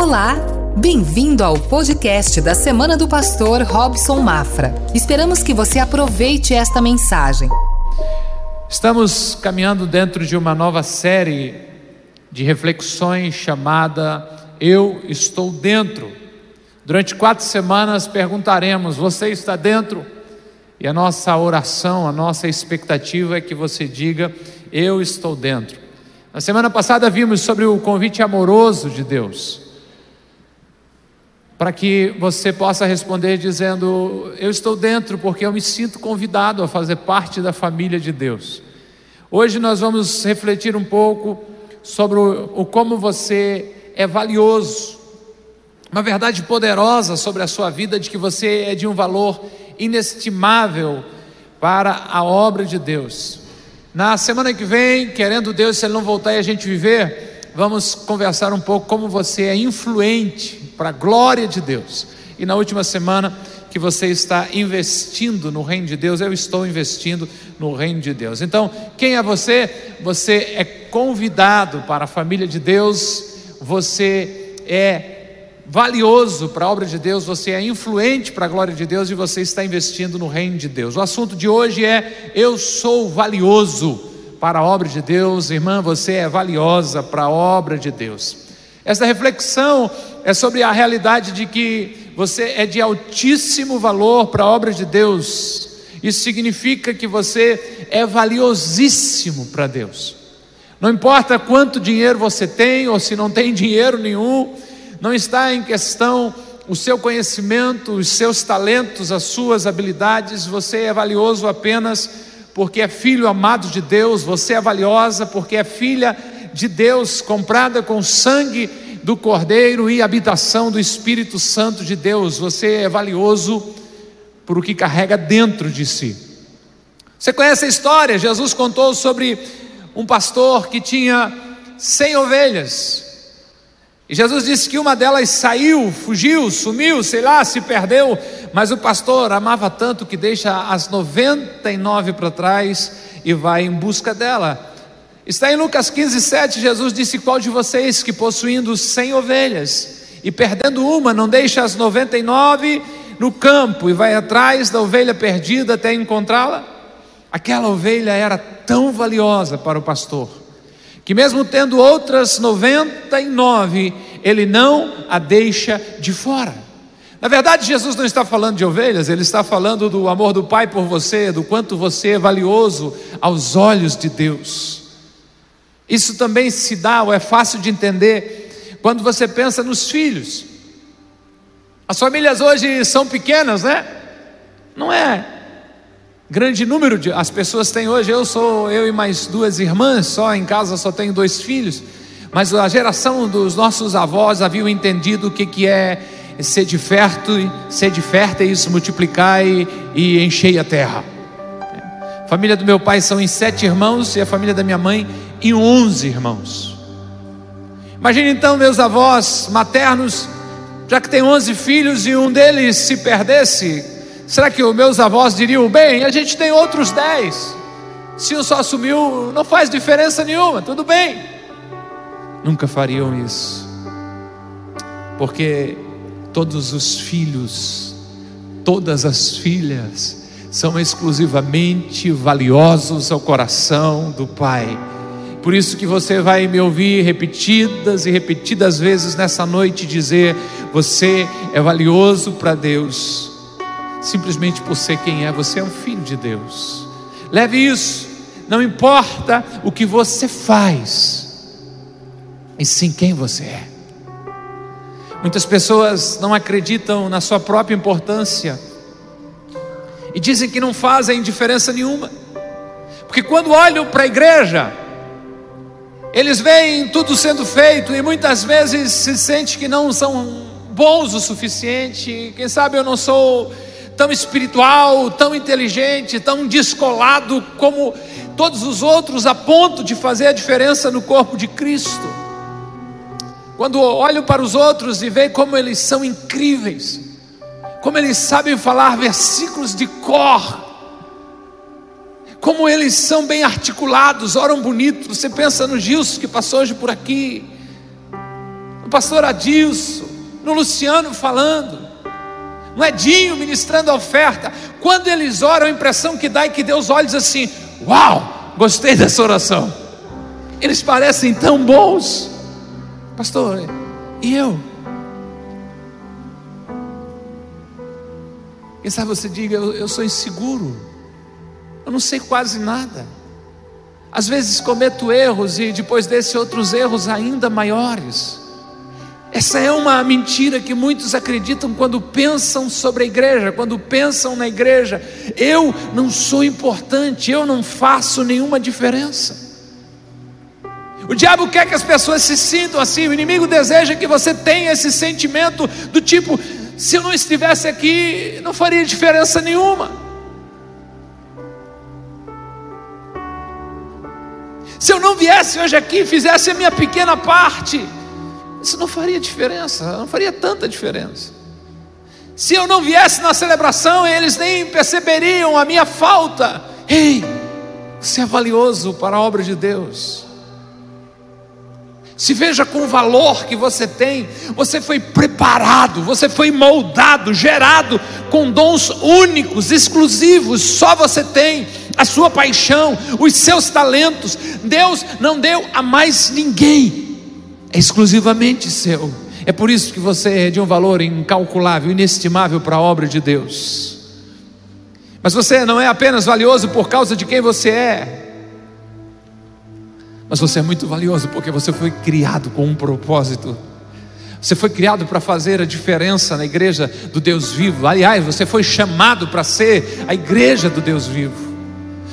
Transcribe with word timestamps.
Olá, 0.00 0.34
bem-vindo 0.78 1.44
ao 1.44 1.58
podcast 1.58 2.40
da 2.40 2.54
Semana 2.54 2.96
do 2.96 3.06
Pastor 3.06 3.60
Robson 3.60 4.18
Mafra. 4.20 4.74
Esperamos 4.94 5.42
que 5.42 5.52
você 5.52 5.78
aproveite 5.78 6.54
esta 6.54 6.80
mensagem. 6.80 7.50
Estamos 8.66 9.34
caminhando 9.34 9.86
dentro 9.86 10.24
de 10.24 10.38
uma 10.38 10.54
nova 10.54 10.82
série 10.82 11.54
de 12.32 12.42
reflexões 12.42 13.34
chamada 13.34 14.26
Eu 14.58 15.02
Estou 15.06 15.52
Dentro. 15.52 16.10
Durante 16.86 17.14
quatro 17.14 17.44
semanas 17.44 18.08
perguntaremos: 18.08 18.96
Você 18.96 19.28
está 19.28 19.54
dentro? 19.54 20.02
E 20.80 20.88
a 20.88 20.94
nossa 20.94 21.36
oração, 21.36 22.08
a 22.08 22.12
nossa 22.12 22.48
expectativa 22.48 23.36
é 23.36 23.40
que 23.42 23.54
você 23.54 23.86
diga: 23.86 24.32
Eu 24.72 25.02
estou 25.02 25.36
dentro. 25.36 25.78
Na 26.32 26.40
semana 26.40 26.70
passada 26.70 27.10
vimos 27.10 27.42
sobre 27.42 27.66
o 27.66 27.78
convite 27.78 28.22
amoroso 28.22 28.88
de 28.88 29.04
Deus 29.04 29.68
para 31.60 31.72
que 31.72 32.14
você 32.18 32.54
possa 32.54 32.86
responder 32.86 33.36
dizendo: 33.36 34.32
Eu 34.38 34.48
estou 34.48 34.74
dentro 34.74 35.18
porque 35.18 35.44
eu 35.44 35.52
me 35.52 35.60
sinto 35.60 35.98
convidado 35.98 36.62
a 36.62 36.68
fazer 36.68 36.96
parte 36.96 37.42
da 37.42 37.52
família 37.52 38.00
de 38.00 38.12
Deus. 38.12 38.62
Hoje 39.30 39.58
nós 39.58 39.80
vamos 39.80 40.24
refletir 40.24 40.74
um 40.74 40.82
pouco 40.82 41.44
sobre 41.82 42.18
o, 42.18 42.50
o 42.54 42.64
como 42.64 42.96
você 42.96 43.74
é 43.94 44.06
valioso, 44.06 44.98
uma 45.92 46.02
verdade 46.02 46.44
poderosa 46.44 47.14
sobre 47.14 47.42
a 47.42 47.46
sua 47.46 47.68
vida 47.68 48.00
de 48.00 48.08
que 48.08 48.16
você 48.16 48.64
é 48.68 48.74
de 48.74 48.86
um 48.86 48.94
valor 48.94 49.44
inestimável 49.78 51.04
para 51.60 52.06
a 52.10 52.24
obra 52.24 52.64
de 52.64 52.78
Deus. 52.78 53.40
Na 53.92 54.16
semana 54.16 54.54
que 54.54 54.64
vem, 54.64 55.10
querendo 55.10 55.52
Deus, 55.52 55.76
se 55.76 55.84
Ele 55.84 55.92
não 55.92 56.02
voltar 56.02 56.32
e 56.32 56.38
a 56.38 56.42
gente 56.42 56.66
viver, 56.66 57.50
vamos 57.54 57.94
conversar 57.94 58.50
um 58.54 58.60
pouco 58.60 58.86
como 58.86 59.10
você 59.10 59.42
é 59.42 59.54
influente 59.54 60.59
para 60.80 60.88
a 60.88 60.92
glória 60.92 61.46
de 61.46 61.60
Deus. 61.60 62.06
E 62.38 62.46
na 62.46 62.54
última 62.54 62.82
semana, 62.82 63.36
que 63.70 63.78
você 63.78 64.06
está 64.06 64.48
investindo 64.50 65.52
no 65.52 65.62
reino 65.62 65.86
de 65.86 65.94
Deus, 65.94 66.22
eu 66.22 66.32
estou 66.32 66.66
investindo 66.66 67.28
no 67.58 67.74
reino 67.74 68.00
de 68.00 68.14
Deus. 68.14 68.40
Então, 68.40 68.70
quem 68.96 69.14
é 69.14 69.22
você? 69.22 69.68
Você 70.00 70.54
é 70.56 70.64
convidado 70.64 71.84
para 71.86 72.04
a 72.04 72.06
família 72.06 72.46
de 72.46 72.58
Deus, 72.58 73.58
você 73.60 74.54
é 74.66 75.48
valioso 75.66 76.48
para 76.48 76.64
a 76.64 76.70
obra 76.70 76.86
de 76.86 76.98
Deus, 76.98 77.24
você 77.24 77.50
é 77.50 77.60
influente 77.60 78.32
para 78.32 78.46
a 78.46 78.48
glória 78.48 78.72
de 78.72 78.86
Deus 78.86 79.10
e 79.10 79.14
você 79.14 79.42
está 79.42 79.62
investindo 79.62 80.18
no 80.18 80.28
reino 80.28 80.56
de 80.56 80.66
Deus. 80.66 80.96
O 80.96 81.02
assunto 81.02 81.36
de 81.36 81.46
hoje 81.46 81.84
é: 81.84 82.32
eu 82.34 82.56
sou 82.56 83.10
valioso 83.10 84.00
para 84.40 84.60
a 84.60 84.64
obra 84.64 84.88
de 84.88 85.02
Deus, 85.02 85.50
irmã, 85.50 85.82
você 85.82 86.14
é 86.14 86.26
valiosa 86.26 87.02
para 87.02 87.24
a 87.24 87.30
obra 87.30 87.76
de 87.76 87.90
Deus. 87.90 88.48
Essa 88.84 89.04
reflexão 89.04 89.90
é 90.24 90.34
sobre 90.34 90.62
a 90.62 90.72
realidade 90.72 91.32
de 91.32 91.46
que 91.46 92.12
você 92.16 92.54
é 92.56 92.66
de 92.66 92.80
altíssimo 92.80 93.78
valor 93.78 94.26
para 94.26 94.44
a 94.44 94.46
obra 94.46 94.72
de 94.72 94.84
Deus. 94.84 95.70
Isso 96.02 96.20
significa 96.20 96.94
que 96.94 97.06
você 97.06 97.86
é 97.90 98.06
valiosíssimo 98.06 99.46
para 99.46 99.66
Deus. 99.66 100.16
Não 100.80 100.90
importa 100.90 101.38
quanto 101.38 101.78
dinheiro 101.78 102.18
você 102.18 102.46
tem 102.46 102.88
ou 102.88 102.98
se 102.98 103.14
não 103.14 103.30
tem 103.30 103.52
dinheiro 103.52 103.98
nenhum, 103.98 104.54
não 105.00 105.12
está 105.12 105.52
em 105.52 105.62
questão 105.62 106.34
o 106.68 106.76
seu 106.76 106.98
conhecimento, 106.98 107.92
os 107.92 108.08
seus 108.08 108.42
talentos, 108.42 109.10
as 109.10 109.24
suas 109.24 109.66
habilidades, 109.66 110.46
você 110.46 110.82
é 110.82 110.92
valioso 110.92 111.48
apenas 111.48 112.08
porque 112.54 112.80
é 112.80 112.88
filho 112.88 113.26
amado 113.26 113.68
de 113.68 113.80
Deus, 113.80 114.22
você 114.22 114.54
é 114.54 114.60
valiosa 114.60 115.26
porque 115.26 115.56
é 115.56 115.64
filha 115.64 116.16
de 116.52 116.68
Deus, 116.68 117.20
comprada 117.20 117.82
com 117.82 118.02
sangue 118.02 118.68
do 119.02 119.16
Cordeiro 119.16 119.90
e 119.90 120.02
habitação 120.02 120.70
do 120.70 120.78
Espírito 120.78 121.38
Santo 121.38 121.84
de 121.84 121.96
Deus. 121.96 122.38
Você 122.38 122.82
é 122.82 122.88
valioso 122.88 123.74
por 124.44 124.58
o 124.58 124.62
que 124.62 124.74
carrega 124.74 125.16
dentro 125.16 125.70
de 125.70 125.86
si. 125.86 126.16
Você 127.18 127.32
conhece 127.32 127.64
a 127.64 127.68
história? 127.68 128.18
Jesus 128.18 128.54
contou 128.54 128.94
sobre 128.94 129.38
um 129.94 130.06
pastor 130.06 130.68
que 130.68 130.80
tinha 130.80 131.32
cem 131.76 132.16
ovelhas. 132.16 133.10
E 134.08 134.14
Jesus 134.14 134.44
disse 134.44 134.68
que 134.68 134.78
uma 134.78 134.96
delas 134.96 135.28
saiu, 135.30 135.92
fugiu, 135.92 136.50
sumiu, 136.50 137.02
sei 137.02 137.20
lá, 137.20 137.44
se 137.44 137.60
perdeu, 137.60 138.18
mas 138.52 138.72
o 138.72 138.76
pastor 138.76 139.30
amava 139.30 139.70
tanto 139.70 140.04
que 140.04 140.16
deixa 140.16 140.68
as 140.68 140.88
99 140.88 142.14
para 142.14 142.30
trás 142.30 142.92
e 143.24 143.32
vai 143.32 143.62
em 143.62 143.70
busca 143.70 144.12
dela. 144.12 144.69
Está 145.30 145.52
em 145.52 145.54
Lucas 145.54 145.90
15, 145.90 146.20
7, 146.20 146.60
Jesus 146.60 146.92
disse: 146.92 147.16
Qual 147.20 147.38
de 147.38 147.48
vocês 147.48 148.02
que 148.02 148.12
possuindo 148.12 148.76
100 148.76 149.14
ovelhas 149.14 150.00
e 150.24 150.32
perdendo 150.32 150.84
uma, 150.84 151.14
não 151.14 151.28
deixa 151.28 151.62
as 151.62 151.76
99 151.76 152.82
no 153.16 153.30
campo 153.30 153.88
e 153.88 153.92
vai 153.92 154.12
atrás 154.12 154.70
da 154.70 154.80
ovelha 154.80 155.14
perdida 155.14 155.74
até 155.74 155.94
encontrá-la? 155.94 156.64
Aquela 157.30 157.68
ovelha 157.68 158.10
era 158.10 158.36
tão 158.36 158.92
valiosa 158.92 159.56
para 159.56 159.78
o 159.78 159.82
pastor 159.82 160.28
que 161.04 161.14
mesmo 161.14 161.44
tendo 161.44 161.78
outras 161.78 162.40
99, 162.40 163.94
ele 164.24 164.46
não 164.46 164.94
a 165.08 165.20
deixa 165.20 165.80
de 166.00 166.12
fora. 166.12 166.54
Na 167.20 167.28
verdade, 167.28 167.68
Jesus 167.68 167.94
não 167.94 168.04
está 168.04 168.24
falando 168.24 168.56
de 168.56 168.64
ovelhas, 168.64 169.08
ele 169.08 169.22
está 169.22 169.44
falando 169.44 169.88
do 169.88 170.08
amor 170.08 170.32
do 170.32 170.42
Pai 170.42 170.66
por 170.66 170.86
você, 170.86 171.30
do 171.30 171.44
quanto 171.44 171.76
você 171.76 172.10
é 172.10 172.18
valioso 172.18 172.92
aos 173.20 173.54
olhos 173.54 173.96
de 173.96 174.08
Deus. 174.08 174.79
Isso 175.90 176.16
também 176.16 176.50
se 176.50 176.76
dá, 176.76 177.02
ou 177.02 177.12
é 177.12 177.18
fácil 177.18 177.58
de 177.58 177.68
entender, 177.68 178.78
quando 178.80 179.02
você 179.02 179.28
pensa 179.28 179.62
nos 179.62 179.90
filhos. 179.90 180.46
As 181.86 181.98
famílias 181.98 182.40
hoje 182.40 182.84
são 182.84 183.06
pequenas, 183.06 183.64
né? 183.64 183.84
Não 184.76 184.92
é 184.92 185.40
grande 186.30 186.64
número 186.64 186.96
de 186.96 187.12
as 187.12 187.28
pessoas 187.28 187.72
têm 187.72 187.88
hoje. 187.88 188.10
Eu 188.10 188.24
sou 188.24 188.70
eu 188.70 188.86
e 188.86 188.92
mais 188.92 189.26
duas 189.26 189.58
irmãs 189.58 190.06
só 190.06 190.32
em 190.34 190.44
casa 190.44 190.76
só 190.76 190.92
tenho 190.92 191.12
dois 191.12 191.42
filhos. 191.42 191.82
Mas 192.30 192.54
a 192.54 192.68
geração 192.68 193.26
dos 193.26 193.56
nossos 193.56 193.96
avós 193.96 194.40
haviam 194.40 194.68
entendido 194.68 195.26
o 195.26 195.30
que, 195.32 195.44
que 195.44 195.66
é 195.66 196.00
ser 196.40 196.64
de 196.64 196.78
fértil, 196.78 197.50
ser 197.68 197.90
de 197.90 198.00
férteis, 198.00 198.66
multiplicar 198.68 199.44
e, 199.44 199.66
e 199.94 200.24
encher 200.24 200.56
a 200.56 200.62
terra. 200.62 201.04
A 202.24 202.28
família 202.28 202.56
do 202.56 202.64
meu 202.64 202.78
pai 202.78 203.00
são 203.00 203.20
em 203.20 203.26
sete 203.26 203.66
irmãos 203.66 204.14
e 204.14 204.20
a 204.20 204.26
família 204.26 204.54
da 204.54 204.62
minha 204.62 204.78
mãe 204.78 205.04
em 205.40 205.54
onze 205.54 206.08
irmãos. 206.08 206.76
Imagine 207.98 208.30
então 208.30 208.56
meus 208.56 208.78
avós 208.78 209.48
maternos, 209.50 210.28
já 210.88 211.00
que 211.00 211.08
tem 211.08 211.22
onze 211.22 211.54
filhos 211.54 212.06
e 212.06 212.16
um 212.16 212.32
deles 212.32 212.76
se 212.76 212.98
perdesse, 212.98 214.00
Será 214.30 214.48
que 214.48 214.62
os 214.62 214.76
meus 214.76 215.00
avós 215.00 215.34
diriam, 215.34 215.68
bem, 215.68 216.04
a 216.04 216.08
gente 216.08 216.36
tem 216.36 216.52
outros 216.52 216.92
dez. 216.92 217.52
Se 218.16 218.36
um 218.36 218.44
só 218.44 218.62
sumiu, 218.62 219.32
não 219.34 219.42
faz 219.42 219.68
diferença 219.68 220.22
nenhuma, 220.22 220.62
tudo 220.62 220.84
bem. 220.84 221.20
Nunca 222.44 222.68
fariam 222.68 223.12
isso. 223.24 223.68
Porque 225.18 225.76
todos 226.32 226.72
os 226.72 227.00
filhos, 227.00 227.92
todas 228.64 229.04
as 229.04 229.36
filhas, 229.36 230.28
são 230.48 230.78
exclusivamente 230.78 232.12
valiosos 232.12 233.10
ao 233.10 233.18
coração 233.18 234.14
do 234.16 234.28
Pai. 234.28 234.78
Por 235.42 235.54
isso 235.54 235.76
que 235.76 235.86
você 235.86 236.20
vai 236.20 236.46
me 236.46 236.60
ouvir 236.60 237.02
repetidas 237.02 238.06
e 238.06 238.10
repetidas 238.10 238.78
vezes 238.78 239.14
nessa 239.14 239.46
noite 239.46 239.86
dizer: 239.86 240.36
você 240.72 241.26
é 241.52 241.60
valioso 241.60 242.32
para 242.32 242.54
Deus 242.54 243.30
simplesmente 244.00 244.60
por 244.62 244.76
ser 244.76 244.98
quem 244.98 245.26
é, 245.26 245.32
você 245.32 245.60
é 245.60 245.62
um 245.62 245.70
filho 245.70 246.02
de 246.02 246.16
Deus. 246.16 246.88
Leve 247.30 247.58
isso, 247.58 248.08
não 248.48 248.62
importa 248.62 249.44
o 249.62 249.70
que 249.70 249.84
você 249.84 250.26
faz, 250.26 251.28
e 252.58 252.64
sim 252.64 252.92
quem 252.92 253.12
você 253.12 253.44
é. 253.44 253.68
Muitas 255.20 255.44
pessoas 255.44 256.18
não 256.20 256.32
acreditam 256.32 257.08
na 257.08 257.20
sua 257.20 257.38
própria 257.38 257.74
importância 257.74 258.58
e 260.14 260.18
dizem 260.18 260.48
que 260.48 260.60
não 260.60 260.72
fazem 260.72 261.22
diferença 261.22 261.72
nenhuma, 261.72 262.10
porque 263.06 263.22
quando 263.22 263.50
olham 263.50 263.86
para 263.86 264.04
a 264.04 264.06
igreja, 264.06 264.72
eles 266.12 266.40
veem 266.40 266.88
tudo 266.88 267.16
sendo 267.16 267.46
feito 267.46 267.94
e 267.94 268.02
muitas 268.02 268.42
vezes 268.42 268.92
se 268.92 269.16
sente 269.16 269.56
que 269.56 269.68
não 269.68 269.92
são 269.92 270.46
bons 270.72 271.14
o 271.14 271.20
suficiente. 271.20 272.32
Quem 272.36 272.48
sabe 272.48 272.76
eu 272.76 272.82
não 272.82 272.96
sou 272.96 273.52
tão 273.96 274.10
espiritual, 274.10 275.10
tão 275.10 275.34
inteligente, 275.34 276.18
tão 276.18 276.46
descolado 276.46 277.44
como 277.58 277.94
todos 278.36 278.62
os 278.62 278.82
outros, 278.82 279.24
a 279.26 279.34
ponto 279.34 279.84
de 279.84 279.94
fazer 279.94 280.28
a 280.28 280.32
diferença 280.32 280.90
no 280.90 281.02
corpo 281.02 281.36
de 281.36 281.46
Cristo. 281.46 282.08
Quando 283.56 283.80
olho 283.80 284.22
para 284.22 284.42
os 284.42 284.54
outros 284.54 285.02
e 285.02 285.10
vejo 285.10 285.30
como 285.30 285.56
eles 285.56 285.78
são 285.78 286.04
incríveis, 286.04 286.98
como 287.82 287.98
eles 287.98 288.16
sabem 288.16 288.56
falar 288.56 288.96
versículos 288.96 289.76
de 289.76 289.86
cor, 289.86 290.69
como 292.40 292.68
eles 292.68 292.94
são 292.94 293.26
bem 293.26 293.42
articulados, 293.42 294.34
oram 294.34 294.62
bonito. 294.62 295.08
Você 295.08 295.28
pensa 295.28 295.66
no 295.66 295.78
Gilson 295.78 296.20
que 296.20 296.28
passou 296.28 296.60
hoje 296.60 296.74
por 296.74 296.90
aqui, 296.90 297.44
pastor 298.90 299.24
Adilson, 299.24 300.04
no 300.42 300.52
Luciano 300.52 301.14
falando, 301.14 301.78
no 302.76 302.84
Edinho 302.84 303.36
ministrando 303.36 303.90
a 303.90 303.94
oferta. 303.94 304.52
Quando 304.80 305.06
eles 305.06 305.42
oram, 305.42 305.66
a 305.66 305.70
impressão 305.70 306.18
que 306.18 306.28
dá 306.28 306.44
é 306.44 306.48
que 306.48 306.62
Deus 306.62 306.90
olha 306.90 307.04
e 307.04 307.06
diz 307.06 307.14
assim: 307.14 307.48
Uau, 307.86 308.52
gostei 308.58 308.96
dessa 308.96 309.22
oração. 309.22 309.72
Eles 310.60 310.82
parecem 310.82 311.32
tão 311.32 311.64
bons, 311.64 312.30
pastor, 313.16 313.60
e 314.20 314.34
eu? 314.34 314.58
Quem 318.82 318.90
sabe 318.90 319.08
você 319.08 319.28
diga, 319.28 319.56
eu, 319.56 319.72
eu 319.72 319.88
sou 319.88 320.02
inseguro, 320.02 320.76
eu 321.90 321.92
não 321.92 321.98
sei 321.98 322.20
quase 322.20 322.60
nada. 322.60 323.04
Às 324.12 324.28
vezes 324.28 324.60
cometo 324.60 325.10
erros 325.10 325.58
e 325.58 325.72
depois 325.72 326.06
desses 326.06 326.32
outros 326.36 326.72
erros 326.72 327.08
ainda 327.08 327.50
maiores. 327.50 328.38
Essa 329.32 329.58
é 329.58 329.72
uma 329.72 330.02
mentira 330.04 330.60
que 330.60 330.72
muitos 330.72 331.16
acreditam 331.16 331.74
quando 331.74 332.00
pensam 332.00 332.70
sobre 332.70 333.02
a 333.02 333.06
igreja, 333.08 333.50
quando 333.50 333.76
pensam 333.76 334.36
na 334.36 334.46
igreja. 334.46 335.02
Eu 335.36 335.74
não 335.92 336.08
sou 336.08 336.44
importante, 336.44 337.32
eu 337.32 337.44
não 337.44 337.60
faço 337.60 338.22
nenhuma 338.22 338.60
diferença. 338.60 339.50
O 341.08 341.14
diabo 341.16 341.48
quer 341.48 341.66
que 341.66 341.74
as 341.74 341.82
pessoas 341.82 342.22
se 342.22 342.36
sintam 342.36 342.80
assim, 342.80 343.08
o 343.08 343.12
inimigo 343.12 343.48
deseja 343.48 343.96
que 343.96 344.06
você 344.06 344.32
tenha 344.32 344.70
esse 344.70 344.92
sentimento 344.92 345.66
do 345.66 346.00
tipo: 346.00 346.38
se 346.76 346.94
eu 346.94 347.02
não 347.02 347.12
estivesse 347.12 347.66
aqui, 347.66 348.38
não 348.44 348.54
faria 348.54 348.84
diferença 348.84 349.40
nenhuma. 349.40 350.09
Se 354.80 354.94
eu 354.94 354.98
não 354.98 355.14
viesse 355.14 355.60
hoje 355.60 355.76
aqui 355.76 355.98
e 355.98 356.06
fizesse 356.06 356.50
a 356.50 356.54
minha 356.54 356.70
pequena 356.70 357.14
parte, 357.14 357.86
isso 358.62 358.78
não 358.78 358.88
faria 358.88 359.20
diferença, 359.20 359.98
não 359.98 360.06
faria 360.06 360.32
tanta 360.32 360.66
diferença. 360.66 361.34
Se 362.34 362.54
eu 362.54 362.66
não 362.66 362.80
viesse 362.80 363.20
na 363.20 363.34
celebração, 363.34 364.06
eles 364.06 364.38
nem 364.38 364.64
perceberiam 364.64 365.54
a 365.54 365.66
minha 365.66 365.84
falta. 365.84 366.64
Ei, 366.88 367.22
você 368.00 368.22
é 368.22 368.26
valioso 368.26 368.94
para 368.94 369.18
a 369.18 369.20
obra 369.20 369.42
de 369.42 369.54
Deus. 369.54 370.24
Se 372.16 372.32
veja 372.32 372.64
com 372.64 372.82
o 372.84 372.88
valor 372.88 373.44
que 373.44 373.56
você 373.56 373.86
tem, 373.86 374.28
você 374.54 374.80
foi 374.80 374.98
preparado, 374.98 376.02
você 376.02 376.28
foi 376.28 376.50
moldado, 376.50 377.34
gerado 377.34 378.00
com 378.30 378.50
dons 378.50 378.88
únicos, 378.88 379.70
exclusivos, 379.70 380.62
só 380.62 380.94
você 380.94 381.22
tem 381.22 381.66
a 382.00 382.04
sua 382.06 382.30
paixão, 382.30 382.96
os 383.18 383.34
seus 383.34 383.68
talentos. 383.68 384.38
Deus 384.64 385.04
não 385.20 385.38
deu 385.38 385.66
a 385.74 385.82
mais 385.82 386.30
ninguém, 386.30 387.18
é 387.70 387.78
exclusivamente 387.78 388.70
seu. 388.70 389.12
É 389.44 389.52
por 389.52 389.68
isso 389.68 389.92
que 389.92 390.00
você 390.00 390.46
é 390.46 390.50
de 390.50 390.58
um 390.58 390.64
valor 390.64 391.02
incalculável, 391.02 391.90
inestimável 391.90 392.58
para 392.58 392.76
a 392.76 392.80
obra 392.80 393.06
de 393.06 393.20
Deus. 393.20 393.98
Mas 395.22 395.34
você 395.34 395.66
não 395.66 395.78
é 395.78 395.88
apenas 395.88 396.24
valioso 396.24 396.70
por 396.70 396.88
causa 396.88 397.14
de 397.14 397.26
quem 397.26 397.42
você 397.42 397.68
é, 397.68 398.32
mas 400.26 400.40
você 400.40 400.60
é 400.60 400.62
muito 400.62 400.86
valioso 400.86 401.28
porque 401.28 401.50
você 401.50 401.70
foi 401.70 401.90
criado 401.90 402.48
com 402.50 402.64
um 402.64 402.74
propósito. 402.74 403.54
Você 404.40 404.54
foi 404.54 404.70
criado 404.70 405.04
para 405.04 405.20
fazer 405.20 405.60
a 405.60 405.66
diferença 405.66 406.34
na 406.34 406.46
igreja 406.46 406.90
do 407.12 407.20
Deus 407.20 407.52
vivo. 407.52 407.86
Aliás, 407.86 408.24
você 408.24 408.46
foi 408.46 408.62
chamado 408.62 409.28
para 409.28 409.44
ser 409.44 410.02
a 410.08 410.14
igreja 410.14 410.70
do 410.70 410.80
Deus 410.80 411.06
vivo. 411.06 411.49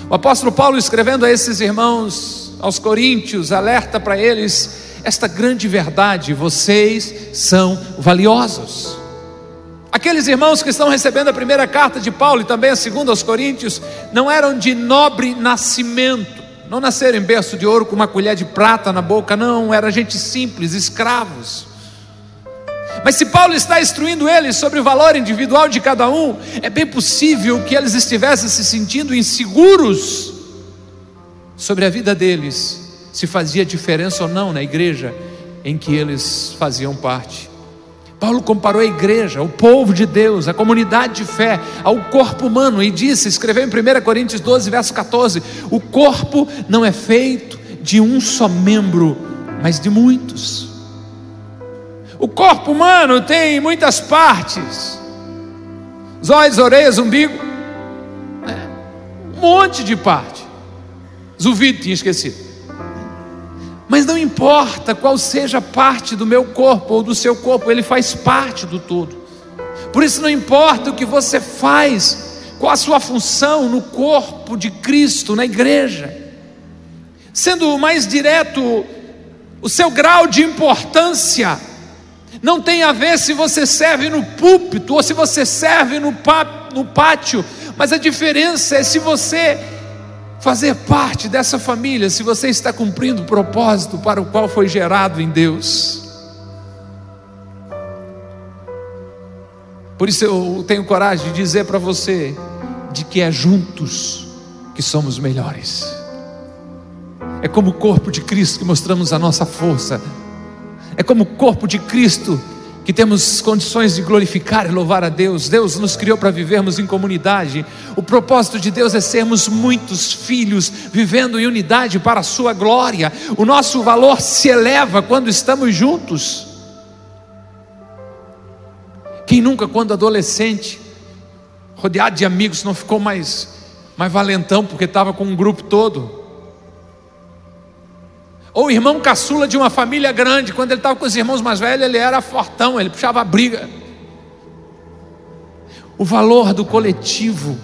O 0.09 0.15
apóstolo 0.15 0.53
Paulo, 0.53 0.77
escrevendo 0.77 1.25
a 1.25 1.31
esses 1.31 1.59
irmãos, 1.59 2.53
aos 2.61 2.79
coríntios, 2.79 3.51
alerta 3.51 3.99
para 3.99 4.17
eles 4.17 5.01
esta 5.03 5.27
grande 5.27 5.67
verdade: 5.67 6.33
vocês 6.33 7.13
são 7.33 7.77
valiosos. 7.99 8.97
Aqueles 9.91 10.27
irmãos 10.27 10.63
que 10.63 10.69
estão 10.69 10.87
recebendo 10.87 11.27
a 11.27 11.33
primeira 11.33 11.67
carta 11.67 11.99
de 11.99 12.09
Paulo 12.09 12.41
e 12.41 12.45
também 12.45 12.69
a 12.69 12.75
segunda 12.77 13.11
aos 13.11 13.21
Coríntios, 13.21 13.81
não 14.13 14.31
eram 14.31 14.57
de 14.57 14.73
nobre 14.73 15.35
nascimento, 15.35 16.41
não 16.69 16.79
nasceram 16.79 17.17
em 17.17 17.21
berço 17.21 17.57
de 17.57 17.65
ouro 17.65 17.85
com 17.85 17.95
uma 17.95 18.07
colher 18.07 18.35
de 18.35 18.45
prata 18.45 18.93
na 18.93 19.01
boca, 19.01 19.35
não, 19.35 19.73
era 19.73 19.91
gente 19.91 20.17
simples, 20.17 20.73
escravos. 20.73 21.65
Mas 23.03 23.15
se 23.15 23.25
Paulo 23.25 23.53
está 23.53 23.81
instruindo 23.81 24.27
eles 24.27 24.55
sobre 24.55 24.79
o 24.79 24.83
valor 24.83 25.15
individual 25.15 25.69
de 25.69 25.79
cada 25.79 26.09
um, 26.09 26.35
é 26.61 26.69
bem 26.69 26.85
possível 26.85 27.63
que 27.63 27.75
eles 27.75 27.93
estivessem 27.93 28.49
se 28.49 28.63
sentindo 28.63 29.15
inseguros 29.15 30.33
sobre 31.55 31.85
a 31.85 31.89
vida 31.89 32.13
deles, 32.13 33.09
se 33.11 33.25
fazia 33.25 33.65
diferença 33.65 34.23
ou 34.23 34.29
não 34.29 34.53
na 34.53 34.61
igreja 34.61 35.13
em 35.63 35.77
que 35.77 35.93
eles 35.95 36.55
faziam 36.57 36.95
parte. 36.95 37.49
Paulo 38.19 38.41
comparou 38.41 38.81
a 38.81 38.85
igreja, 38.85 39.41
o 39.41 39.49
povo 39.49 39.93
de 39.93 40.05
Deus, 40.05 40.47
a 40.47 40.53
comunidade 40.53 41.15
de 41.15 41.25
fé, 41.25 41.59
ao 41.83 41.97
corpo 42.05 42.47
humano 42.47 42.81
e 42.81 42.89
disse, 42.89 43.27
escreveu 43.27 43.63
em 43.63 43.67
1 43.67 44.01
Coríntios 44.01 44.41
12, 44.41 44.69
verso 44.69 44.93
14: 44.93 45.41
o 45.69 45.79
corpo 45.79 46.47
não 46.67 46.83
é 46.83 46.91
feito 46.91 47.59
de 47.81 48.01
um 48.01 48.19
só 48.19 48.47
membro, 48.47 49.15
mas 49.61 49.79
de 49.79 49.89
muitos. 49.89 50.66
O 52.19 52.27
corpo 52.27 52.71
humano 52.71 53.21
tem 53.21 53.59
muitas 53.59 53.99
partes: 53.99 54.99
olhos, 56.29 56.57
orelhas, 56.57 56.97
umbigo, 56.97 57.37
né? 58.45 58.69
um 59.35 59.39
monte 59.39 59.83
de 59.83 59.95
parte. 59.95 60.45
Zuvido 61.41 61.81
tinha 61.81 61.93
esquecido. 61.93 62.47
Mas 63.87 64.05
não 64.05 64.17
importa 64.17 64.93
qual 64.95 65.17
seja 65.17 65.59
a 65.59 65.61
parte 65.61 66.15
do 66.15 66.25
meu 66.25 66.43
corpo 66.45 66.95
ou 66.95 67.03
do 67.03 67.15
seu 67.15 67.35
corpo, 67.35 67.71
ele 67.71 67.83
faz 67.83 68.13
parte 68.13 68.65
do 68.65 68.79
todo. 68.79 69.15
Por 69.93 70.03
isso 70.03 70.21
não 70.21 70.29
importa 70.29 70.89
o 70.89 70.93
que 70.93 71.05
você 71.05 71.39
faz, 71.39 72.41
qual 72.59 72.71
a 72.71 72.75
sua 72.75 72.99
função 72.99 73.69
no 73.69 73.81
corpo 73.81 74.57
de 74.57 74.69
Cristo, 74.69 75.35
na 75.35 75.45
igreja. 75.45 76.13
Sendo 77.31 77.77
mais 77.77 78.07
direto, 78.07 78.85
o 79.61 79.69
seu 79.69 79.89
grau 79.89 80.27
de 80.27 80.43
importância 80.43 81.57
não 82.41 82.61
tem 82.61 82.83
a 82.83 82.91
ver 82.91 83.17
se 83.17 83.33
você 83.33 83.65
serve 83.65 84.09
no 84.09 84.23
púlpito 84.23 84.93
ou 84.93 85.03
se 85.03 85.13
você 85.13 85.45
serve 85.45 85.99
no, 85.99 86.13
no 86.73 86.85
pátio, 86.85 87.43
mas 87.75 87.91
a 87.91 87.97
diferença 87.97 88.75
é 88.75 88.83
se 88.83 88.99
você 88.99 89.57
fazer 90.39 90.75
parte 90.75 91.27
dessa 91.27 91.57
família, 91.57 92.09
se 92.09 92.23
você 92.23 92.49
está 92.49 92.71
cumprindo 92.71 93.23
o 93.23 93.25
propósito 93.25 93.97
para 93.97 94.21
o 94.21 94.25
qual 94.25 94.47
foi 94.47 94.67
gerado 94.67 95.19
em 95.19 95.29
Deus. 95.29 96.03
Por 99.97 100.07
isso 100.07 100.23
eu 100.23 100.63
tenho 100.67 100.85
coragem 100.85 101.31
de 101.31 101.33
dizer 101.33 101.65
para 101.65 101.79
você 101.79 102.35
de 102.93 103.03
que 103.03 103.19
é 103.19 103.31
juntos 103.31 104.27
que 104.75 104.81
somos 104.81 105.17
melhores. 105.17 105.83
É 107.41 107.47
como 107.47 107.71
o 107.71 107.73
corpo 107.73 108.11
de 108.11 108.21
Cristo 108.21 108.59
que 108.59 108.65
mostramos 108.65 109.11
a 109.11 109.17
nossa 109.17 109.45
força 109.45 109.99
é 110.97 111.03
como 111.03 111.23
o 111.23 111.27
corpo 111.27 111.67
de 111.67 111.77
Cristo 111.77 112.41
que 112.83 112.93
temos 112.93 113.41
condições 113.41 113.95
de 113.95 114.01
glorificar 114.01 114.65
e 114.65 114.71
louvar 114.71 115.03
a 115.03 115.09
Deus. 115.09 115.49
Deus 115.49 115.77
nos 115.77 115.97
criou 115.97 116.17
para 116.17 116.31
vivermos 116.31 116.79
em 116.79 116.87
comunidade. 116.87 117.65
O 117.97 118.01
propósito 118.01 118.59
de 118.59 118.71
Deus 118.71 118.95
é 118.95 119.01
sermos 119.01 119.47
muitos 119.47 120.13
filhos 120.13 120.71
vivendo 120.91 121.37
em 121.37 121.45
unidade 121.45 121.99
para 121.99 122.21
a 122.21 122.23
sua 122.23 122.53
glória. 122.53 123.11
O 123.35 123.45
nosso 123.45 123.83
valor 123.83 124.21
se 124.21 124.47
eleva 124.47 125.01
quando 125.01 125.29
estamos 125.29 125.75
juntos. 125.75 126.47
Quem 129.27 129.41
nunca, 129.41 129.67
quando 129.67 129.91
adolescente, 129.91 130.79
rodeado 131.75 132.15
de 132.15 132.23
amigos, 132.23 132.63
não 132.63 132.73
ficou 132.73 133.01
mais, 133.01 133.49
mais 133.97 134.11
valentão 134.11 134.65
porque 134.65 134.85
estava 134.85 135.11
com 135.11 135.25
um 135.25 135.35
grupo 135.35 135.63
todo? 135.63 136.26
Ou 138.57 138.71
irmão 138.71 138.99
caçula 138.99 139.47
de 139.47 139.55
uma 139.55 139.69
família 139.69 140.11
grande, 140.11 140.51
quando 140.51 140.71
ele 140.71 140.79
estava 140.79 140.95
com 140.95 141.05
os 141.05 141.15
irmãos 141.15 141.41
mais 141.41 141.59
velhos, 141.59 141.85
ele 141.85 141.99
era 141.99 142.19
fortão, 142.21 142.81
ele 142.81 142.89
puxava 142.89 143.21
a 143.21 143.23
briga. 143.23 143.69
O 145.95 146.03
valor 146.03 146.55
do 146.55 146.65
coletivo 146.65 147.55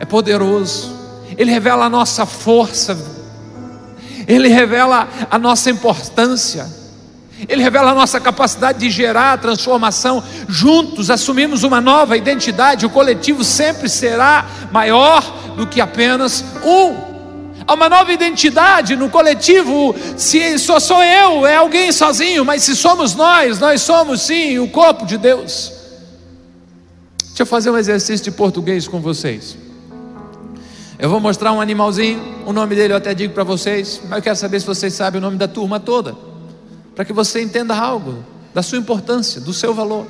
é 0.00 0.04
poderoso, 0.04 0.92
ele 1.36 1.52
revela 1.52 1.84
a 1.84 1.88
nossa 1.88 2.26
força, 2.26 2.98
ele 4.26 4.48
revela 4.48 5.06
a 5.30 5.38
nossa 5.38 5.70
importância, 5.70 6.68
ele 7.48 7.62
revela 7.62 7.92
a 7.92 7.94
nossa 7.94 8.18
capacidade 8.18 8.80
de 8.80 8.90
gerar 8.90 9.38
transformação. 9.38 10.20
Juntos 10.48 11.12
assumimos 11.12 11.62
uma 11.62 11.80
nova 11.80 12.16
identidade, 12.16 12.84
o 12.84 12.90
coletivo 12.90 13.44
sempre 13.44 13.88
será 13.88 14.48
maior 14.72 15.22
do 15.56 15.64
que 15.64 15.80
apenas 15.80 16.44
um. 16.64 17.07
Há 17.68 17.74
uma 17.74 17.86
nova 17.90 18.10
identidade 18.10 18.96
no 18.96 19.10
coletivo. 19.10 19.94
Se 20.16 20.58
só 20.58 20.80
sou 20.80 21.02
eu, 21.04 21.46
é 21.46 21.56
alguém 21.56 21.92
sozinho, 21.92 22.42
mas 22.42 22.62
se 22.62 22.74
somos 22.74 23.14
nós, 23.14 23.58
nós 23.58 23.82
somos 23.82 24.22
sim 24.22 24.58
o 24.58 24.68
corpo 24.68 25.04
de 25.04 25.18
Deus. 25.18 25.70
Deixa 27.26 27.42
eu 27.42 27.46
fazer 27.46 27.70
um 27.70 27.76
exercício 27.76 28.24
de 28.24 28.30
português 28.30 28.88
com 28.88 29.00
vocês. 29.00 29.58
Eu 30.98 31.10
vou 31.10 31.20
mostrar 31.20 31.52
um 31.52 31.60
animalzinho, 31.60 32.42
o 32.46 32.54
nome 32.54 32.74
dele 32.74 32.94
eu 32.94 32.96
até 32.96 33.12
digo 33.12 33.34
para 33.34 33.44
vocês, 33.44 34.00
mas 34.04 34.16
eu 34.16 34.22
quero 34.22 34.36
saber 34.36 34.60
se 34.60 34.66
vocês 34.66 34.94
sabem 34.94 35.18
o 35.18 35.22
nome 35.22 35.36
da 35.36 35.46
turma 35.46 35.78
toda. 35.78 36.16
para 36.94 37.04
que 37.04 37.12
você 37.12 37.42
entenda 37.42 37.76
algo 37.76 38.24
da 38.54 38.62
sua 38.62 38.78
importância, 38.78 39.42
do 39.42 39.52
seu 39.52 39.74
valor. 39.74 40.06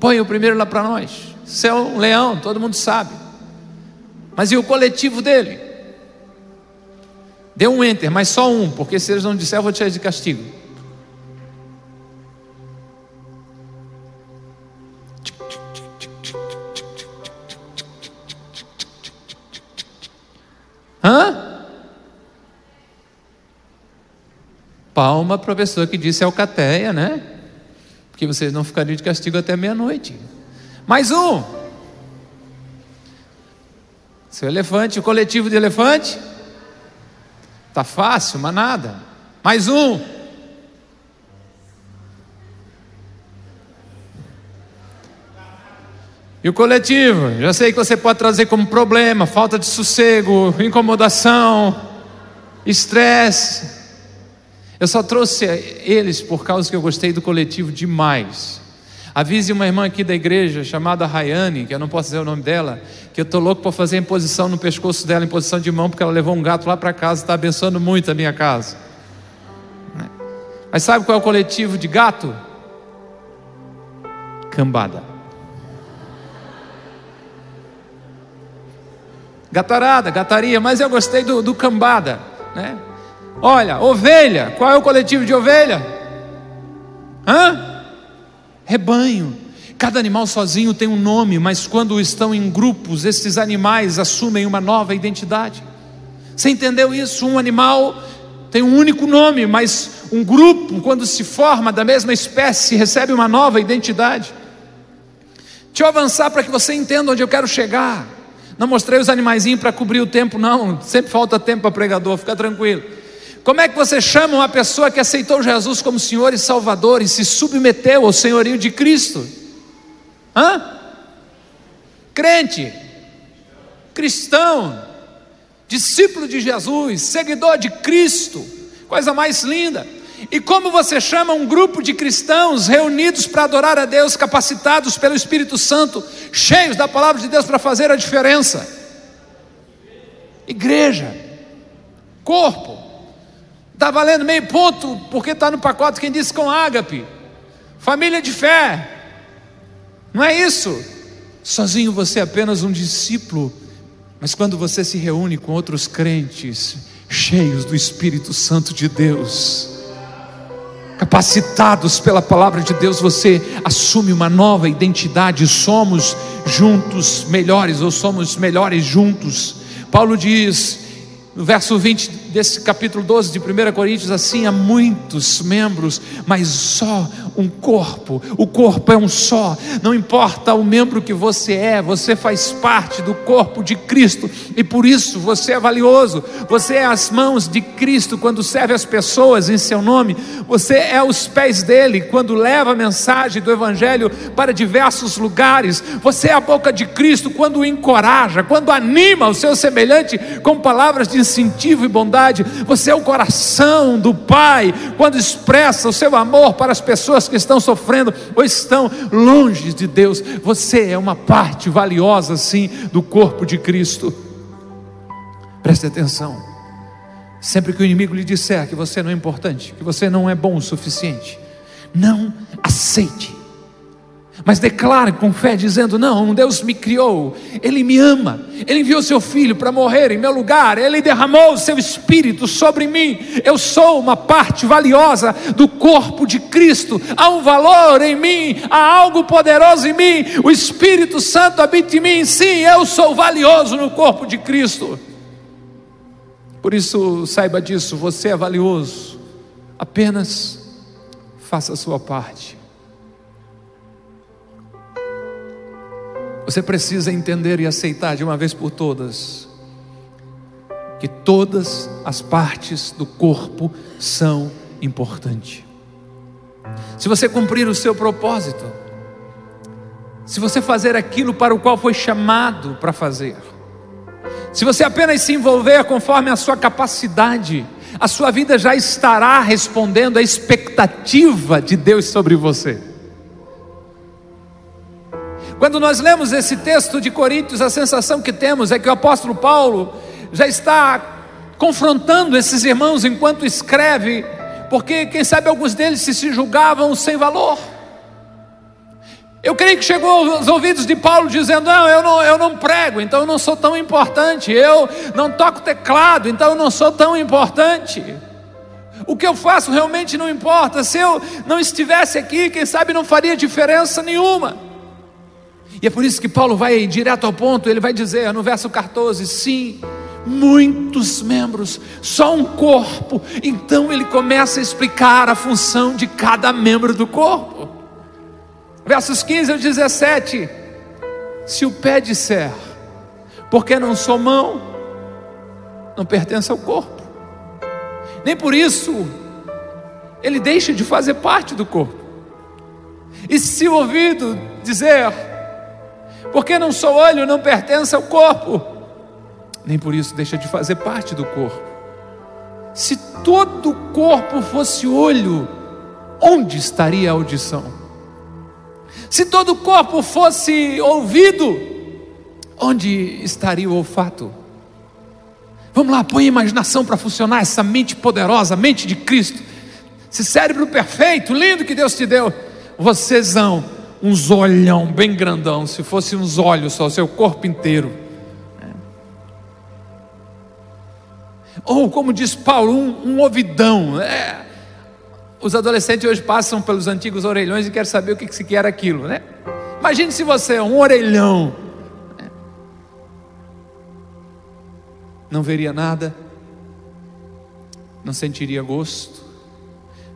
Põe 0.00 0.18
o 0.18 0.24
primeiro 0.24 0.56
lá 0.56 0.64
para 0.64 0.82
nós. 0.82 1.10
Você 1.44 1.68
é 1.68 1.74
um 1.74 1.98
leão, 1.98 2.40
todo 2.40 2.58
mundo 2.58 2.74
sabe. 2.74 3.10
Mas 4.34 4.50
e 4.50 4.56
o 4.56 4.62
coletivo 4.62 5.20
dele? 5.20 5.65
Dê 7.56 7.66
um 7.66 7.82
enter, 7.82 8.10
mas 8.10 8.28
só 8.28 8.52
um, 8.52 8.70
porque 8.70 9.00
se 9.00 9.10
eles 9.10 9.24
não 9.24 9.34
disser, 9.34 9.58
eu 9.58 9.62
vou 9.62 9.72
tirar 9.72 9.88
de 9.88 9.98
castigo. 9.98 10.44
Hã? 21.02 21.62
Palma 24.92 25.38
para 25.38 25.54
que 25.86 25.96
disse 25.96 26.22
Alcateia, 26.22 26.92
né? 26.92 27.22
Porque 28.10 28.26
vocês 28.26 28.52
não 28.52 28.64
ficariam 28.64 28.96
de 28.96 29.02
castigo 29.02 29.38
até 29.38 29.56
meia-noite. 29.56 30.14
Mais 30.86 31.10
um. 31.10 31.42
Seu 34.28 34.48
elefante, 34.48 34.98
o 34.98 35.02
coletivo 35.02 35.48
de 35.48 35.56
elefante. 35.56 36.18
Tá 37.76 37.84
fácil, 37.84 38.38
mas 38.38 38.54
nada. 38.54 38.94
Mais 39.44 39.68
um. 39.68 40.00
E 46.42 46.48
o 46.48 46.54
coletivo? 46.54 47.38
Já 47.38 47.52
sei 47.52 47.72
que 47.72 47.76
você 47.76 47.94
pode 47.94 48.18
trazer 48.18 48.46
como 48.46 48.66
problema 48.66 49.26
falta 49.26 49.58
de 49.58 49.66
sossego, 49.66 50.54
incomodação, 50.58 51.78
estresse. 52.64 53.68
Eu 54.80 54.88
só 54.88 55.02
trouxe 55.02 55.44
eles 55.44 56.22
por 56.22 56.46
causa 56.46 56.70
que 56.70 56.76
eu 56.76 56.80
gostei 56.80 57.12
do 57.12 57.20
coletivo 57.20 57.70
demais. 57.70 58.58
Avise 59.16 59.50
uma 59.50 59.64
irmã 59.64 59.86
aqui 59.86 60.04
da 60.04 60.14
igreja 60.14 60.62
chamada 60.62 61.06
Rayane, 61.06 61.64
que 61.64 61.72
eu 61.72 61.78
não 61.78 61.88
posso 61.88 62.08
dizer 62.08 62.18
o 62.18 62.24
nome 62.24 62.42
dela, 62.42 62.78
que 63.14 63.20
eu 63.22 63.22
estou 63.22 63.40
louco 63.40 63.62
para 63.62 63.72
fazer 63.72 63.96
imposição 63.96 64.46
no 64.46 64.58
pescoço 64.58 65.06
dela, 65.06 65.24
imposição 65.24 65.58
de 65.58 65.72
mão, 65.72 65.88
porque 65.88 66.02
ela 66.02 66.12
levou 66.12 66.34
um 66.34 66.42
gato 66.42 66.66
lá 66.68 66.76
para 66.76 66.92
casa 66.92 67.22
e 67.22 67.24
está 67.24 67.32
abençoando 67.32 67.80
muito 67.80 68.10
a 68.10 68.14
minha 68.14 68.34
casa. 68.34 68.76
Mas 70.70 70.82
sabe 70.82 71.06
qual 71.06 71.16
é 71.16 71.18
o 71.18 71.22
coletivo 71.22 71.78
de 71.78 71.88
gato? 71.88 72.36
Cambada. 74.50 75.02
Gatarada, 79.50 80.10
gataria, 80.10 80.60
mas 80.60 80.78
eu 80.78 80.90
gostei 80.90 81.24
do, 81.24 81.40
do 81.40 81.54
cambada, 81.54 82.18
né? 82.54 82.76
Olha, 83.40 83.80
ovelha, 83.80 84.54
qual 84.58 84.72
é 84.72 84.76
o 84.76 84.82
coletivo 84.82 85.24
de 85.24 85.32
ovelha? 85.32 85.80
Hã? 87.26 87.75
Rebanho. 88.66 89.34
Cada 89.78 89.98
animal 89.98 90.26
sozinho 90.26 90.74
tem 90.74 90.88
um 90.88 91.00
nome, 91.00 91.38
mas 91.38 91.66
quando 91.66 92.00
estão 92.00 92.34
em 92.34 92.50
grupos, 92.50 93.04
esses 93.04 93.38
animais 93.38 93.98
assumem 93.98 94.44
uma 94.44 94.60
nova 94.60 94.94
identidade. 94.94 95.62
Você 96.34 96.50
entendeu 96.50 96.92
isso? 96.92 97.26
Um 97.26 97.38
animal 97.38 98.02
tem 98.50 98.62
um 98.62 98.76
único 98.76 99.06
nome, 99.06 99.46
mas 99.46 100.08
um 100.10 100.24
grupo, 100.24 100.80
quando 100.80 101.06
se 101.06 101.22
forma 101.22 101.72
da 101.72 101.84
mesma 101.84 102.12
espécie, 102.12 102.74
recebe 102.74 103.12
uma 103.12 103.28
nova 103.28 103.60
identidade. 103.60 104.34
Deixa 105.68 105.84
eu 105.84 105.86
avançar 105.86 106.30
para 106.30 106.42
que 106.42 106.50
você 106.50 106.74
entenda 106.74 107.12
onde 107.12 107.22
eu 107.22 107.28
quero 107.28 107.46
chegar. 107.46 108.06
Não 108.58 108.66
mostrei 108.66 108.98
os 108.98 109.08
animaizinhos 109.08 109.60
para 109.60 109.70
cobrir 109.70 110.00
o 110.00 110.06
tempo, 110.06 110.38
não. 110.38 110.80
Sempre 110.80 111.10
falta 111.10 111.38
tempo 111.38 111.62
para 111.62 111.70
pregador, 111.70 112.16
fica 112.16 112.34
tranquilo. 112.34 112.82
Como 113.46 113.60
é 113.60 113.68
que 113.68 113.76
você 113.76 114.00
chama 114.00 114.38
uma 114.38 114.48
pessoa 114.48 114.90
que 114.90 114.98
aceitou 114.98 115.40
Jesus 115.40 115.80
como 115.80 116.00
Senhor 116.00 116.34
e 116.34 116.38
Salvador 116.38 117.00
e 117.00 117.06
se 117.06 117.24
submeteu 117.24 118.04
ao 118.04 118.12
senhorio 118.12 118.58
de 118.58 118.72
Cristo? 118.72 119.24
Hã? 120.34 120.80
Crente, 122.12 122.72
cristão, 123.94 124.84
discípulo 125.68 126.26
de 126.26 126.40
Jesus, 126.40 127.02
seguidor 127.02 127.56
de 127.56 127.70
Cristo, 127.70 128.44
coisa 128.88 129.14
mais 129.14 129.44
linda. 129.44 129.86
E 130.28 130.40
como 130.40 130.72
você 130.72 131.00
chama 131.00 131.32
um 131.32 131.46
grupo 131.46 131.80
de 131.80 131.94
cristãos 131.94 132.66
reunidos 132.66 133.28
para 133.28 133.44
adorar 133.44 133.78
a 133.78 133.84
Deus, 133.84 134.16
capacitados 134.16 134.98
pelo 134.98 135.14
Espírito 135.14 135.56
Santo, 135.56 136.02
cheios 136.32 136.74
da 136.74 136.88
palavra 136.88 137.22
de 137.22 137.28
Deus 137.28 137.46
para 137.46 137.60
fazer 137.60 137.92
a 137.92 137.96
diferença? 137.96 138.68
Igreja, 140.48 141.16
corpo, 142.24 142.75
está 143.86 143.90
valendo 143.92 144.24
meio 144.24 144.44
ponto, 144.46 144.98
porque 145.12 145.30
está 145.30 145.48
no 145.48 145.58
pacote 145.58 146.00
quem 146.00 146.10
disse 146.10 146.34
com 146.34 146.50
ágape, 146.50 147.04
família 147.78 148.20
de 148.20 148.32
fé, 148.32 148.90
não 150.12 150.24
é 150.24 150.36
isso? 150.36 150.76
Sozinho 151.42 151.92
você 151.92 152.18
é 152.18 152.22
apenas 152.22 152.64
um 152.64 152.72
discípulo, 152.72 153.52
mas 154.20 154.34
quando 154.34 154.58
você 154.58 154.82
se 154.82 154.98
reúne 154.98 155.36
com 155.36 155.52
outros 155.52 155.86
crentes, 155.86 156.78
cheios 157.08 157.64
do 157.64 157.76
Espírito 157.76 158.32
Santo 158.32 158.74
de 158.74 158.88
Deus, 158.88 159.68
capacitados 160.98 162.00
pela 162.00 162.20
palavra 162.20 162.62
de 162.62 162.74
Deus, 162.74 163.00
você 163.00 163.40
assume 163.64 164.12
uma 164.12 164.28
nova 164.28 164.68
identidade. 164.68 165.46
Somos 165.46 166.16
juntos 166.46 167.26
melhores, 167.28 167.82
ou 167.82 167.90
somos 167.92 168.34
melhores 168.34 168.82
juntos. 168.82 169.56
Paulo 169.92 170.16
diz 170.16 170.78
no 171.36 171.44
verso 171.44 171.78
20 171.78 172.25
desse 172.36 172.60
capítulo 172.60 173.02
12 173.02 173.32
de 173.32 173.38
1 173.38 173.72
Coríntios, 173.72 174.10
assim: 174.10 174.44
há 174.44 174.52
muitos 174.52 175.40
membros, 175.40 176.02
mas 176.26 176.48
só 176.48 177.08
um 177.34 177.48
corpo. 177.48 178.20
O 178.36 178.46
corpo 178.46 178.92
é 178.92 178.96
um 178.96 179.08
só. 179.08 179.56
Não 179.82 179.94
importa 179.94 180.52
o 180.54 180.64
membro 180.64 181.00
que 181.00 181.14
você 181.14 181.54
é, 181.54 181.82
você 181.82 182.14
faz 182.14 182.52
parte 182.52 183.00
do 183.00 183.14
corpo 183.14 183.62
de 183.62 183.74
Cristo 183.74 184.28
e 184.56 184.62
por 184.62 184.84
isso 184.84 185.18
você 185.18 185.52
é 185.52 185.60
valioso. 185.60 186.22
Você 186.48 186.74
é 186.74 186.84
as 186.84 187.10
mãos 187.10 187.48
de 187.48 187.60
Cristo 187.60 188.18
quando 188.18 188.42
serve 188.42 188.74
as 188.74 188.84
pessoas 188.84 189.48
em 189.48 189.58
seu 189.58 189.80
nome. 189.80 190.16
Você 190.46 190.74
é 190.74 191.02
os 191.02 191.26
pés 191.26 191.62
dele 191.62 192.02
quando 192.02 192.34
leva 192.34 192.72
a 192.72 192.76
mensagem 192.76 193.42
do 193.42 193.50
Evangelho 193.50 194.10
para 194.34 194.52
diversos 194.52 195.16
lugares. 195.16 195.82
Você 196.02 196.28
é 196.28 196.32
a 196.32 196.40
boca 196.40 196.72
de 196.72 196.86
Cristo 196.86 197.30
quando 197.30 197.60
o 197.60 197.64
encoraja, 197.64 198.42
quando 198.42 198.70
anima 198.70 199.28
o 199.28 199.34
seu 199.34 199.56
semelhante 199.56 200.18
com 200.42 200.58
palavras 200.58 201.08
de 201.08 201.18
incentivo 201.18 201.84
e 201.84 201.88
bondade. 201.88 202.25
Você 202.66 202.90
é 202.90 202.94
o 202.94 203.02
coração 203.02 203.98
do 203.98 204.14
Pai 204.14 204.74
quando 204.96 205.18
expressa 205.18 205.88
o 205.88 205.92
seu 205.92 206.16
amor 206.16 206.54
para 206.54 206.72
as 206.72 206.80
pessoas 206.80 207.28
que 207.28 207.36
estão 207.36 207.60
sofrendo 207.60 208.12
ou 208.34 208.42
estão 208.42 208.90
longe 209.12 209.72
de 209.72 209.86
Deus. 209.86 210.22
Você 210.42 210.90
é 210.90 210.98
uma 210.98 211.14
parte 211.14 211.68
valiosa, 211.68 212.36
sim, 212.36 212.68
do 212.92 213.02
corpo 213.02 213.44
de 213.44 213.58
Cristo. 213.58 214.12
Preste 215.62 215.86
atenção. 215.86 216.36
Sempre 217.40 217.72
que 217.72 217.82
o 217.82 217.84
inimigo 217.84 218.14
lhe 218.14 218.24
disser 218.24 218.66
que 218.68 218.74
você 218.74 219.02
não 219.02 219.10
é 219.10 219.12
importante, 219.12 219.74
que 219.76 219.84
você 219.84 220.08
não 220.08 220.28
é 220.28 220.34
bom 220.34 220.56
o 220.56 220.62
suficiente, 220.62 221.38
não 221.94 222.32
aceite 222.62 223.35
mas 224.46 224.60
declare 224.60 225.10
com 225.10 225.32
fé, 225.32 225.56
dizendo: 225.56 225.98
Não, 225.98 226.32
Deus 226.32 226.62
me 226.62 226.72
criou, 226.72 227.36
Ele 227.60 227.82
me 227.82 227.98
ama, 227.98 228.46
Ele 228.64 228.78
enviou 228.78 229.02
seu 229.02 229.20
filho 229.20 229.56
para 229.56 229.72
morrer 229.72 230.12
em 230.12 230.18
meu 230.18 230.30
lugar, 230.30 230.78
Ele 230.78 231.02
derramou 231.02 231.54
o 231.54 231.58
seu 231.58 231.76
espírito 231.76 232.46
sobre 232.46 232.86
mim. 232.86 233.18
Eu 233.42 233.58
sou 233.58 233.98
uma 233.98 234.16
parte 234.16 234.64
valiosa 234.64 235.34
do 235.56 235.66
corpo 235.66 236.24
de 236.24 236.38
Cristo, 236.38 237.02
há 237.16 237.28
um 237.28 237.42
valor 237.42 238.00
em 238.00 238.14
mim, 238.14 238.62
há 238.70 238.98
algo 238.98 239.24
poderoso 239.24 239.88
em 239.88 239.92
mim, 239.92 240.24
o 240.44 240.48
Espírito 240.48 241.18
Santo 241.20 241.60
habita 241.60 241.96
em 241.96 242.00
mim. 242.00 242.24
Sim, 242.24 242.60
eu 242.60 242.86
sou 242.86 243.16
valioso 243.16 243.76
no 243.76 243.90
corpo 243.90 244.26
de 244.26 244.38
Cristo. 244.38 244.96
Por 246.62 246.72
isso, 246.72 247.26
saiba 247.26 247.60
disso, 247.60 247.96
você 247.96 248.28
é 248.28 248.36
valioso, 248.36 249.18
apenas 249.76 250.60
faça 251.36 251.72
a 251.72 251.76
sua 251.76 251.98
parte. 251.98 252.55
Você 256.46 256.62
precisa 256.62 257.12
entender 257.12 257.60
e 257.60 257.66
aceitar 257.66 258.16
de 258.16 258.24
uma 258.24 258.36
vez 258.36 258.54
por 258.54 258.70
todas 258.70 259.48
que 260.98 261.08
todas 261.08 261.90
as 262.04 262.22
partes 262.22 262.90
do 262.90 263.04
corpo 263.04 263.70
são 263.98 264.50
importantes. 264.80 265.62
Se 266.96 267.08
você 267.08 267.28
cumprir 267.28 267.68
o 267.68 267.74
seu 267.74 267.94
propósito, 267.94 268.64
se 270.24 270.40
você 270.40 270.62
fazer 270.62 270.96
aquilo 270.96 271.34
para 271.34 271.54
o 271.54 271.60
qual 271.60 271.76
foi 271.76 271.92
chamado 271.92 272.76
para 272.80 272.92
fazer, 272.92 273.36
se 274.52 274.64
você 274.64 274.84
apenas 274.84 275.20
se 275.20 275.34
envolver 275.34 275.84
conforme 275.84 276.30
a 276.30 276.36
sua 276.36 276.56
capacidade, 276.56 277.66
a 278.00 278.08
sua 278.08 278.30
vida 278.30 278.58
já 278.58 278.74
estará 278.74 279.40
respondendo 279.40 280.16
à 280.16 280.22
expectativa 280.22 281.60
de 281.60 281.76
Deus 281.76 282.06
sobre 282.06 282.34
você. 282.34 282.95
Quando 285.58 285.80
nós 285.80 286.00
lemos 286.00 286.32
esse 286.32 286.58
texto 286.58 287.00
de 287.00 287.10
Coríntios, 287.10 287.62
a 287.62 287.70
sensação 287.70 288.20
que 288.20 288.32
temos 288.32 288.70
é 288.70 288.78
que 288.78 288.88
o 288.88 288.92
apóstolo 288.92 289.34
Paulo 289.34 289.94
já 290.30 290.46
está 290.46 291.00
confrontando 291.56 292.36
esses 292.36 292.62
irmãos 292.64 293.04
enquanto 293.04 293.46
escreve 293.46 294.24
Porque, 294.68 295.06
quem 295.06 295.24
sabe, 295.24 295.48
alguns 295.48 295.74
deles 295.74 296.00
se, 296.00 296.32
julgavam 296.32 296.94
sem 296.94 297.16
valor. 297.16 297.58
Eu 299.42 299.54
creio 299.54 299.78
que 299.78 299.84
chegou 299.84 300.34
aos 300.34 300.48
ouvidos 300.48 300.84
de 300.84 300.96
Paulo 300.96 301.30
dizendo: 301.30 301.66
Não, 301.66 301.88
eu 301.88 302.02
não, 302.02 302.22
eu 302.22 302.36
não 302.36 302.56
prego, 302.56 303.00
então 303.00 303.20
eu 303.20 303.26
não 303.26 303.38
sou 303.38 303.56
tão 303.56 303.76
importante. 303.76 304.50
Eu 304.50 304.88
não 305.14 305.30
toco 305.30 305.60
teclado, 305.60 306.28
então 306.28 306.50
eu 306.50 306.56
não 306.56 306.68
sou 306.68 306.90
tão 306.90 307.16
importante. 307.16 308.02
O 309.06 309.16
que 309.16 309.26
eu 309.26 309.36
faço 309.36 309.70
realmente 309.70 310.18
não 310.18 310.28
importa. 310.28 310.82
Se 310.82 310.98
eu 310.98 311.22
não 311.46 311.60
estivesse 311.60 312.18
aqui, 312.18 312.50
quem 312.50 312.66
sabe 312.66 312.92
não 312.92 313.04
faria 313.04 313.36
diferença 313.36 314.02
nenhuma. 314.02 314.65
E 315.80 315.86
é 315.86 315.90
por 315.90 316.04
isso 316.04 316.20
que 316.20 316.28
Paulo 316.28 316.56
vai 316.56 316.86
direto 316.86 317.24
ao 317.24 317.32
ponto, 317.32 317.68
ele 317.68 317.80
vai 317.80 317.92
dizer 317.92 318.32
no 318.32 318.42
verso 318.42 318.68
14: 318.70 319.26
sim, 319.26 319.80
muitos 320.24 321.22
membros, 321.22 321.80
só 322.00 322.34
um 322.34 322.44
corpo. 322.44 323.20
Então 323.42 323.92
ele 323.92 324.04
começa 324.04 324.60
a 324.60 324.62
explicar 324.62 325.28
a 325.28 325.34
função 325.34 325.94
de 325.94 326.06
cada 326.06 326.52
membro 326.52 326.94
do 326.94 327.06
corpo 327.06 327.76
versos 328.86 329.22
15 329.24 329.52
ao 329.52 329.58
17: 329.58 330.48
Se 331.44 331.66
o 331.66 331.72
pé 331.72 332.00
disser, 332.00 332.52
porque 333.50 333.78
não 333.78 333.96
sou 333.96 334.16
mão, 334.16 334.62
não 335.96 336.06
pertence 336.06 336.50
ao 336.50 336.56
corpo, 336.56 337.02
nem 338.24 338.36
por 338.36 338.54
isso 338.54 339.06
ele 340.22 340.38
deixa 340.38 340.72
de 340.72 340.84
fazer 340.84 341.14
parte 341.14 341.54
do 341.54 341.66
corpo. 341.66 342.06
E 343.28 343.38
se 343.38 343.66
o 343.68 343.74
ouvido 343.74 344.38
dizer, 344.62 345.12
porque 346.32 346.58
não 346.58 346.72
sou 346.72 346.94
olho, 346.94 347.26
não 347.26 347.38
pertence 347.38 347.94
ao 347.94 348.02
corpo, 348.02 348.60
nem 349.64 349.78
por 349.78 349.94
isso 349.94 350.14
deixa 350.14 350.38
de 350.38 350.46
fazer 350.48 350.76
parte 350.76 351.14
do 351.14 351.24
corpo. 351.24 351.62
Se 352.72 352.96
todo 353.24 353.70
o 353.70 353.74
corpo 353.92 354.40
fosse 354.42 354.86
olho, 354.86 355.48
onde 356.20 356.58
estaria 356.58 357.10
a 357.10 357.12
audição? 357.12 357.64
Se 359.10 359.26
todo 359.26 359.52
o 359.52 359.56
corpo 359.56 360.02
fosse 360.02 360.80
ouvido, 360.80 361.58
onde 362.58 363.22
estaria 363.22 363.68
o 363.68 363.74
olfato? 363.74 364.32
Vamos 365.74 365.92
lá, 365.92 366.02
põe 366.04 366.24
a 366.24 366.28
imaginação 366.28 366.84
para 366.84 366.96
funcionar, 366.96 367.42
essa 367.42 367.62
mente 367.62 367.96
poderosa, 367.96 368.56
mente 368.56 368.86
de 368.86 368.96
Cristo, 368.96 369.42
esse 370.10 370.24
cérebro 370.24 370.66
perfeito, 370.66 371.34
lindo 371.34 371.64
que 371.64 371.74
Deus 371.74 371.94
te 371.94 372.06
deu. 372.06 372.32
Vocês 372.78 373.28
são 373.28 373.64
uns 374.02 374.30
olhão 374.30 374.86
bem 374.86 375.14
grandão, 375.14 375.66
se 375.66 375.82
fosse 375.82 376.14
uns 376.14 376.38
olhos 376.38 376.72
só, 376.72 376.88
seu 376.88 377.08
corpo 377.08 377.46
inteiro. 377.46 377.92
Ou 381.64 381.90
como 381.90 382.12
diz 382.12 382.34
Paulo, 382.34 382.72
um, 382.72 383.14
um 383.14 383.20
ouvidão. 383.20 384.00
É, 384.00 384.46
os 385.40 385.54
adolescentes 385.54 386.08
hoje 386.08 386.22
passam 386.22 386.62
pelos 386.62 386.86
antigos 386.86 387.24
orelhões 387.24 387.66
e 387.66 387.70
querem 387.70 387.88
saber 387.88 388.12
o 388.12 388.16
que, 388.16 388.32
se 388.32 388.44
quer 388.44 388.64
aquilo, 388.64 389.08
né? 389.08 389.22
Imagine 389.80 390.12
se 390.12 390.22
você 390.22 390.54
é 390.54 390.62
um 390.62 390.78
orelhão. 390.78 391.54
Né? 392.18 392.30
Não 395.30 395.42
veria 395.42 395.72
nada, 395.72 396.14
não 398.04 398.12
sentiria 398.12 398.62
gosto, 398.62 399.24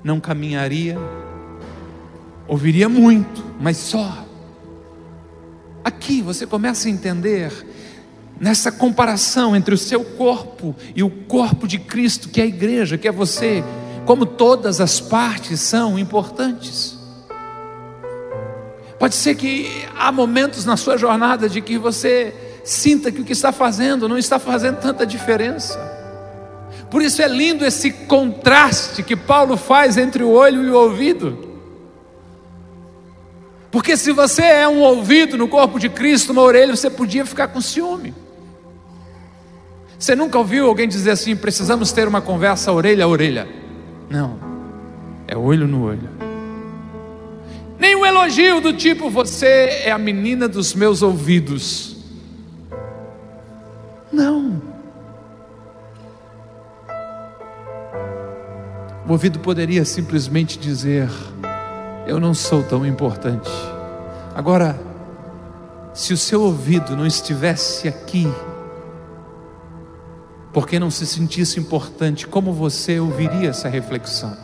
não 0.02 0.20
caminharia, 0.20 0.98
ouviria 2.50 2.88
muito, 2.88 3.44
mas 3.60 3.76
só. 3.76 4.26
Aqui 5.84 6.20
você 6.20 6.44
começa 6.44 6.88
a 6.88 6.90
entender 6.90 7.52
nessa 8.40 8.72
comparação 8.72 9.54
entre 9.54 9.72
o 9.72 9.78
seu 9.78 10.02
corpo 10.04 10.74
e 10.96 11.02
o 11.04 11.08
corpo 11.08 11.68
de 11.68 11.78
Cristo, 11.78 12.28
que 12.28 12.40
é 12.40 12.44
a 12.44 12.48
igreja, 12.48 12.98
que 12.98 13.06
é 13.06 13.12
você 13.12 13.62
como 14.04 14.26
todas 14.26 14.80
as 14.80 14.98
partes 15.00 15.60
são 15.60 15.96
importantes. 15.96 16.98
Pode 18.98 19.14
ser 19.14 19.36
que 19.36 19.70
há 19.96 20.10
momentos 20.10 20.64
na 20.64 20.76
sua 20.76 20.96
jornada 20.96 21.48
de 21.48 21.60
que 21.60 21.78
você 21.78 22.34
sinta 22.64 23.12
que 23.12 23.20
o 23.20 23.24
que 23.24 23.32
está 23.32 23.52
fazendo 23.52 24.08
não 24.08 24.18
está 24.18 24.40
fazendo 24.40 24.78
tanta 24.78 25.06
diferença. 25.06 25.78
Por 26.90 27.00
isso 27.00 27.22
é 27.22 27.28
lindo 27.28 27.64
esse 27.64 27.92
contraste 27.92 29.04
que 29.04 29.14
Paulo 29.14 29.56
faz 29.56 29.96
entre 29.96 30.24
o 30.24 30.30
olho 30.30 30.64
e 30.64 30.70
o 30.70 30.74
ouvido. 30.76 31.49
Porque 33.70 33.96
se 33.96 34.12
você 34.12 34.42
é 34.42 34.68
um 34.68 34.80
ouvido 34.80 35.38
no 35.38 35.46
corpo 35.46 35.78
de 35.78 35.88
Cristo, 35.88 36.32
uma 36.32 36.42
orelha, 36.42 36.74
você 36.74 36.90
podia 36.90 37.24
ficar 37.24 37.48
com 37.48 37.60
ciúme. 37.60 38.12
Você 39.98 40.16
nunca 40.16 40.38
ouviu 40.38 40.66
alguém 40.66 40.88
dizer 40.88 41.10
assim: 41.10 41.36
precisamos 41.36 41.92
ter 41.92 42.08
uma 42.08 42.20
conversa 42.20 42.72
orelha 42.72 43.04
a 43.04 43.08
orelha? 43.08 43.46
Não. 44.08 44.38
É 45.28 45.36
olho 45.36 45.68
no 45.68 45.84
olho. 45.84 46.08
Nem 47.78 47.94
um 47.94 48.04
elogio 48.04 48.60
do 48.60 48.72
tipo 48.72 49.08
você 49.08 49.82
é 49.84 49.92
a 49.92 49.98
menina 49.98 50.48
dos 50.48 50.74
meus 50.74 51.02
ouvidos. 51.02 51.96
Não. 54.12 54.60
O 59.06 59.12
ouvido 59.12 59.38
poderia 59.38 59.84
simplesmente 59.84 60.58
dizer: 60.58 61.08
Eu 62.10 62.18
não 62.18 62.34
sou 62.34 62.64
tão 62.64 62.84
importante. 62.84 63.48
Agora, 64.34 64.76
se 65.94 66.12
o 66.12 66.16
seu 66.16 66.42
ouvido 66.42 66.96
não 66.96 67.06
estivesse 67.06 67.86
aqui, 67.86 68.26
porque 70.52 70.80
não 70.80 70.90
se 70.90 71.06
sentisse 71.06 71.60
importante, 71.60 72.26
como 72.26 72.52
você 72.52 72.98
ouviria 72.98 73.50
essa 73.50 73.68
reflexão? 73.68 74.36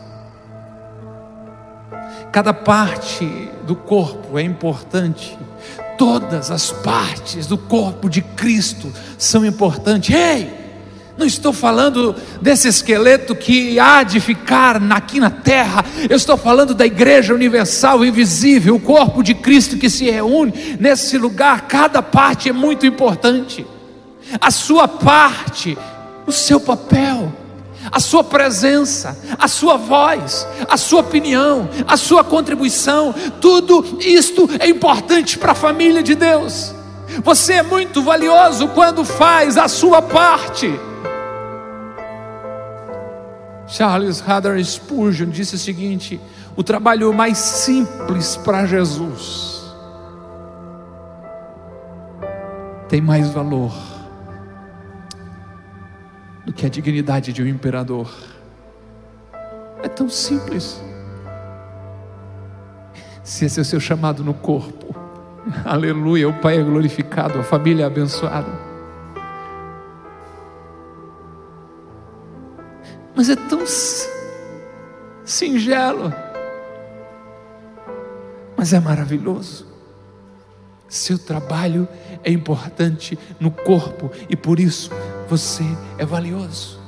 Cada 2.31 2.53
parte 2.53 3.51
do 3.65 3.75
corpo 3.75 4.39
é 4.39 4.43
importante, 4.43 5.37
todas 5.97 6.49
as 6.49 6.71
partes 6.71 7.47
do 7.47 7.57
corpo 7.57 8.09
de 8.09 8.21
Cristo 8.21 8.89
são 9.17 9.45
importantes. 9.45 10.15
Ei! 10.15 10.66
Não 11.17 11.25
estou 11.25 11.51
falando 11.51 12.15
desse 12.41 12.67
esqueleto 12.67 13.35
que 13.35 13.79
há 13.79 14.03
de 14.03 14.19
ficar 14.19 14.81
aqui 14.91 15.19
na 15.19 15.31
terra, 15.31 15.83
eu 16.09 16.15
estou 16.15 16.37
falando 16.37 16.75
da 16.75 16.85
igreja 16.85 17.33
universal, 17.33 18.05
invisível, 18.05 18.75
o 18.75 18.79
corpo 18.79 19.23
de 19.23 19.33
Cristo 19.33 19.77
que 19.77 19.89
se 19.89 20.09
reúne 20.09 20.77
nesse 20.79 21.17
lugar, 21.17 21.61
cada 21.67 22.03
parte 22.03 22.49
é 22.49 22.53
muito 22.53 22.85
importante. 22.85 23.65
A 24.39 24.51
sua 24.51 24.87
parte 24.87 25.77
o 26.27 26.31
seu 26.31 26.59
papel, 26.59 27.31
a 27.89 28.01
sua 28.01 28.21
presença, 28.21 29.17
a 29.39 29.47
sua 29.47 29.77
voz, 29.77 30.45
a 30.69 30.75
sua 30.75 30.99
opinião, 30.99 31.69
a 31.87 31.95
sua 31.95 32.21
contribuição, 32.21 33.15
tudo 33.39 33.97
isto 34.01 34.47
é 34.59 34.67
importante 34.67 35.37
para 35.37 35.53
a 35.53 35.55
família 35.55 36.03
de 36.03 36.13
Deus. 36.13 36.75
Você 37.23 37.53
é 37.53 37.63
muito 37.63 38.03
valioso 38.03 38.67
quando 38.69 39.05
faz 39.05 39.57
a 39.57 39.69
sua 39.69 40.01
parte. 40.01 40.77
Charles 43.67 44.23
Haddon 44.25 44.63
Spurgeon 44.63 45.29
disse 45.29 45.55
o 45.55 45.59
seguinte: 45.59 46.19
o 46.55 46.63
trabalho 46.63 47.13
mais 47.13 47.37
simples 47.37 48.37
para 48.37 48.65
Jesus 48.65 49.57
tem 52.87 53.01
mais 53.01 53.29
valor 53.29 53.73
do 56.45 56.53
que 56.53 56.65
a 56.65 56.69
dignidade 56.69 57.33
de 57.33 57.43
um 57.43 57.47
imperador. 57.47 58.09
É 59.83 59.89
tão 59.89 60.09
simples. 60.09 60.81
Se 63.21 63.43
esse 63.43 63.59
é 63.59 63.61
o 63.61 63.65
seu 63.65 63.79
chamado 63.81 64.23
no 64.23 64.33
corpo, 64.33 64.95
aleluia, 65.65 66.29
o 66.29 66.33
Pai 66.39 66.57
é 66.57 66.63
glorificado, 66.63 67.37
a 67.37 67.43
família 67.43 67.83
é 67.83 67.87
abençoada. 67.87 68.66
Mas 73.17 73.29
é 73.29 73.35
tão 73.35 73.65
singelo, 75.25 76.13
mas 78.55 78.73
é 78.73 78.79
maravilhoso. 78.79 79.65
Seu 80.87 81.17
trabalho 81.17 81.87
é 82.23 82.31
importante 82.31 83.17
no 83.39 83.49
corpo 83.49 84.11
e 84.29 84.35
por 84.35 84.59
isso 84.59 84.91
você 85.27 85.63
é 85.97 86.05
valioso. 86.05 86.79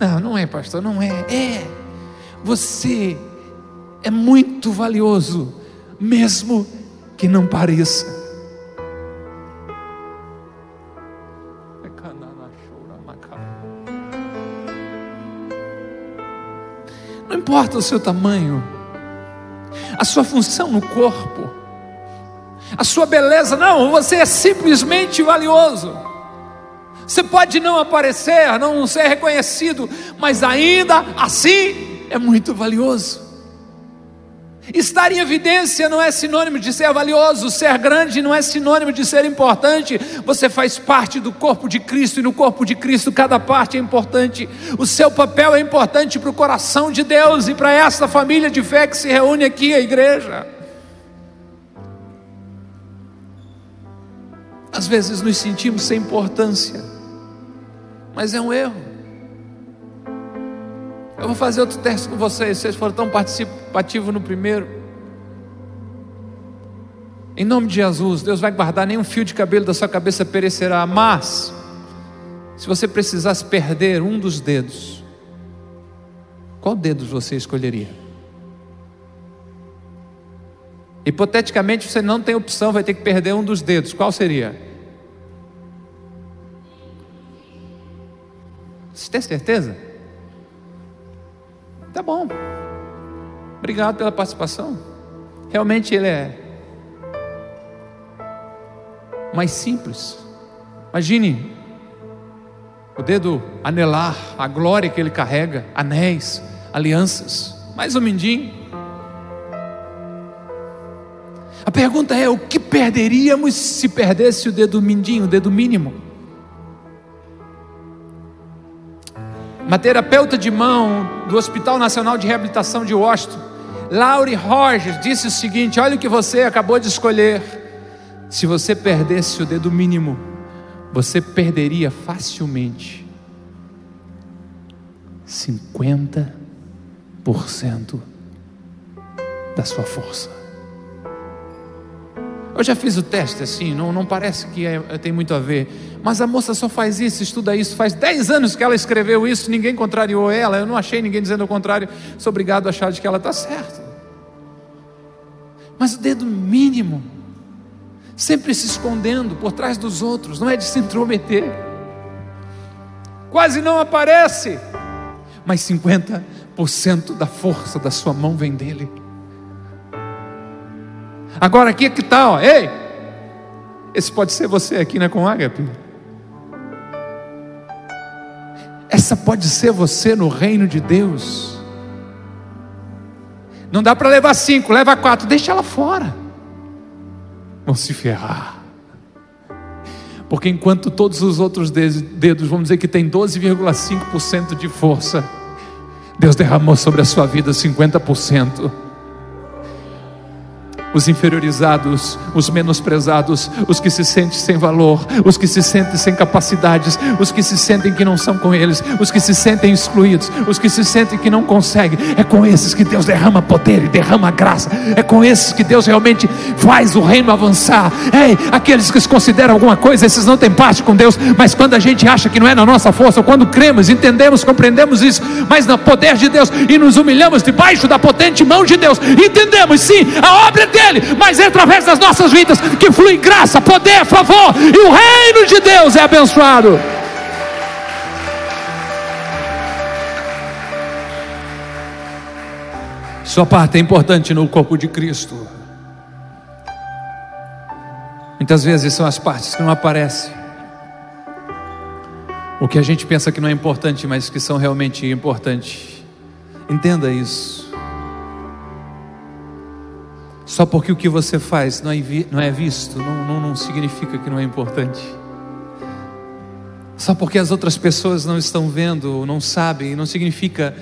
Não, 0.00 0.18
não 0.18 0.36
é, 0.36 0.46
pastor, 0.46 0.82
não 0.82 1.00
é. 1.00 1.26
É. 1.32 1.64
Você 2.42 3.16
é 4.02 4.10
muito 4.10 4.72
valioso, 4.72 5.54
mesmo 6.00 6.66
que 7.16 7.28
não 7.28 7.46
pareça. 7.46 8.21
Importa 17.52 17.78
o 17.78 17.82
seu 17.82 18.00
tamanho, 18.00 18.62
a 19.98 20.04
sua 20.04 20.24
função 20.24 20.70
no 20.70 20.80
corpo 20.80 21.62
a 22.76 22.84
sua 22.84 23.06
beleza, 23.06 23.56
não, 23.56 23.90
você 23.90 24.16
é 24.16 24.24
simplesmente 24.26 25.22
valioso. 25.22 25.94
Você 27.06 27.22
pode 27.22 27.60
não 27.60 27.78
aparecer, 27.78 28.58
não 28.58 28.86
ser 28.86 29.08
reconhecido, 29.08 29.88
mas 30.18 30.42
ainda 30.42 31.04
assim 31.16 32.06
é 32.08 32.18
muito 32.18 32.54
valioso. 32.54 33.20
Estar 34.72 35.12
em 35.12 35.18
evidência 35.18 35.88
não 35.88 36.00
é 36.00 36.10
sinônimo 36.10 36.58
de 36.58 36.72
ser 36.72 36.90
valioso, 36.92 37.50
ser 37.50 37.76
grande 37.76 38.22
não 38.22 38.34
é 38.34 38.40
sinônimo 38.40 38.90
de 38.90 39.04
ser 39.04 39.24
importante. 39.24 39.98
Você 40.24 40.48
faz 40.48 40.78
parte 40.78 41.20
do 41.20 41.30
corpo 41.30 41.68
de 41.68 41.78
Cristo 41.78 42.20
e 42.20 42.22
no 42.22 42.32
corpo 42.32 42.64
de 42.64 42.74
Cristo 42.74 43.12
cada 43.12 43.38
parte 43.38 43.76
é 43.76 43.80
importante. 43.80 44.48
O 44.78 44.86
seu 44.86 45.10
papel 45.10 45.54
é 45.54 45.60
importante 45.60 46.18
para 46.18 46.30
o 46.30 46.34
coração 46.34 46.90
de 46.90 47.02
Deus 47.02 47.48
e 47.48 47.54
para 47.54 47.70
esta 47.70 48.08
família 48.08 48.50
de 48.50 48.62
fé 48.62 48.86
que 48.86 48.96
se 48.96 49.08
reúne 49.08 49.44
aqui, 49.44 49.74
a 49.74 49.80
igreja. 49.80 50.46
Às 54.72 54.86
vezes 54.86 55.20
nos 55.20 55.36
sentimos 55.36 55.82
sem 55.82 55.98
importância, 55.98 56.82
mas 58.14 58.32
é 58.32 58.40
um 58.40 58.50
erro. 58.50 58.91
Eu 61.22 61.28
vou 61.28 61.36
fazer 61.36 61.60
outro 61.60 61.78
teste 61.78 62.08
com 62.08 62.16
vocês. 62.16 62.58
Vocês 62.58 62.74
foram 62.74 62.92
tão 62.92 63.08
participativos 63.08 64.12
no 64.12 64.20
primeiro. 64.20 64.66
Em 67.36 67.44
nome 67.44 67.68
de 67.68 67.76
Jesus, 67.76 68.22
Deus 68.22 68.40
vai 68.40 68.50
guardar 68.50 68.88
nenhum 68.88 69.04
fio 69.04 69.24
de 69.24 69.32
cabelo 69.32 69.64
da 69.64 69.72
sua 69.72 69.88
cabeça 69.88 70.24
perecerá. 70.24 70.84
Mas, 70.84 71.54
se 72.56 72.66
você 72.66 72.88
precisasse 72.88 73.44
perder 73.44 74.02
um 74.02 74.18
dos 74.18 74.40
dedos, 74.40 75.04
qual 76.60 76.74
dedo 76.74 77.06
você 77.06 77.36
escolheria? 77.36 77.88
Hipoteticamente, 81.06 81.88
você 81.88 82.02
não 82.02 82.20
tem 82.20 82.34
opção, 82.34 82.72
vai 82.72 82.82
ter 82.82 82.94
que 82.94 83.02
perder 83.02 83.32
um 83.32 83.44
dos 83.44 83.62
dedos. 83.62 83.92
Qual 83.92 84.10
seria? 84.10 84.60
Você 88.92 89.08
tem 89.08 89.20
certeza? 89.20 89.91
Tá 91.92 92.02
bom. 92.02 92.26
Obrigado 93.58 93.96
pela 93.96 94.10
participação. 94.10 94.78
Realmente 95.50 95.94
ele 95.94 96.06
é 96.06 96.38
mais 99.34 99.50
simples. 99.50 100.18
Imagine 100.90 101.52
o 102.98 103.02
dedo 103.02 103.42
anelar 103.62 104.16
a 104.38 104.48
glória 104.48 104.88
que 104.88 105.00
ele 105.00 105.10
carrega, 105.10 105.66
anéis, 105.74 106.42
alianças, 106.72 107.54
mais 107.76 107.94
um 107.94 108.00
mindinho. 108.00 108.52
A 111.64 111.70
pergunta 111.70 112.14
é: 112.14 112.28
o 112.28 112.38
que 112.38 112.58
perderíamos 112.58 113.54
se 113.54 113.88
perdesse 113.88 114.48
o 114.48 114.52
dedo 114.52 114.80
mindinho, 114.80 115.24
o 115.24 115.28
dedo 115.28 115.50
mínimo? 115.50 116.11
Uma 119.66 119.78
terapeuta 119.78 120.36
de 120.36 120.50
mão 120.50 121.26
do 121.28 121.36
Hospital 121.36 121.78
Nacional 121.78 122.18
de 122.18 122.26
Reabilitação 122.26 122.84
de 122.84 122.94
Washington, 122.94 123.38
Laurie 123.90 124.34
Rogers, 124.34 125.00
disse 125.00 125.26
o 125.26 125.30
seguinte: 125.30 125.78
Olha 125.78 125.96
o 125.96 125.98
que 125.98 126.08
você 126.08 126.42
acabou 126.42 126.78
de 126.78 126.88
escolher. 126.88 127.60
Se 128.30 128.46
você 128.46 128.74
perdesse 128.74 129.42
o 129.42 129.46
dedo 129.46 129.70
mínimo, 129.70 130.18
você 130.92 131.20
perderia 131.20 131.90
facilmente 131.90 133.06
50% 135.26 138.00
da 139.56 139.64
sua 139.64 139.84
força. 139.84 140.41
Eu 142.62 142.64
já 142.64 142.76
fiz 142.76 142.96
o 142.96 143.02
teste 143.02 143.42
assim, 143.42 143.74
não, 143.74 143.92
não 143.92 144.06
parece 144.06 144.46
que 144.46 144.64
é, 144.64 144.78
tem 144.96 145.10
muito 145.10 145.34
a 145.34 145.40
ver. 145.40 145.98
Mas 146.00 146.20
a 146.20 146.28
moça 146.28 146.54
só 146.54 146.68
faz 146.68 147.00
isso, 147.00 147.20
estuda 147.20 147.56
isso. 147.56 147.74
Faz 147.74 147.92
10 147.92 148.30
anos 148.30 148.54
que 148.54 148.62
ela 148.62 148.72
escreveu 148.72 149.26
isso, 149.26 149.50
ninguém 149.50 149.74
contrariou 149.74 150.30
ela. 150.30 150.58
Eu 150.58 150.64
não 150.64 150.76
achei 150.76 151.02
ninguém 151.02 151.20
dizendo 151.20 151.42
o 151.42 151.48
contrário. 151.48 151.88
Sou 152.16 152.30
obrigado 152.30 152.68
a 152.68 152.70
achar 152.70 152.92
de 152.92 153.00
que 153.00 153.06
ela 153.08 153.16
está 153.16 153.32
certa. 153.32 153.82
Mas 155.76 155.94
o 155.94 155.98
dedo 155.98 156.24
mínimo, 156.24 157.02
sempre 158.16 158.54
se 158.54 158.66
escondendo 158.66 159.34
por 159.34 159.50
trás 159.50 159.76
dos 159.76 160.00
outros, 160.00 160.38
não 160.38 160.48
é 160.48 160.56
de 160.56 160.62
se 160.62 160.78
intrometer. 160.78 161.50
Quase 163.28 163.60
não 163.60 163.80
aparece, 163.80 164.56
mas 165.44 165.62
50% 165.62 167.16
da 167.16 167.26
força 167.26 167.80
da 167.80 167.90
sua 167.90 168.12
mão 168.12 168.36
vem 168.36 168.54
dele. 168.54 169.01
Agora 171.42 171.70
aqui 171.70 171.86
é 171.86 171.90
que 171.90 172.04
tal? 172.04 172.36
Tá, 172.36 172.44
ei, 172.44 172.70
esse 173.92 174.12
pode 174.12 174.30
ser 174.30 174.46
você 174.46 174.76
aqui, 174.76 174.96
né, 174.96 175.08
com 175.08 175.26
ágape. 175.26 175.68
Essa 178.88 179.16
pode 179.16 179.48
ser 179.48 179.72
você 179.72 180.14
no 180.14 180.28
reino 180.28 180.68
de 180.68 180.78
Deus. 180.78 181.58
Não 183.72 183.82
dá 183.82 183.96
para 183.96 184.08
levar 184.08 184.34
cinco, 184.34 184.72
leva 184.72 184.94
quatro, 184.94 185.26
deixa 185.26 185.50
ela 185.50 185.64
fora. 185.64 186.14
Vão 187.66 187.74
se 187.74 187.92
ferrar. 187.92 188.58
Porque 190.28 190.48
enquanto 190.48 190.92
todos 190.92 191.22
os 191.22 191.40
outros 191.40 191.72
dedos, 191.72 192.46
vamos 192.46 192.66
dizer 192.66 192.76
que 192.76 192.86
tem 192.86 193.10
12,5% 193.10 194.54
de 194.54 194.68
força, 194.68 195.28
Deus 196.20 196.36
derramou 196.36 196.76
sobre 196.76 197.00
a 197.00 197.04
sua 197.04 197.26
vida 197.26 197.50
50% 197.50 198.81
os 200.94 201.08
inferiorizados, 201.08 202.18
os 202.34 202.50
menosprezados, 202.50 203.50
os 203.66 203.80
que 203.80 203.90
se 203.90 204.04
sentem 204.04 204.38
sem 204.38 204.56
valor, 204.56 205.06
os 205.24 205.36
que 205.36 205.46
se 205.46 205.62
sentem 205.62 205.96
sem 205.96 206.14
capacidades, 206.14 206.98
os 207.18 207.32
que 207.32 207.42
se 207.42 207.56
sentem 207.56 207.92
que 207.92 208.04
não 208.04 208.16
são 208.16 208.36
com 208.36 208.54
eles, 208.54 208.82
os 209.00 209.10
que 209.10 209.20
se 209.20 209.34
sentem 209.34 209.72
excluídos, 209.72 210.30
os 210.46 210.58
que 210.58 210.68
se 210.68 210.84
sentem 210.84 211.18
que 211.18 211.30
não 211.30 211.42
conseguem. 211.42 211.98
É 212.16 212.24
com 212.24 212.44
esses 212.44 212.74
que 212.74 212.84
Deus 212.84 213.04
derrama 213.04 213.40
poder 213.40 213.84
e 213.84 213.88
derrama 213.88 214.30
graça. 214.30 214.70
É 214.96 215.02
com 215.02 215.24
esses 215.24 215.52
que 215.52 215.64
Deus 215.64 215.86
realmente 215.86 216.28
faz 216.56 216.94
o 216.94 217.00
reino 217.00 217.30
avançar. 217.30 217.92
Ei, 218.12 218.38
aqueles 218.50 218.90
que 218.90 219.00
se 219.00 219.08
consideram 219.08 219.54
alguma 219.54 219.76
coisa, 219.76 220.04
esses 220.06 220.26
não 220.26 220.36
têm 220.36 220.50
parte 220.50 220.82
com 220.82 220.94
Deus, 220.94 221.18
mas 221.36 221.54
quando 221.54 221.74
a 221.74 221.78
gente 221.78 222.06
acha 222.06 222.28
que 222.28 222.38
não 222.38 222.48
é 222.48 222.54
na 222.54 222.66
nossa 222.66 222.92
força, 222.92 223.22
quando 223.22 223.46
cremos, 223.46 223.88
entendemos, 223.88 224.44
compreendemos 224.44 225.02
isso, 225.02 225.22
mas 225.48 225.66
no 225.66 225.78
poder 225.78 226.16
de 226.16 226.28
Deus 226.28 226.52
e 226.68 226.76
nos 226.76 226.96
humilhamos 226.96 227.42
debaixo 227.42 227.88
da 227.88 227.98
potente 227.98 228.44
mão 228.44 228.64
de 228.64 228.76
Deus, 228.76 229.00
entendemos 229.02 229.80
sim, 229.80 230.06
a 230.20 230.48
obra 230.48 230.64
é 230.64 230.66
dele 230.66 230.81
dele, 230.82 231.14
mas 231.18 231.38
é 231.38 231.46
através 231.46 231.84
das 231.84 231.98
nossas 231.98 232.32
vidas 232.32 232.60
que 232.60 232.90
flui 232.90 233.16
graça, 233.16 233.60
poder, 233.60 234.04
favor, 234.04 234.54
e 234.56 234.78
o 234.78 234.90
reino 234.90 235.46
de 235.46 235.60
Deus 235.60 235.96
é 235.96 236.02
abençoado. 236.02 236.78
Sua 243.24 243.46
parte 243.46 243.78
é 243.78 243.80
importante 243.80 244.34
no 244.34 244.46
corpo 244.46 244.76
de 244.76 244.88
Cristo. 244.88 245.46
Muitas 248.38 248.64
vezes 248.64 248.92
são 248.92 249.06
as 249.06 249.18
partes 249.18 249.54
que 249.54 249.62
não 249.62 249.70
aparecem. 249.70 250.34
O 252.60 252.68
que 252.68 252.78
a 252.78 252.82
gente 252.82 253.06
pensa 253.06 253.32
que 253.32 253.40
não 253.40 253.48
é 253.48 253.52
importante, 253.52 254.06
mas 254.06 254.28
que 254.28 254.38
são 254.38 254.56
realmente 254.56 255.06
importantes. 255.06 256.04
Entenda 256.68 257.10
isso. 257.10 257.71
Só 260.44 260.66
porque 260.66 260.90
o 260.90 260.96
que 260.96 261.08
você 261.08 261.38
faz 261.38 261.80
não 261.82 261.90
é, 261.90 262.02
não 262.30 262.40
é 262.40 262.50
visto, 262.50 262.98
não, 262.98 263.26
não, 263.26 263.40
não 263.40 263.56
significa 263.56 264.18
que 264.18 264.28
não 264.28 264.38
é 264.38 264.42
importante. 264.42 265.00
Só 266.96 267.14
porque 267.14 267.38
as 267.38 267.50
outras 267.50 267.76
pessoas 267.76 268.24
não 268.24 268.38
estão 268.38 268.68
vendo, 268.68 269.24
não 269.26 269.40
sabem, 269.40 269.96
não 269.96 270.06
significa 270.06 270.74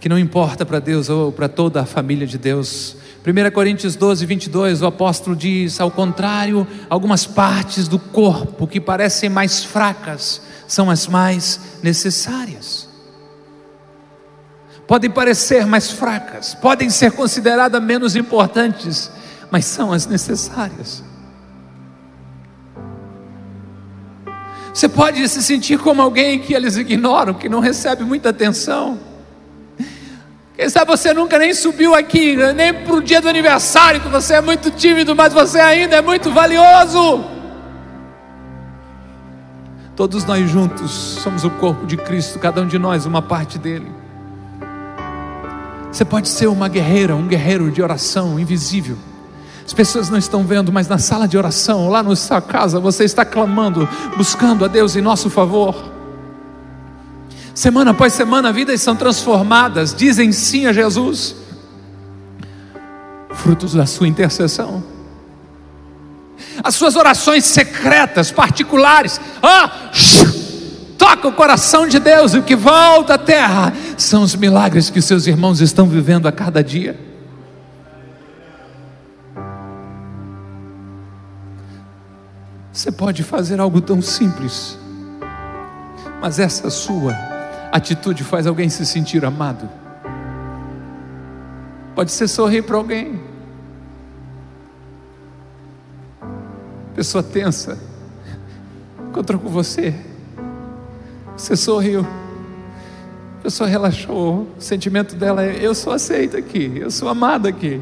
que 0.00 0.08
não 0.08 0.18
importa 0.18 0.66
para 0.66 0.78
Deus 0.78 1.08
ou 1.08 1.32
para 1.32 1.48
toda 1.48 1.80
a 1.80 1.86
família 1.86 2.26
de 2.26 2.38
Deus. 2.38 2.96
1 3.26 3.50
Coríntios 3.52 3.96
12, 3.96 4.26
22, 4.26 4.82
o 4.82 4.86
apóstolo 4.86 5.34
diz: 5.34 5.80
ao 5.80 5.90
contrário, 5.90 6.66
algumas 6.90 7.26
partes 7.26 7.88
do 7.88 7.98
corpo 7.98 8.66
que 8.66 8.80
parecem 8.80 9.30
mais 9.30 9.64
fracas 9.64 10.42
são 10.66 10.90
as 10.90 11.06
mais 11.06 11.60
necessárias 11.82 12.83
podem 14.86 15.10
parecer 15.10 15.66
mais 15.66 15.90
fracas, 15.90 16.54
podem 16.54 16.90
ser 16.90 17.12
consideradas 17.12 17.82
menos 17.82 18.16
importantes, 18.16 19.10
mas 19.50 19.64
são 19.64 19.92
as 19.92 20.06
necessárias. 20.06 21.02
Você 24.72 24.88
pode 24.88 25.26
se 25.28 25.40
sentir 25.40 25.78
como 25.78 26.02
alguém 26.02 26.40
que 26.40 26.52
eles 26.52 26.76
ignoram, 26.76 27.32
que 27.32 27.48
não 27.48 27.60
recebe 27.60 28.02
muita 28.02 28.30
atenção. 28.30 28.98
Quem 30.56 30.68
sabe 30.68 30.90
você 30.90 31.14
nunca 31.14 31.38
nem 31.38 31.54
subiu 31.54 31.94
aqui, 31.94 32.36
nem 32.54 32.74
para 32.74 32.94
o 32.94 33.00
dia 33.00 33.20
do 33.20 33.28
aniversário, 33.28 34.00
que 34.00 34.08
você 34.08 34.34
é 34.34 34.40
muito 34.40 34.72
tímido, 34.72 35.14
mas 35.14 35.32
você 35.32 35.60
ainda 35.60 35.96
é 35.96 36.02
muito 36.02 36.32
valioso. 36.32 37.24
Todos 39.94 40.24
nós 40.24 40.50
juntos 40.50 40.90
somos 40.90 41.44
o 41.44 41.50
corpo 41.50 41.86
de 41.86 41.96
Cristo, 41.96 42.40
cada 42.40 42.60
um 42.60 42.66
de 42.66 42.78
nós 42.78 43.06
uma 43.06 43.22
parte 43.22 43.58
dele. 43.58 43.93
Você 45.94 46.04
pode 46.04 46.28
ser 46.28 46.48
uma 46.48 46.66
guerreira, 46.66 47.14
um 47.14 47.28
guerreiro 47.28 47.70
de 47.70 47.80
oração 47.80 48.36
invisível. 48.36 48.98
As 49.64 49.72
pessoas 49.72 50.10
não 50.10 50.18
estão 50.18 50.42
vendo, 50.42 50.72
mas 50.72 50.88
na 50.88 50.98
sala 50.98 51.28
de 51.28 51.38
oração, 51.38 51.88
lá 51.88 52.02
na 52.02 52.16
sua 52.16 52.40
casa, 52.40 52.80
você 52.80 53.04
está 53.04 53.24
clamando, 53.24 53.88
buscando 54.16 54.64
a 54.64 54.68
Deus 54.68 54.96
em 54.96 55.00
nosso 55.00 55.30
favor. 55.30 55.92
Semana 57.54 57.92
após 57.92 58.12
semana, 58.12 58.52
vidas 58.52 58.82
são 58.82 58.96
transformadas, 58.96 59.94
dizem 59.94 60.32
sim 60.32 60.66
a 60.66 60.72
Jesus, 60.72 61.36
frutos 63.32 63.72
da 63.74 63.86
sua 63.86 64.08
intercessão. 64.08 64.82
As 66.60 66.74
suas 66.74 66.96
orações 66.96 67.44
secretas, 67.44 68.32
particulares, 68.32 69.20
ah, 69.40 69.70
toca 70.98 71.28
o 71.28 71.32
coração 71.32 71.86
de 71.86 72.00
Deus 72.00 72.34
e 72.34 72.38
o 72.38 72.42
que 72.42 72.56
volta 72.56 73.14
à 73.14 73.18
terra 73.18 73.72
são 74.02 74.22
os 74.22 74.34
milagres 74.34 74.90
que 74.90 75.00
seus 75.00 75.26
irmãos 75.26 75.60
estão 75.60 75.88
vivendo 75.88 76.26
a 76.26 76.32
cada 76.32 76.62
dia. 76.62 76.98
Você 82.72 82.90
pode 82.90 83.22
fazer 83.22 83.60
algo 83.60 83.80
tão 83.80 84.02
simples, 84.02 84.76
mas 86.20 86.38
essa 86.38 86.68
sua 86.70 87.14
atitude 87.70 88.24
faz 88.24 88.46
alguém 88.46 88.68
se 88.68 88.84
sentir 88.84 89.24
amado. 89.24 89.68
Pode 91.94 92.10
ser 92.10 92.26
sorrir 92.26 92.62
para 92.62 92.76
alguém. 92.76 93.20
Pessoa 96.96 97.22
tensa, 97.22 97.78
encontrou 99.08 99.40
com 99.40 99.48
você, 99.48 99.94
você 101.36 101.56
sorriu, 101.56 102.06
pessoa 103.44 103.68
relaxou, 103.68 104.48
o 104.56 104.60
sentimento 104.60 105.14
dela 105.14 105.44
é: 105.44 105.58
eu 105.60 105.74
sou 105.74 105.92
aceita 105.92 106.38
aqui, 106.38 106.78
eu 106.78 106.90
sou 106.90 107.10
amada 107.10 107.50
aqui. 107.50 107.78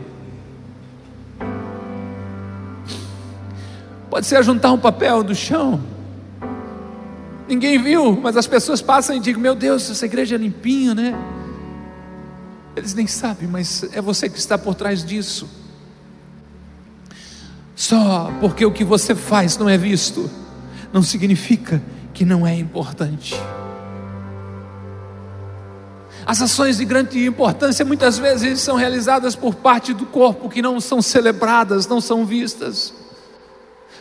Pode 4.10 4.26
ser 4.26 4.42
juntar 4.42 4.72
um 4.72 4.78
papel 4.78 5.22
do 5.22 5.36
chão. 5.36 5.80
Ninguém 7.46 7.80
viu, 7.80 8.18
mas 8.20 8.36
as 8.36 8.48
pessoas 8.48 8.82
passam 8.82 9.14
e 9.14 9.20
dizem: 9.20 9.40
Meu 9.40 9.54
Deus, 9.54 9.88
essa 9.88 10.04
igreja 10.04 10.34
é 10.34 10.38
limpinha, 10.38 10.96
né? 10.96 11.14
Eles 12.74 12.92
nem 12.92 13.06
sabem, 13.06 13.48
mas 13.48 13.84
é 13.92 14.00
você 14.00 14.28
que 14.28 14.38
está 14.38 14.58
por 14.58 14.74
trás 14.74 15.04
disso. 15.04 15.48
Só 17.76 18.32
porque 18.40 18.66
o 18.66 18.72
que 18.72 18.82
você 18.82 19.14
faz 19.14 19.56
não 19.56 19.68
é 19.68 19.78
visto, 19.78 20.28
não 20.92 21.04
significa 21.04 21.80
que 22.12 22.24
não 22.24 22.44
é 22.44 22.56
importante. 22.56 23.36
As 26.24 26.40
ações 26.40 26.76
de 26.76 26.84
grande 26.84 27.24
importância 27.26 27.84
muitas 27.84 28.18
vezes 28.18 28.60
são 28.60 28.76
realizadas 28.76 29.34
por 29.34 29.54
parte 29.54 29.92
do 29.92 30.06
corpo 30.06 30.48
que 30.48 30.62
não 30.62 30.80
são 30.80 31.02
celebradas, 31.02 31.86
não 31.86 32.00
são 32.00 32.24
vistas. 32.24 32.94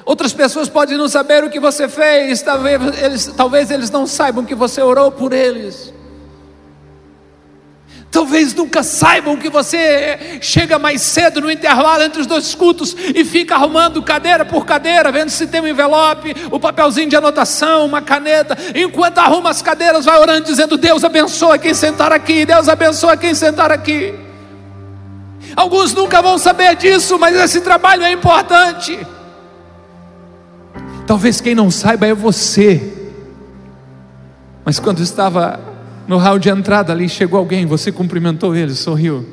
Outras 0.06 0.34
pessoas 0.34 0.68
podem 0.68 0.98
não 0.98 1.08
saber 1.08 1.44
o 1.44 1.50
que 1.50 1.60
você 1.60 1.88
fez, 1.88 2.42
talvez 2.42 3.02
eles, 3.02 3.28
talvez 3.36 3.72
eles 3.72 3.90
não 3.90 4.06
saibam 4.06 4.46
que 4.46 4.56
você 4.56 4.82
orou 4.82 5.12
por 5.12 5.34
eles. 5.34 5.94
Talvez 8.32 8.54
nunca 8.54 8.82
saibam 8.82 9.36
que 9.36 9.50
você 9.50 10.40
chega 10.40 10.80
mais 10.80 11.02
cedo 11.02 11.42
no 11.42 11.52
intervalo 11.52 12.02
entre 12.02 12.22
os 12.22 12.26
dois 12.26 12.56
cultos 12.56 12.96
e 13.14 13.26
fica 13.26 13.56
arrumando 13.56 14.02
cadeira 14.02 14.46
por 14.46 14.66
cadeira, 14.66 15.12
vendo 15.12 15.30
se 15.30 15.48
tem 15.48 15.60
um 15.60 15.68
envelope, 15.68 16.34
o 16.50 16.56
um 16.56 16.60
papelzinho 16.60 17.10
de 17.10 17.16
anotação, 17.18 17.86
uma 17.86 18.02
caneta. 18.02 18.58
Enquanto 18.74 19.18
arruma 19.18 19.50
as 19.50 19.62
cadeiras, 19.62 20.06
vai 20.06 20.18
orando, 20.18 20.46
dizendo: 20.46 20.78
Deus 20.78 21.04
abençoa 21.04 21.58
quem 21.58 21.74
sentar 21.74 22.14
aqui, 22.14 22.46
Deus 22.46 22.70
abençoa 22.70 23.18
quem 23.18 23.36
sentar 23.36 23.70
aqui. 23.70 24.16
Alguns 25.54 25.94
nunca 25.94 26.22
vão 26.22 26.38
saber 26.38 26.78
disso, 26.78 27.20
mas 27.20 27.36
esse 27.36 27.60
trabalho 27.60 28.04
é 28.04 28.14
importante. 28.14 28.98
Talvez 31.06 31.42
quem 31.42 31.54
não 31.54 31.70
saiba 31.70 32.08
é 32.08 32.14
você. 32.14 33.12
Mas 34.64 34.80
quando 34.80 35.02
estava 35.02 35.71
no 36.08 36.18
hall 36.18 36.40
de 36.40 36.50
entrada 36.50 36.92
ali, 36.92 37.08
chegou 37.08 37.40
alguém, 37.40 37.66
você 37.66 37.92
cumprimentou 37.92 38.56
ele, 38.56 38.74
sorriu. 38.74 39.26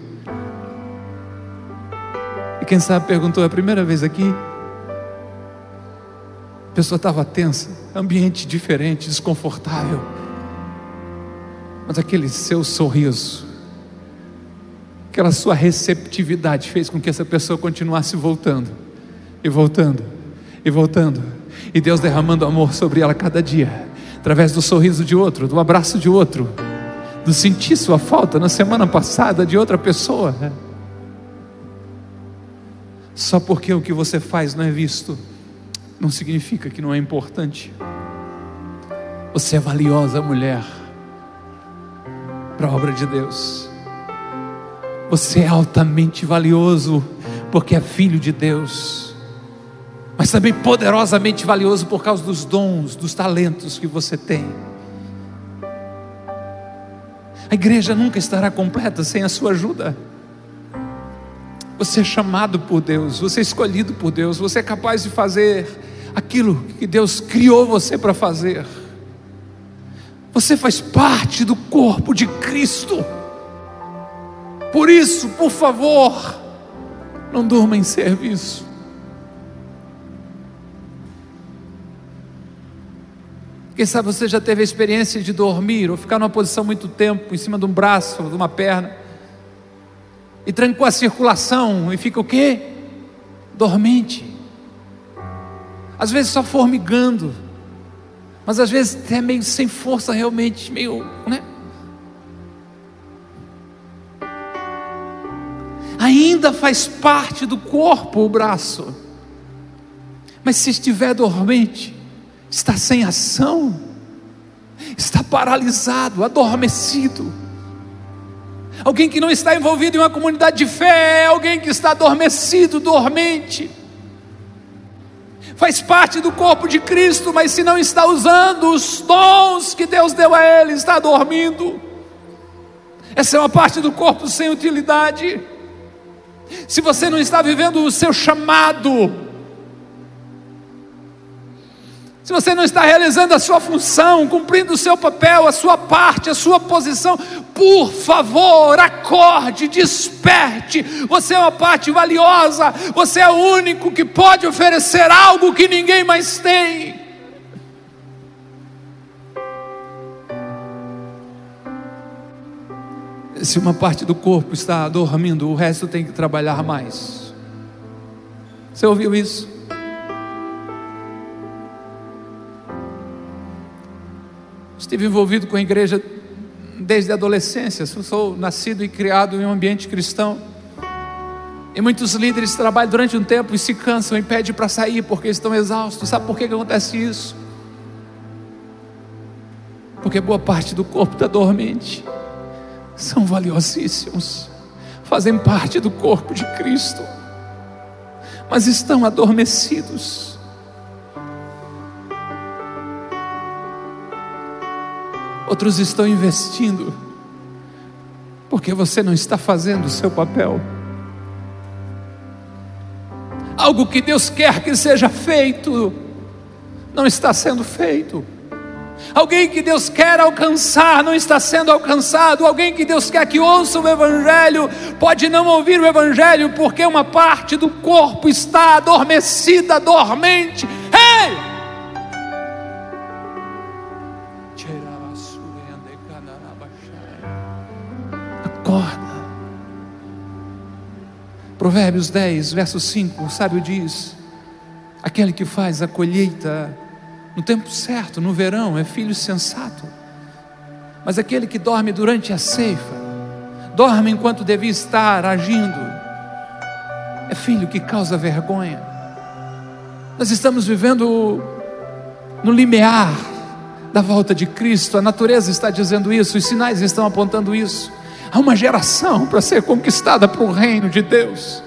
E 2.60 2.64
quem 2.64 2.78
sabe 2.78 3.06
perguntou: 3.06 3.42
é 3.42 3.46
a 3.46 3.50
primeira 3.50 3.84
vez 3.84 4.02
aqui? 4.02 4.34
A 6.70 6.74
pessoa 6.74 6.96
estava 6.96 7.24
tensa, 7.24 7.70
ambiente 7.94 8.46
diferente, 8.46 9.08
desconfortável. 9.08 10.00
Mas 11.86 11.98
aquele 11.98 12.28
seu 12.28 12.62
sorriso, 12.62 13.46
aquela 15.10 15.32
sua 15.32 15.54
receptividade 15.54 16.70
fez 16.70 16.88
com 16.88 17.00
que 17.00 17.08
essa 17.10 17.24
pessoa 17.24 17.58
continuasse 17.58 18.14
voltando, 18.14 18.70
e 19.42 19.48
voltando, 19.48 20.04
e 20.64 20.70
voltando 20.70 21.38
e 21.72 21.80
Deus 21.80 22.00
derramando 22.00 22.44
amor 22.44 22.72
sobre 22.72 23.00
ela 23.00 23.14
cada 23.14 23.42
dia, 23.42 23.87
através 24.28 24.52
do 24.52 24.60
sorriso 24.60 25.06
de 25.06 25.16
outro, 25.16 25.48
do 25.48 25.58
abraço 25.58 25.98
de 25.98 26.06
outro, 26.06 26.46
do 27.24 27.32
sentir 27.32 27.78
sua 27.78 27.98
falta 27.98 28.38
na 28.38 28.50
semana 28.50 28.86
passada 28.86 29.46
de 29.46 29.56
outra 29.56 29.78
pessoa. 29.78 30.34
Só 33.14 33.40
porque 33.40 33.72
o 33.72 33.80
que 33.80 33.90
você 33.90 34.20
faz 34.20 34.54
não 34.54 34.64
é 34.64 34.70
visto, 34.70 35.16
não 35.98 36.10
significa 36.10 36.68
que 36.68 36.82
não 36.82 36.92
é 36.92 36.98
importante. 36.98 37.72
Você 39.32 39.56
é 39.56 39.58
valiosa, 39.58 40.20
mulher, 40.20 40.62
para 42.58 42.66
a 42.66 42.70
obra 42.70 42.92
de 42.92 43.06
Deus. 43.06 43.66
Você 45.08 45.40
é 45.40 45.48
altamente 45.48 46.26
valioso, 46.26 47.02
porque 47.50 47.74
é 47.74 47.80
filho 47.80 48.20
de 48.20 48.30
Deus 48.30 49.07
mas 50.18 50.32
também 50.32 50.52
poderosamente 50.52 51.46
valioso 51.46 51.86
por 51.86 52.02
causa 52.02 52.24
dos 52.24 52.44
dons, 52.44 52.96
dos 52.96 53.14
talentos 53.14 53.78
que 53.78 53.86
você 53.86 54.16
tem. 54.16 54.44
A 57.48 57.54
igreja 57.54 57.94
nunca 57.94 58.18
estará 58.18 58.50
completa 58.50 59.04
sem 59.04 59.22
a 59.22 59.28
sua 59.28 59.52
ajuda. 59.52 59.96
Você 61.78 62.00
é 62.00 62.04
chamado 62.04 62.58
por 62.58 62.80
Deus, 62.80 63.20
você 63.20 63.38
é 63.38 63.42
escolhido 63.42 63.94
por 63.94 64.10
Deus, 64.10 64.38
você 64.38 64.58
é 64.58 64.62
capaz 64.62 65.04
de 65.04 65.08
fazer 65.08 66.10
aquilo 66.16 66.64
que 66.80 66.86
Deus 66.88 67.20
criou 67.20 67.64
você 67.64 67.96
para 67.96 68.12
fazer. 68.12 68.66
Você 70.32 70.56
faz 70.56 70.80
parte 70.80 71.44
do 71.44 71.54
corpo 71.54 72.12
de 72.12 72.26
Cristo. 72.26 73.04
Por 74.72 74.90
isso, 74.90 75.28
por 75.30 75.50
favor, 75.50 76.40
não 77.32 77.46
durma 77.46 77.76
em 77.76 77.84
serviço. 77.84 78.67
Quem 83.78 83.86
sabe 83.86 84.06
você 84.06 84.26
já 84.26 84.40
teve 84.40 84.60
a 84.60 84.64
experiência 84.64 85.22
de 85.22 85.32
dormir 85.32 85.88
ou 85.88 85.96
ficar 85.96 86.18
numa 86.18 86.28
posição 86.28 86.64
muito 86.64 86.88
tempo 86.88 87.32
em 87.32 87.38
cima 87.38 87.56
de 87.56 87.64
um 87.64 87.68
braço, 87.68 88.20
de 88.24 88.34
uma 88.34 88.48
perna, 88.48 88.90
e 90.44 90.52
trancou 90.52 90.84
a 90.84 90.90
circulação 90.90 91.92
e 91.92 91.96
fica 91.96 92.18
o 92.18 92.24
quê? 92.24 92.60
Dormente. 93.54 94.24
Às 95.96 96.10
vezes 96.10 96.32
só 96.32 96.42
formigando, 96.42 97.32
mas 98.44 98.58
às 98.58 98.68
vezes 98.68 98.96
até 98.96 99.20
meio 99.20 99.44
sem 99.44 99.68
força 99.68 100.12
realmente, 100.12 100.72
meio, 100.72 101.06
né? 101.24 101.40
Ainda 106.00 106.52
faz 106.52 106.88
parte 106.88 107.46
do 107.46 107.56
corpo 107.56 108.24
o 108.24 108.28
braço, 108.28 108.92
mas 110.42 110.56
se 110.56 110.70
estiver 110.70 111.14
dormente, 111.14 111.96
está 112.50 112.76
sem 112.76 113.04
ação, 113.04 113.78
está 114.96 115.22
paralisado, 115.22 116.24
adormecido. 116.24 117.32
Alguém 118.84 119.08
que 119.08 119.20
não 119.20 119.30
está 119.30 119.54
envolvido 119.54 119.96
em 119.96 120.00
uma 120.00 120.10
comunidade 120.10 120.58
de 120.58 120.66
fé 120.66 121.24
é 121.24 121.26
alguém 121.26 121.60
que 121.60 121.68
está 121.68 121.90
adormecido, 121.90 122.78
dormente. 122.78 123.70
Faz 125.56 125.82
parte 125.82 126.20
do 126.20 126.30
corpo 126.30 126.68
de 126.68 126.78
Cristo, 126.78 127.32
mas 127.32 127.50
se 127.50 127.64
não 127.64 127.76
está 127.76 128.06
usando 128.06 128.72
os 128.72 129.00
dons 129.00 129.74
que 129.74 129.86
Deus 129.86 130.12
deu 130.12 130.32
a 130.32 130.44
ele, 130.44 130.72
está 130.72 131.00
dormindo. 131.00 131.80
Essa 133.16 133.36
é 133.36 133.40
uma 133.40 133.48
parte 133.48 133.80
do 133.80 133.90
corpo 133.90 134.28
sem 134.28 134.48
utilidade. 134.48 135.40
Se 136.68 136.80
você 136.80 137.10
não 137.10 137.18
está 137.18 137.42
vivendo 137.42 137.82
o 137.82 137.90
seu 137.90 138.12
chamado, 138.12 139.27
se 142.28 142.32
você 142.34 142.54
não 142.54 142.62
está 142.62 142.82
realizando 142.82 143.32
a 143.32 143.38
sua 143.38 143.58
função, 143.58 144.28
cumprindo 144.28 144.74
o 144.74 144.76
seu 144.76 144.98
papel, 144.98 145.48
a 145.48 145.50
sua 145.50 145.78
parte, 145.78 146.28
a 146.28 146.34
sua 146.34 146.60
posição, 146.60 147.16
por 147.54 147.90
favor, 147.90 148.78
acorde, 148.78 149.66
desperte. 149.66 150.82
Você 151.08 151.32
é 151.32 151.38
uma 151.38 151.50
parte 151.50 151.90
valiosa, 151.90 152.70
você 152.94 153.20
é 153.20 153.30
o 153.30 153.34
único 153.34 153.90
que 153.90 154.04
pode 154.04 154.46
oferecer 154.46 155.10
algo 155.10 155.54
que 155.54 155.66
ninguém 155.66 156.04
mais 156.04 156.36
tem. 156.36 157.00
Se 163.42 163.58
uma 163.58 163.72
parte 163.72 164.04
do 164.04 164.14
corpo 164.14 164.52
está 164.52 164.86
dormindo, 164.90 165.48
o 165.48 165.54
resto 165.54 165.88
tem 165.88 166.04
que 166.04 166.12
trabalhar 166.12 166.62
mais. 166.62 167.32
Você 168.74 168.86
ouviu 168.86 169.14
isso? 169.14 169.57
Estive 174.88 175.04
envolvido 175.04 175.46
com 175.46 175.54
a 175.54 175.60
igreja 175.60 176.02
desde 176.80 177.12
a 177.12 177.14
adolescência. 177.14 177.84
Sou 177.84 178.34
nascido 178.34 178.82
e 178.82 178.88
criado 178.88 179.36
em 179.36 179.44
um 179.44 179.50
ambiente 179.50 179.86
cristão. 179.86 180.38
E 181.74 181.80
muitos 181.82 182.14
líderes 182.14 182.54
trabalham 182.54 182.90
durante 182.90 183.14
um 183.14 183.22
tempo 183.22 183.54
e 183.54 183.58
se 183.58 183.74
cansam 183.74 184.16
e 184.16 184.22
pedem 184.22 184.54
para 184.54 184.66
sair 184.66 185.02
porque 185.02 185.28
estão 185.28 185.54
exaustos. 185.54 186.08
Sabe 186.08 186.24
por 186.26 186.38
que 186.38 186.44
acontece 186.44 186.96
isso? 186.96 187.36
Porque 190.02 190.22
boa 190.22 190.38
parte 190.38 190.74
do 190.74 190.82
corpo 190.82 191.12
está 191.12 191.26
dormente. 191.26 192.02
São 192.96 193.26
valiosíssimos. 193.26 194.48
Fazem 195.04 195.36
parte 195.36 195.80
do 195.80 195.90
corpo 195.90 196.32
de 196.32 196.46
Cristo. 196.56 197.02
Mas 198.48 198.66
estão 198.66 199.04
adormecidos. 199.04 200.27
Outros 205.48 205.78
estão 205.78 206.06
investindo, 206.06 206.92
porque 208.50 208.74
você 208.74 209.02
não 209.02 209.12
está 209.12 209.38
fazendo 209.38 209.86
o 209.86 209.90
seu 209.90 210.10
papel. 210.10 210.60
Algo 213.56 213.86
que 213.86 214.00
Deus 214.00 214.28
quer 214.28 214.62
que 214.62 214.76
seja 214.76 215.08
feito, 215.08 215.92
não 216.94 217.06
está 217.06 217.32
sendo 217.32 217.64
feito. 217.64 218.24
Alguém 219.14 219.48
que 219.48 219.62
Deus 219.62 219.88
quer 219.88 220.20
alcançar 220.20 221.02
não 221.02 221.14
está 221.14 221.40
sendo 221.40 221.70
alcançado. 221.70 222.46
Alguém 222.46 222.74
que 222.74 222.84
Deus 222.84 223.10
quer 223.10 223.26
que 223.26 223.40
ouça 223.40 223.80
o 223.80 223.88
Evangelho 223.88 224.68
pode 224.98 225.28
não 225.28 225.46
ouvir 225.46 225.80
o 225.80 225.86
Evangelho 225.86 226.50
porque 226.50 226.84
uma 226.84 227.04
parte 227.04 227.56
do 227.56 227.68
corpo 227.68 228.28
está 228.28 228.76
adormecida, 228.76 229.80
dormente. 229.80 230.68
Acorda. 238.68 239.08
Provérbios 241.56 242.10
10, 242.10 242.52
verso 242.52 242.78
5, 242.78 243.24
o 243.24 243.30
sábio 243.30 243.62
diz: 243.62 244.14
Aquele 245.02 245.32
que 245.32 245.46
faz 245.46 245.80
a 245.80 245.88
colheita 245.88 246.70
no 247.34 247.42
tempo 247.42 247.70
certo, 247.70 248.20
no 248.20 248.34
verão, 248.34 248.76
é 248.76 248.84
filho 248.84 249.14
sensato. 249.14 249.84
Mas 251.02 251.18
aquele 251.18 251.46
que 251.46 251.58
dorme 251.58 251.92
durante 251.92 252.30
a 252.30 252.36
ceifa, 252.36 252.94
dorme 253.74 254.10
enquanto 254.10 254.44
devia 254.44 254.70
estar 254.70 255.24
agindo, 255.24 255.80
é 257.30 257.34
filho 257.34 257.68
que 257.68 257.80
causa 257.80 258.18
vergonha. 258.18 258.82
Nós 260.18 260.30
estamos 260.30 260.66
vivendo 260.66 261.42
no 262.44 262.52
limiar 262.52 263.14
da 263.94 264.02
volta 264.02 264.34
de 264.34 264.44
Cristo, 264.44 264.98
a 264.98 265.02
natureza 265.02 265.50
está 265.50 265.70
dizendo 265.70 266.12
isso, 266.12 266.36
os 266.36 266.44
sinais 266.44 266.82
estão 266.82 267.06
apontando 267.06 267.54
isso. 267.54 267.96
Há 268.30 268.38
uma 268.38 268.54
geração 268.54 269.26
para 269.26 269.40
ser 269.40 269.62
conquistada 269.62 270.28
para 270.28 270.42
o 270.42 270.52
reino 270.52 270.88
de 270.88 271.02
Deus. 271.02 271.62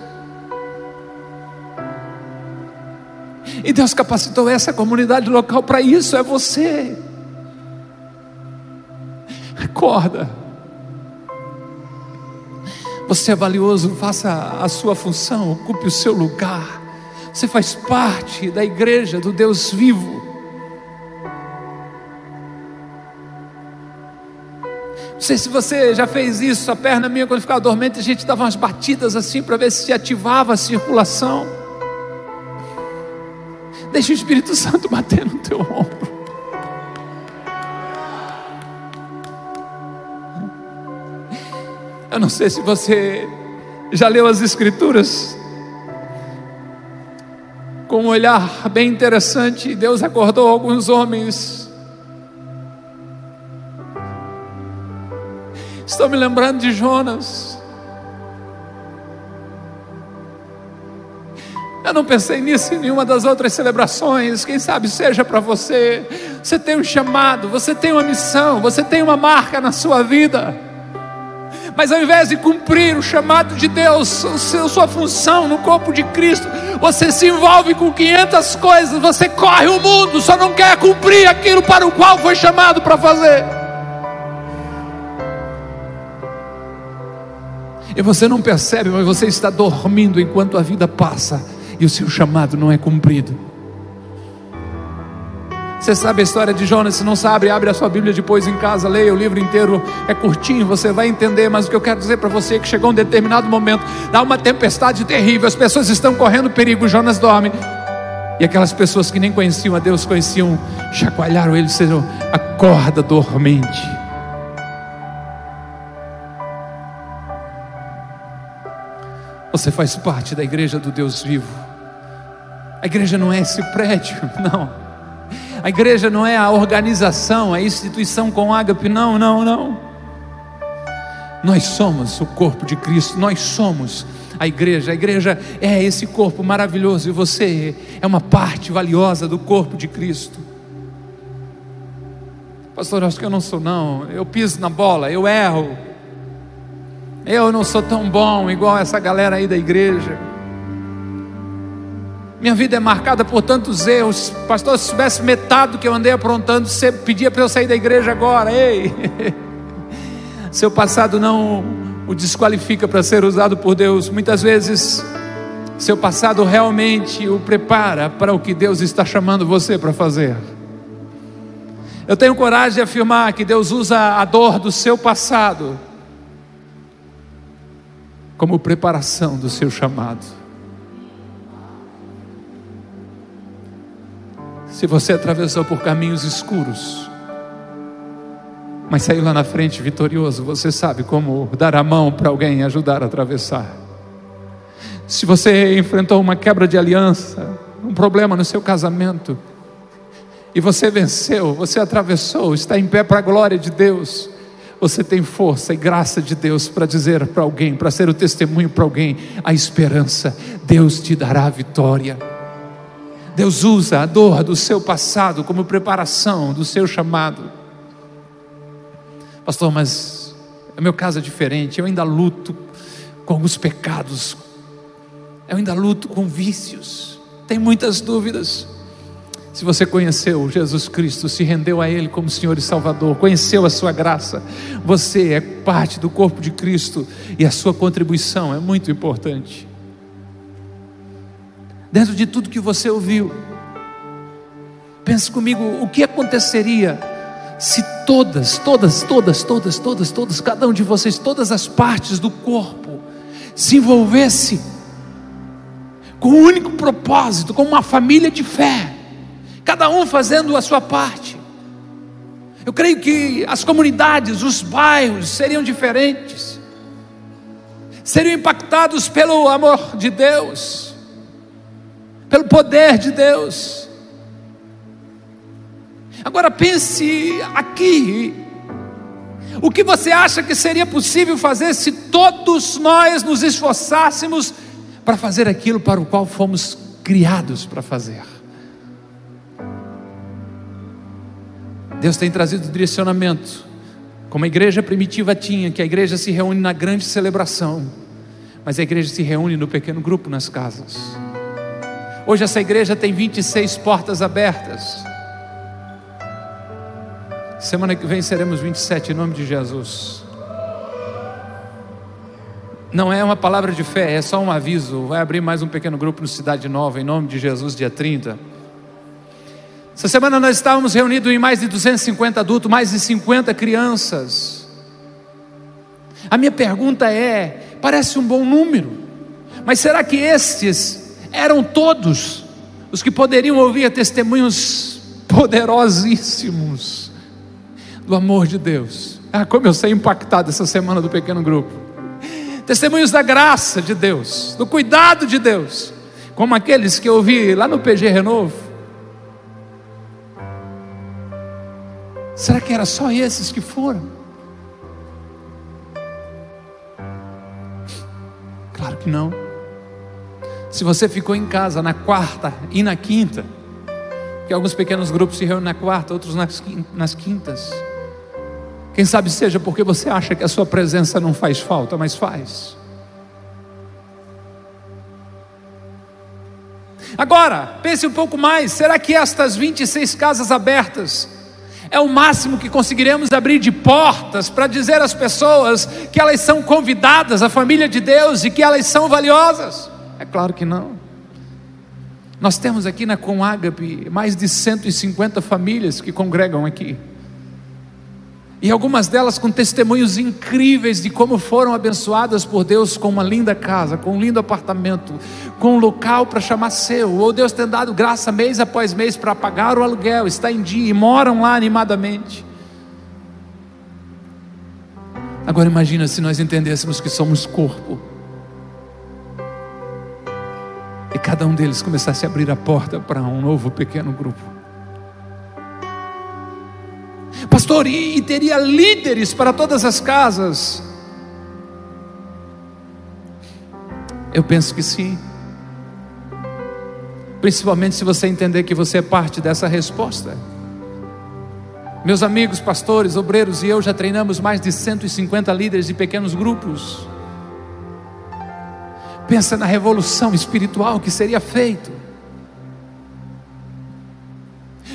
E 3.63 3.74
Deus 3.74 3.93
capacitou 3.93 4.50
essa 4.50 4.74
comunidade 4.74 5.30
local 5.30 5.62
para 5.63 5.82
isso, 5.82 6.15
é 6.15 6.24
você. 6.24 6.97
Acorda. 9.63 10.30
Você 13.08 13.34
é 13.34 13.36
valioso, 13.36 13.95
faça 13.95 14.58
a 14.62 14.69
sua 14.69 14.95
função, 14.95 15.52
ocupe 15.52 15.86
o 15.86 15.91
seu 15.91 16.13
lugar. 16.13 16.82
Você 17.34 17.47
faz 17.47 17.76
parte 17.76 18.50
da 18.50 18.63
igreja 18.63 19.19
do 19.19 19.32
Deus 19.32 19.71
vivo. 19.71 20.31
Não 25.21 25.27
sei 25.27 25.38
se 25.38 25.49
você 25.49 25.93
já 25.93 26.07
fez 26.07 26.41
isso, 26.41 26.71
a 26.71 26.75
perna 26.75 27.07
minha 27.07 27.27
quando 27.27 27.41
ficava 27.41 27.60
dormente, 27.60 27.99
a 27.99 28.01
gente 28.01 28.25
dava 28.25 28.43
umas 28.43 28.55
batidas 28.55 29.15
assim 29.15 29.43
para 29.43 29.55
ver 29.55 29.71
se 29.71 29.93
ativava 29.93 30.53
a 30.53 30.57
circulação. 30.57 31.45
Deixa 33.91 34.13
o 34.13 34.15
Espírito 34.15 34.55
Santo 34.55 34.89
bater 34.89 35.23
no 35.23 35.38
teu 35.38 35.60
ombro. 35.60 36.12
Eu 42.10 42.19
não 42.19 42.27
sei 42.27 42.49
se 42.49 42.60
você 42.62 43.29
já 43.91 44.07
leu 44.07 44.25
as 44.25 44.41
Escrituras 44.41 45.38
com 47.88 48.05
um 48.05 48.07
olhar 48.07 48.67
bem 48.69 48.89
interessante. 48.89 49.75
Deus 49.75 50.01
acordou 50.01 50.47
alguns 50.47 50.89
homens. 50.89 51.70
Estou 55.91 56.08
me 56.08 56.15
lembrando 56.15 56.58
de 56.58 56.71
Jonas. 56.71 57.60
Eu 61.84 61.93
não 61.93 62.06
pensei 62.06 62.39
nisso 62.39 62.73
em 62.73 62.77
nenhuma 62.77 63.04
das 63.04 63.25
outras 63.25 63.51
celebrações. 63.51 64.45
Quem 64.45 64.58
sabe 64.58 64.88
seja 64.88 65.25
para 65.25 65.41
você. 65.41 66.06
Você 66.41 66.58
tem 66.58 66.77
um 66.77 66.84
chamado, 66.84 67.49
você 67.49 67.75
tem 67.75 67.91
uma 67.91 68.04
missão, 68.04 68.62
você 68.62 68.82
tem 68.82 69.04
uma 69.04 69.17
marca 69.17 69.60
na 69.60 69.73
sua 69.73 70.01
vida. 70.01 70.56
Mas 71.75 71.91
ao 71.91 72.01
invés 72.01 72.30
de 72.30 72.38
cumprir 72.38 72.97
o 72.97 73.04
chamado 73.04 73.54
de 73.56 73.67
Deus, 73.67 74.08
sua 74.69 74.88
função 74.88 75.45
no 75.45 75.58
corpo 75.58 75.91
de 75.91 76.04
Cristo, 76.06 76.47
você 76.80 77.12
se 77.12 77.27
envolve 77.27 77.75
com 77.75 77.91
500 77.91 78.56
coisas, 78.56 78.97
você 78.97 79.27
corre 79.27 79.67
o 79.67 79.77
mundo, 79.77 80.21
só 80.21 80.38
não 80.38 80.54
quer 80.54 80.77
cumprir 80.77 81.27
aquilo 81.27 81.62
para 81.62 81.86
o 81.86 81.91
qual 81.91 82.17
foi 82.17 82.34
chamado 82.34 82.82
para 82.82 82.97
fazer. 82.97 83.61
E 87.95 88.01
você 88.01 88.27
não 88.27 88.41
percebe, 88.41 88.89
mas 88.89 89.06
você 89.06 89.25
está 89.25 89.49
dormindo 89.49 90.19
enquanto 90.19 90.58
a 90.58 90.62
vida 90.62 90.88
passa 90.88 91.45
e 91.80 91.86
o 91.86 91.89
seu 91.89 92.10
chamado 92.10 92.56
não 92.56 92.71
é 92.71 92.77
cumprido. 92.77 93.36
Você 95.82 95.95
sabe 95.95 96.21
a 96.21 96.23
história 96.23 96.54
de 96.54 96.63
Jonas? 96.63 96.93
Se 96.93 97.04
não 97.04 97.15
sabe, 97.15 97.49
abre 97.49 97.67
a 97.67 97.73
sua 97.73 97.89
Bíblia 97.89 98.13
depois 98.13 98.45
em 98.45 98.56
casa, 98.58 98.88
leia 98.88 99.12
o 99.12 99.17
livro 99.17 99.39
inteiro, 99.39 99.82
é 100.08 100.13
curtinho, 100.13 100.63
você 100.63 100.91
vai 100.91 101.08
entender. 101.08 101.49
Mas 101.49 101.65
o 101.65 101.71
que 101.71 101.75
eu 101.75 101.82
quero 101.82 101.99
dizer 101.99 102.17
para 102.17 102.30
você 102.30 102.56
é 102.56 102.60
que 102.60 102.67
chegou 102.67 102.91
um 102.91 102.93
determinado 102.93 103.49
momento, 103.49 103.84
dá 104.12 104.21
uma 104.21 104.38
tempestade 104.38 105.04
terrível, 105.06 105.47
as 105.47 105.56
pessoas 105.56 105.89
estão 105.89 106.13
correndo 106.13 106.51
perigo, 106.51 106.88
Jonas 106.88 107.17
dorme. 107.17 107.51
E 108.39 108.45
aquelas 108.45 108.71
pessoas 108.71 109.10
que 109.10 109.19
nem 109.19 109.32
conheciam 109.32 109.75
a 109.75 109.80
Deus, 109.80 110.06
conheciam, 110.06 110.58
chacoalharam 110.93 111.58
ele, 111.58 111.65
disseram: 111.65 112.06
acorda 112.32 113.01
dormente. 113.01 114.01
Você 119.52 119.70
faz 119.70 119.96
parte 119.96 120.34
da 120.34 120.44
igreja 120.44 120.80
do 120.80 120.92
Deus 120.92 121.22
vivo. 121.22 121.48
A 122.82 122.86
igreja 122.86 123.18
não 123.18 123.32
é 123.32 123.40
esse 123.40 123.62
prédio, 123.72 124.18
não. 124.42 124.70
A 125.62 125.70
igreja 125.70 126.10
não 126.10 126.26
é 126.26 126.36
a 126.36 126.50
organização, 126.50 127.54
a 127.54 127.62
instituição 127.62 128.32
com 128.32 128.54
ágape, 128.54 128.90
não, 128.90 129.20
não, 129.20 129.44
não. 129.44 129.78
Nós 131.44 131.64
somos 131.64 132.20
o 132.22 132.26
corpo 132.26 132.66
de 132.66 132.76
Cristo, 132.76 133.20
nós 133.20 133.40
somos 133.40 134.06
a 134.40 134.48
igreja. 134.48 134.92
A 134.92 134.96
igreja 134.96 135.40
é 135.60 135.84
esse 135.84 136.08
corpo 136.08 136.44
maravilhoso 136.44 137.10
e 137.10 137.12
você 137.12 137.76
é 138.02 138.08
uma 138.08 138.22
parte 138.22 138.72
valiosa 138.72 139.28
do 139.28 139.38
corpo 139.38 139.78
de 139.78 139.88
Cristo. 139.88 140.40
Pastor, 142.76 143.04
acho 143.04 143.20
que 143.20 143.26
eu 143.26 143.30
não 143.30 143.42
sou, 143.42 143.60
não. 143.60 144.10
Eu 144.10 144.26
piso 144.26 144.60
na 144.60 144.70
bola, 144.70 145.12
eu 145.12 145.28
erro. 145.28 145.78
Eu 147.25 147.51
não 147.51 147.63
sou 147.63 147.81
tão 147.84 148.10
bom 148.10 148.49
igual 148.49 148.77
essa 148.77 148.99
galera 148.99 149.36
aí 149.36 149.47
da 149.47 149.55
igreja. 149.55 150.17
Minha 152.41 152.55
vida 152.55 152.77
é 152.77 152.79
marcada 152.79 153.23
por 153.23 153.43
tantos 153.43 153.86
erros. 153.86 154.34
Pastor, 154.47 154.77
se 154.79 154.86
soubesse 154.86 155.21
metade 155.21 155.73
do 155.73 155.77
que 155.77 155.88
eu 155.88 155.93
andei 155.93 156.12
aprontando, 156.12 156.67
você 156.67 156.91
pedia 156.91 157.30
para 157.30 157.43
eu 157.43 157.49
sair 157.49 157.67
da 157.67 157.76
igreja 157.76 158.11
agora. 158.11 158.51
Ei! 158.51 158.91
Seu 160.51 160.72
passado 160.72 161.19
não 161.19 161.63
o 162.07 162.15
desqualifica 162.15 162.88
para 162.88 163.03
ser 163.03 163.24
usado 163.24 163.55
por 163.55 163.76
Deus. 163.76 164.09
Muitas 164.09 164.41
vezes, 164.41 165.05
seu 165.78 165.95
passado 165.95 166.43
realmente 166.43 167.30
o 167.30 167.39
prepara 167.39 168.09
para 168.09 168.34
o 168.34 168.39
que 168.39 168.53
Deus 168.53 168.82
está 168.82 169.05
chamando 169.05 169.45
você 169.45 169.78
para 169.78 169.93
fazer. 169.93 170.36
Eu 172.05 172.17
tenho 172.17 172.36
coragem 172.36 172.74
de 172.74 172.82
afirmar 172.82 173.32
que 173.32 173.45
Deus 173.45 173.72
usa 173.72 174.17
a 174.17 174.26
dor 174.26 174.59
do 174.59 174.74
seu 174.74 174.97
passado 174.97 175.80
como 178.42 178.58
preparação 178.58 179.38
do 179.38 179.52
seu 179.52 179.70
chamado. 179.70 180.26
Se 184.66 184.88
você 184.88 185.14
atravessou 185.14 185.64
por 185.64 185.80
caminhos 185.82 186.24
escuros, 186.24 187.08
mas 188.89 189.04
saiu 189.04 189.24
lá 189.24 189.32
na 189.32 189.44
frente 189.44 189.80
vitorioso, 189.84 190.44
você 190.44 190.72
sabe 190.72 191.04
como 191.04 191.52
dar 191.56 191.76
a 191.76 191.84
mão 191.84 192.12
para 192.12 192.30
alguém 192.30 192.62
e 192.62 192.64
ajudar 192.64 193.04
a 193.04 193.06
atravessar. 193.06 193.78
Se 195.08 195.24
você 195.24 195.78
enfrentou 195.78 196.20
uma 196.20 196.36
quebra 196.36 196.68
de 196.68 196.80
aliança, 196.80 197.60
um 197.84 197.94
problema 197.94 198.36
no 198.36 198.44
seu 198.44 198.60
casamento, 198.60 199.38
e 200.56 200.60
você 200.60 200.89
venceu, 200.89 201.54
você 201.54 201.80
atravessou, 201.80 202.56
está 202.56 202.80
em 202.80 202.88
pé 202.88 203.04
para 203.04 203.20
a 203.20 203.22
glória 203.22 203.60
de 203.60 203.70
Deus, 203.70 204.32
você 204.82 205.03
tem 205.03 205.21
força 205.21 205.75
e 205.75 205.77
graça 205.77 206.19
de 206.19 206.34
Deus 206.34 206.67
para 206.67 206.88
dizer 206.88 207.27
para 207.27 207.43
alguém, 207.43 207.75
para 207.75 207.91
ser 207.91 208.09
o 208.09 208.15
testemunho 208.15 208.67
para 208.67 208.84
alguém, 208.84 209.15
a 209.43 209.53
esperança, 209.53 210.36
Deus 210.63 210.99
te 210.99 211.15
dará 211.15 211.47
vitória. 211.51 212.17
Deus 213.36 213.63
usa 213.63 214.01
a 214.01 214.07
dor 214.07 214.43
do 214.43 214.55
seu 214.55 214.82
passado 214.82 215.43
como 215.43 215.63
preparação 215.63 216.51
do 216.51 216.65
seu 216.65 216.88
chamado. 216.88 217.43
Pastor, 219.45 219.71
mas 219.71 220.36
o 220.75 220.82
meu 220.82 220.93
caso 220.93 221.19
é 221.19 221.21
diferente, 221.21 221.79
eu 221.79 221.86
ainda 221.86 222.01
luto 222.01 222.55
com 223.23 223.36
alguns 223.36 223.57
pecados, 223.57 224.36
eu 225.47 225.57
ainda 225.57 225.75
luto 225.75 226.07
com 226.07 226.27
vícios, 226.27 227.19
tem 227.47 227.59
muitas 227.59 228.01
dúvidas. 228.01 228.70
Se 229.54 229.66
você 229.66 229.86
conheceu 229.86 230.49
Jesus 230.49 230.88
Cristo, 230.88 231.28
se 231.28 231.43
rendeu 231.43 231.82
a 231.82 231.89
Ele 231.89 232.08
como 232.08 232.30
Senhor 232.30 232.58
e 232.58 232.62
Salvador, 232.62 233.18
conheceu 233.18 233.66
a 233.66 233.70
Sua 233.70 233.91
graça, 233.91 234.41
você 234.86 235.34
é 235.34 235.41
parte 235.41 235.99
do 235.99 236.10
corpo 236.10 236.39
de 236.39 236.52
Cristo 236.52 237.06
e 237.38 237.45
a 237.45 237.52
sua 237.52 237.74
contribuição 237.74 238.54
é 238.54 238.60
muito 238.60 238.89
importante. 238.89 239.68
Dentro 241.91 242.16
de 242.16 242.26
tudo 242.26 242.49
que 242.49 242.60
você 242.60 242.89
ouviu, 242.89 243.32
pense 245.04 245.30
comigo: 245.30 245.62
o 245.82 245.89
que 245.89 246.04
aconteceria 246.04 246.97
se 247.60 247.84
todas, 248.08 248.58
todas, 248.58 249.04
todas, 249.04 249.43
todas, 249.43 249.78
todas, 249.78 250.12
todas, 250.12 250.41
cada 250.41 250.68
um 250.68 250.74
de 250.74 250.82
vocês, 250.82 251.18
todas 251.18 251.52
as 251.52 251.68
partes 251.68 252.18
do 252.18 252.32
corpo 252.32 252.99
se 253.54 253.78
envolvesse 253.78 254.60
com 256.20 256.30
um 256.30 256.43
único 256.43 256.72
propósito, 256.72 257.54
como 257.54 257.70
uma 257.70 257.82
família 257.82 258.32
de 258.32 258.43
fé, 258.43 258.95
cada 259.72 259.89
um 259.89 260.05
fazendo 260.05 260.57
a 260.57 260.61
sua 260.61 260.82
parte. 260.82 261.39
Eu 262.65 262.74
creio 262.74 262.99
que 262.99 263.45
as 263.47 263.63
comunidades, 263.63 264.43
os 264.43 264.61
bairros 264.61 265.30
seriam 265.30 265.63
diferentes, 265.63 266.59
seriam 268.03 268.36
impactados 268.36 269.07
pelo 269.07 269.47
amor 269.47 269.95
de 269.95 270.09
Deus, 270.09 270.93
pelo 272.30 272.43
poder 272.49 272.97
de 272.97 273.11
Deus. 273.11 273.88
Agora 276.26 276.51
pense 276.51 277.39
aqui, 277.55 278.45
o 279.61 279.72
que 279.72 279.86
você 279.86 280.11
acha 280.11 280.43
que 280.43 280.53
seria 280.53 280.86
possível 280.86 281.38
fazer 281.38 281.74
se 281.74 281.93
todos 281.93 282.76
nós 282.78 283.24
nos 283.24 283.41
esforçássemos 283.41 284.53
para 285.05 285.15
fazer 285.15 285.47
aquilo 285.47 285.80
para 285.80 286.01
o 286.01 286.05
qual 286.05 286.26
fomos 286.26 286.78
criados 287.05 287.65
para 287.65 287.82
fazer. 287.82 288.41
Deus 292.02 292.18
tem 292.18 292.32
trazido 292.32 292.68
direcionamento, 292.68 293.64
como 294.28 294.43
a 294.43 294.47
igreja 294.47 294.82
primitiva 294.82 295.36
tinha, 295.36 295.70
que 295.70 295.84
a 295.84 295.86
igreja 295.86 296.18
se 296.18 296.32
reúne 296.32 296.60
na 296.60 296.74
grande 296.74 297.06
celebração, 297.06 297.86
mas 298.66 298.80
a 298.80 298.82
igreja 298.82 299.08
se 299.08 299.22
reúne 299.22 299.56
no 299.56 299.68
pequeno 299.68 300.02
grupo 300.02 300.28
nas 300.28 300.49
casas. 300.49 300.97
Hoje 302.26 302.43
essa 302.43 302.60
igreja 302.60 302.95
tem 302.95 303.14
26 303.14 303.78
portas 303.78 304.24
abertas. 304.24 305.04
Semana 307.60 307.93
que 307.93 308.08
vem 308.08 308.24
seremos 308.24 308.60
27 308.62 309.12
em 309.12 309.16
nome 309.16 309.36
de 309.36 309.45
Jesus. 309.45 310.24
Não 312.91 313.14
é 313.14 313.24
uma 313.24 313.36
palavra 313.36 313.72
de 313.72 313.84
fé, 313.84 314.16
é 314.16 314.24
só 314.24 314.41
um 314.41 314.52
aviso. 314.52 315.06
Vai 315.06 315.22
abrir 315.22 315.39
mais 315.39 315.62
um 315.62 315.68
pequeno 315.68 315.99
grupo 315.99 316.24
no 316.24 316.28
Cidade 316.28 316.68
Nova, 316.68 316.99
em 316.99 317.04
nome 317.04 317.28
de 317.28 317.38
Jesus, 317.38 317.76
dia 317.76 317.91
30. 317.91 318.51
Essa 319.96 320.08
semana 320.08 320.39
nós 320.39 320.58
estávamos 320.58 320.94
reunidos 320.94 321.32
em 321.32 321.38
mais 321.38 321.60
de 321.60 321.68
250 321.68 322.39
adultos, 322.39 322.70
mais 322.70 322.92
de 322.92 323.00
50 323.00 323.54
crianças. 323.54 324.68
A 326.30 326.38
minha 326.38 326.52
pergunta 326.52 327.12
é: 327.12 327.78
parece 327.82 328.18
um 328.18 328.24
bom 328.24 328.46
número, 328.46 328.92
mas 329.66 329.80
será 329.80 330.04
que 330.04 330.18
estes 330.18 331.18
eram 331.32 331.64
todos 331.64 332.44
os 332.92 333.04
que 333.04 333.12
poderiam 333.12 333.58
ouvir 333.58 333.89
testemunhos 333.92 335.02
poderosíssimos 335.28 337.12
do 338.06 338.16
amor 338.16 338.48
de 338.48 338.58
Deus? 338.58 339.20
Ah, 339.32 339.46
como 339.46 339.68
eu 339.68 339.74
saí 339.74 339.92
impactado 339.92 340.50
essa 340.50 340.66
semana 340.66 341.02
do 341.02 341.10
pequeno 341.10 341.42
grupo 341.42 341.82
testemunhos 342.72 343.12
da 343.12 343.22
graça 343.22 343.82
de 343.82 343.94
Deus, 343.94 344.56
do 344.58 344.66
cuidado 344.66 345.26
de 345.26 345.38
Deus, 345.38 345.94
como 346.36 346.56
aqueles 346.56 347.00
que 347.00 347.10
eu 347.10 347.22
vi 347.22 347.54
lá 347.54 347.68
no 347.68 347.80
PG 347.80 348.08
Renovo. 348.08 348.70
Será 352.36 352.59
que 352.61 352.73
era 352.73 352.86
só 352.86 353.11
esses 353.11 353.51
que 353.51 353.61
foram? 353.61 354.09
Claro 358.73 358.97
que 358.97 359.09
não. 359.09 359.32
Se 360.71 360.84
você 360.84 361.09
ficou 361.09 361.36
em 361.36 361.45
casa 361.45 361.82
na 361.82 361.93
quarta 361.93 362.53
e 362.71 362.82
na 362.82 362.95
quinta, 362.95 363.45
que 364.47 364.53
alguns 364.53 364.73
pequenos 364.73 365.11
grupos 365.11 365.38
se 365.38 365.45
reúnem 365.45 365.65
na 365.65 365.73
quarta, 365.73 366.13
outros 366.13 366.34
nas 366.36 367.13
quintas. 367.13 367.71
Quem 368.93 369.05
sabe 369.05 369.29
seja 369.29 369.59
porque 369.59 369.84
você 369.84 370.09
acha 370.09 370.34
que 370.34 370.43
a 370.43 370.47
sua 370.47 370.65
presença 370.65 371.19
não 371.19 371.34
faz 371.34 371.59
falta, 371.59 371.97
mas 371.97 372.15
faz. 372.15 372.75
Agora, 377.17 377.79
pense 377.84 378.07
um 378.07 378.11
pouco 378.11 378.38
mais: 378.38 378.71
será 378.71 378.97
que 378.97 379.13
estas 379.13 379.55
26 379.55 380.15
casas 380.15 380.51
abertas 380.51 381.41
é 381.92 382.00
o 382.00 382.08
máximo 382.08 382.58
que 382.58 382.70
conseguiremos 382.70 383.30
abrir 383.34 383.60
de 383.60 383.70
portas 383.70 384.50
para 384.50 384.66
dizer 384.66 385.02
às 385.02 385.14
pessoas 385.14 385.86
que 386.12 386.22
elas 386.22 386.39
são 386.39 386.64
convidadas 386.64 387.44
à 387.44 387.50
família 387.50 387.89
de 387.89 388.00
Deus 388.00 388.46
e 388.46 388.50
que 388.50 388.64
elas 388.64 388.88
são 388.88 389.10
valiosas? 389.10 389.92
É 390.18 390.24
claro 390.24 390.54
que 390.54 390.64
não. 390.64 390.94
Nós 392.39 392.58
temos 392.58 392.86
aqui 392.86 393.06
na 393.06 393.18
Comágape 393.18 394.10
mais 394.10 394.38
de 394.38 394.48
150 394.48 395.42
famílias 395.42 396.00
que 396.00 396.14
congregam 396.14 396.66
aqui 396.66 396.98
e 398.62 398.70
algumas 398.70 399.07
delas 399.07 399.39
com 399.39 399.49
testemunhos 399.49 400.20
incríveis 400.20 401.01
de 401.01 401.09
como 401.09 401.39
foram 401.39 401.74
abençoadas 401.74 402.45
por 402.45 402.64
Deus 402.64 402.95
com 402.95 403.09
uma 403.09 403.24
linda 403.24 403.55
casa, 403.55 403.97
com 403.97 404.16
um 404.16 404.22
lindo 404.22 404.39
apartamento, 404.39 405.16
com 405.59 405.78
um 405.78 405.80
local 405.80 406.28
para 406.28 406.39
chamar 406.39 406.70
seu, 406.70 407.12
ou 407.12 407.34
Deus 407.34 407.51
tem 407.51 407.68
dado 407.68 407.91
graça 407.91 408.32
mês 408.32 408.59
após 408.59 408.93
mês 408.93 409.18
para 409.18 409.34
pagar 409.34 409.80
o 409.80 409.84
aluguel, 409.84 410.28
está 410.28 410.51
em 410.51 410.62
dia 410.62 410.88
e 410.88 410.93
moram 410.93 411.41
lá 411.41 411.55
animadamente. 411.55 412.45
Agora 415.47 415.68
imagina 415.68 416.07
se 416.07 416.22
nós 416.22 416.39
entendêssemos 416.39 417.01
que 417.01 417.09
somos 417.09 417.47
corpo. 417.47 417.99
E 421.16 421.18
cada 421.18 421.47
um 421.47 421.55
deles 421.55 421.82
começasse 421.82 422.28
a 422.28 422.30
abrir 422.30 422.49
a 422.51 422.55
porta 422.55 422.99
para 422.99 423.24
um 423.24 423.41
novo 423.41 423.72
pequeno 423.72 424.12
grupo. 424.12 424.61
Pastor, 427.52 427.86
e, 427.86 428.16
e 428.16 428.22
teria 428.22 428.58
líderes 428.58 429.34
para 429.34 429.52
todas 429.52 429.84
as 429.84 429.99
casas? 429.99 430.82
Eu 434.34 434.41
penso 434.41 434.74
que 434.74 434.82
sim. 434.82 435.20
Principalmente 437.41 437.95
se 437.95 438.06
você 438.06 438.28
entender 438.28 438.64
que 438.64 438.74
você 438.74 438.99
é 438.99 439.02
parte 439.02 439.41
dessa 439.41 439.68
resposta. 439.68 440.38
Meus 442.06 442.24
amigos, 442.24 442.62
pastores, 442.62 443.18
obreiros 443.18 443.62
e 443.64 443.68
eu 443.68 443.82
já 443.82 443.93
treinamos 443.93 444.39
mais 444.39 444.62
de 444.62 444.72
150 444.72 445.52
líderes 445.54 445.88
de 445.88 445.93
pequenos 445.93 446.34
grupos. 446.34 447.06
Pensa 449.28 449.58
na 449.58 449.66
revolução 449.66 450.34
espiritual 450.34 451.02
que 451.02 451.12
seria 451.12 451.41
feito. 451.41 451.91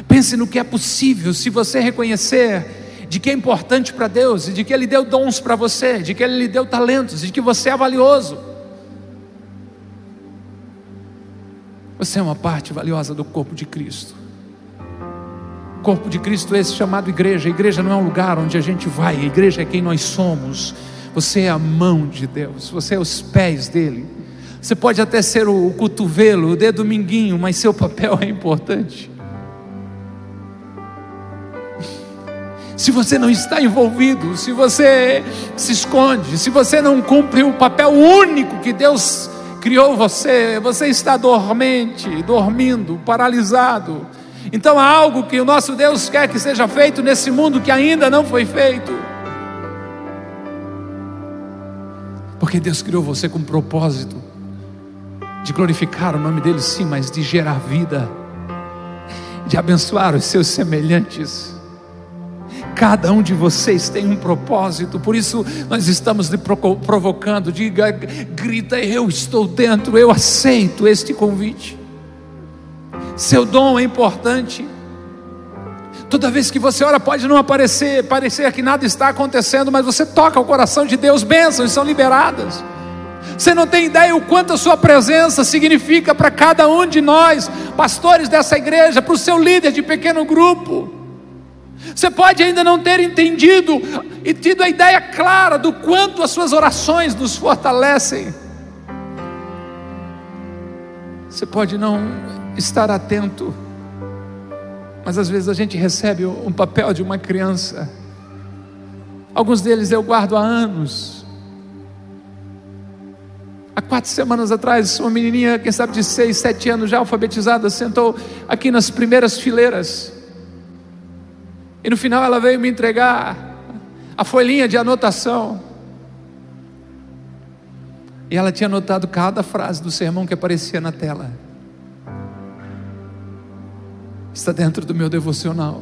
Pense 0.07 0.37
no 0.37 0.47
que 0.47 0.59
é 0.59 0.65
possível 0.65 1.33
se 1.33 1.51
você 1.51 1.81
reconhecer 1.81 2.85
de 3.09 3.21
que 3.21 3.31
é 3.31 3.33
importante 3.33 3.93
para 3.93 4.09
Deus, 4.09 4.49
e 4.49 4.53
de 4.53 4.65
que 4.65 4.73
Ele 4.73 4.87
deu 4.87 5.05
dons 5.05 5.39
para 5.39 5.55
você, 5.55 5.99
de 5.99 6.15
que 6.15 6.23
Ele 6.23 6.39
lhe 6.39 6.49
deu 6.49 6.67
talentos, 6.67 7.21
de 7.21 7.31
que 7.31 7.41
você 7.41 7.71
é 7.71 7.77
valioso. 7.77 8.39
Você 11.99 12.19
é 12.19 12.23
uma 12.23 12.35
parte 12.35 12.73
valiosa 12.73 13.15
do 13.15 13.25
corpo 13.25 13.55
de 13.55 13.65
Cristo. 13.65 14.15
O 15.79 15.83
corpo 15.83 16.09
de 16.09 16.19
Cristo 16.19 16.55
é 16.55 16.59
esse 16.59 16.75
chamado 16.75 17.09
igreja. 17.09 17.49
A 17.49 17.51
igreja 17.51 17.83
não 17.83 17.93
é 17.93 17.95
um 17.95 18.05
lugar 18.05 18.39
onde 18.39 18.59
a 18.59 18.61
gente 18.61 18.89
vai, 18.89 19.17
a 19.17 19.25
igreja 19.25 19.63
é 19.63 19.65
quem 19.65 19.81
nós 19.81 20.03
somos. 20.03 20.75
Você 21.15 21.43
é 21.43 21.49
a 21.49 21.59
mão 21.59 22.07
de 22.07 22.27
Deus, 22.27 22.69
você 22.69 22.97
é 22.97 22.99
os 22.99 23.23
pés 23.23 23.69
dele. 23.69 24.05
Você 24.61 24.75
pode 24.75 25.01
até 25.01 25.23
ser 25.23 25.49
o 25.49 25.71
cotovelo, 25.71 26.51
o 26.51 26.57
dedo 26.57 26.85
minguinho, 26.85 27.39
mas 27.39 27.57
seu 27.57 27.73
papel 27.73 28.19
é 28.21 28.27
importante. 28.27 29.16
Se 32.77 32.91
você 32.91 33.19
não 33.19 33.31
está 33.31 33.61
envolvido, 33.61 34.37
se 34.37 34.53
você 34.53 35.25
se 35.57 35.73
esconde, 35.73 36.37
se 36.37 36.51
você 36.51 36.83
não 36.83 37.01
cumpre 37.01 37.43
o 37.43 37.55
papel 37.55 37.91
único 37.91 38.59
que 38.61 38.73
Deus 38.73 39.31
criou 39.63 39.97
você, 39.97 40.61
você 40.61 40.87
está 40.87 41.17
dormente, 41.17 42.23
dormindo, 42.23 43.01
paralisado. 43.05 44.07
Então 44.53 44.79
há 44.79 44.85
algo 44.85 45.25
que 45.25 45.41
o 45.41 45.45
nosso 45.45 45.75
Deus 45.75 46.09
quer 46.11 46.29
que 46.29 46.39
seja 46.39 46.69
feito 46.69 47.03
nesse 47.03 47.31
mundo 47.31 47.61
que 47.61 47.71
ainda 47.71 48.11
não 48.11 48.25
foi 48.25 48.45
feito. 48.45 48.93
Porque 52.39 52.61
Deus 52.61 52.83
criou 52.83 53.03
você 53.03 53.29
com 53.29 53.41
propósito 53.41 54.17
de 55.43 55.53
glorificar 55.53 56.15
o 56.15 56.19
nome 56.19 56.41
dele, 56.43 56.61
sim, 56.61 56.85
mas 56.85 57.11
de 57.11 57.23
gerar 57.23 57.59
vida, 57.59 58.09
de 59.47 59.57
abençoar 59.57 60.15
os 60.15 60.25
seus 60.25 60.47
semelhantes. 60.47 61.56
Cada 62.77 63.11
um 63.11 63.23
de 63.23 63.33
vocês 63.33 63.89
tem 63.89 64.07
um 64.07 64.17
propósito, 64.17 65.01
por 65.01 65.17
isso 65.17 65.47
nós 65.67 65.89
estamos 65.89 66.29
lhe 66.29 66.37
provocando. 66.37 67.51
Diga, 67.51 67.91
grita, 67.91 68.79
eu 68.79 69.09
estou 69.09 69.49
dentro, 69.49 69.97
eu 69.97 70.11
aceito 70.11 70.87
este 70.87 71.15
convite. 71.15 71.79
Seu 73.17 73.47
dom 73.47 73.79
é 73.79 73.83
importante. 73.83 74.69
Toda 76.11 76.31
vez 76.31 76.51
que 76.51 76.59
você 76.59 76.85
ora, 76.85 77.01
pode 77.01 77.27
não 77.27 77.39
aparecer, 77.39 78.05
parecer 78.05 78.53
que 78.53 78.61
nada 78.61 78.85
está 78.85 79.09
acontecendo, 79.09 79.73
mas 79.73 79.83
você 79.83 80.05
toca 80.05 80.39
o 80.39 80.45
coração 80.45 80.85
de 80.85 80.99
Deus, 80.99 81.23
bênçãos 81.23 81.73
são 81.73 81.83
liberadas. 81.83 82.63
Você 83.39 83.55
não 83.55 83.67
tem 83.67 83.87
ideia 83.87 84.15
o 84.15 84.21
quanto 84.21 84.53
a 84.53 84.59
sua 84.59 84.77
presença 84.77 85.45
significa 85.45 86.15
para 86.15 86.31
cada 86.31 86.69
um 86.69 86.87
de 86.87 87.01
nós, 87.01 87.51
pastores 87.75 88.29
dessa 88.29 88.59
igreja, 88.59 89.01
para 89.01 89.15
o 89.15 89.19
seu 89.19 89.43
líder 89.43 89.73
de 89.73 89.83
pequeno 89.83 90.27
grupo. 90.27 90.96
Você 91.95 92.11
pode 92.11 92.43
ainda 92.43 92.65
não 92.65 92.79
ter 92.79 93.01
entendido 93.01 93.81
e 94.25 94.33
tido 94.35 94.63
a 94.63 94.69
ideia 94.69 95.01
clara 95.01 95.59
do 95.59 95.73
quanto 95.73 96.23
as 96.23 96.31
suas 96.31 96.53
orações 96.53 97.15
nos 97.15 97.37
fortalecem. 97.37 98.35
Você 101.29 101.45
pode 101.45 101.77
não 101.77 102.01
estar 102.57 102.91
atento, 102.91 103.55
mas 105.05 105.19
às 105.19 105.29
vezes 105.29 105.49
a 105.49 105.55
gente 105.55 105.77
recebe 105.77 106.25
um 106.25 106.51
papel 106.51 106.93
de 106.95 107.03
uma 107.03 107.19
criança. 107.19 107.91
Alguns 109.35 109.61
deles 109.61 109.93
eu 109.93 110.03
guardo 110.03 110.35
há 110.35 110.41
anos. 110.41 111.27
Há 113.75 113.83
quatro 113.83 114.09
semanas 114.09 114.51
atrás, 114.51 114.99
uma 114.99 115.11
menininha, 115.11 115.59
quem 115.59 115.71
sabe 115.71 115.93
de 115.93 116.03
seis, 116.03 116.39
sete 116.39 116.71
anos 116.71 116.89
já 116.89 116.97
alfabetizada, 116.97 117.69
sentou 117.69 118.17
aqui 118.49 118.71
nas 118.71 118.89
primeiras 118.89 119.39
fileiras. 119.39 120.16
E 121.87 121.91
no 121.91 121.97
final 121.97 122.25
ela 122.25 122.41
veio 122.41 122.59
me 122.59 122.69
entregar 122.69 123.37
a 124.19 124.25
folhinha 124.25 124.67
de 124.67 124.77
anotação. 124.77 125.63
E 128.29 128.37
ela 128.37 128.51
tinha 128.51 128.67
anotado 128.67 129.07
cada 129.07 129.41
frase 129.45 129.81
do 129.81 129.89
sermão 129.89 130.27
que 130.27 130.35
aparecia 130.35 130.81
na 130.81 130.91
tela. 130.91 131.31
Está 134.35 134.51
dentro 134.51 134.85
do 134.85 134.93
meu 134.97 135.09
devocional. 135.09 135.81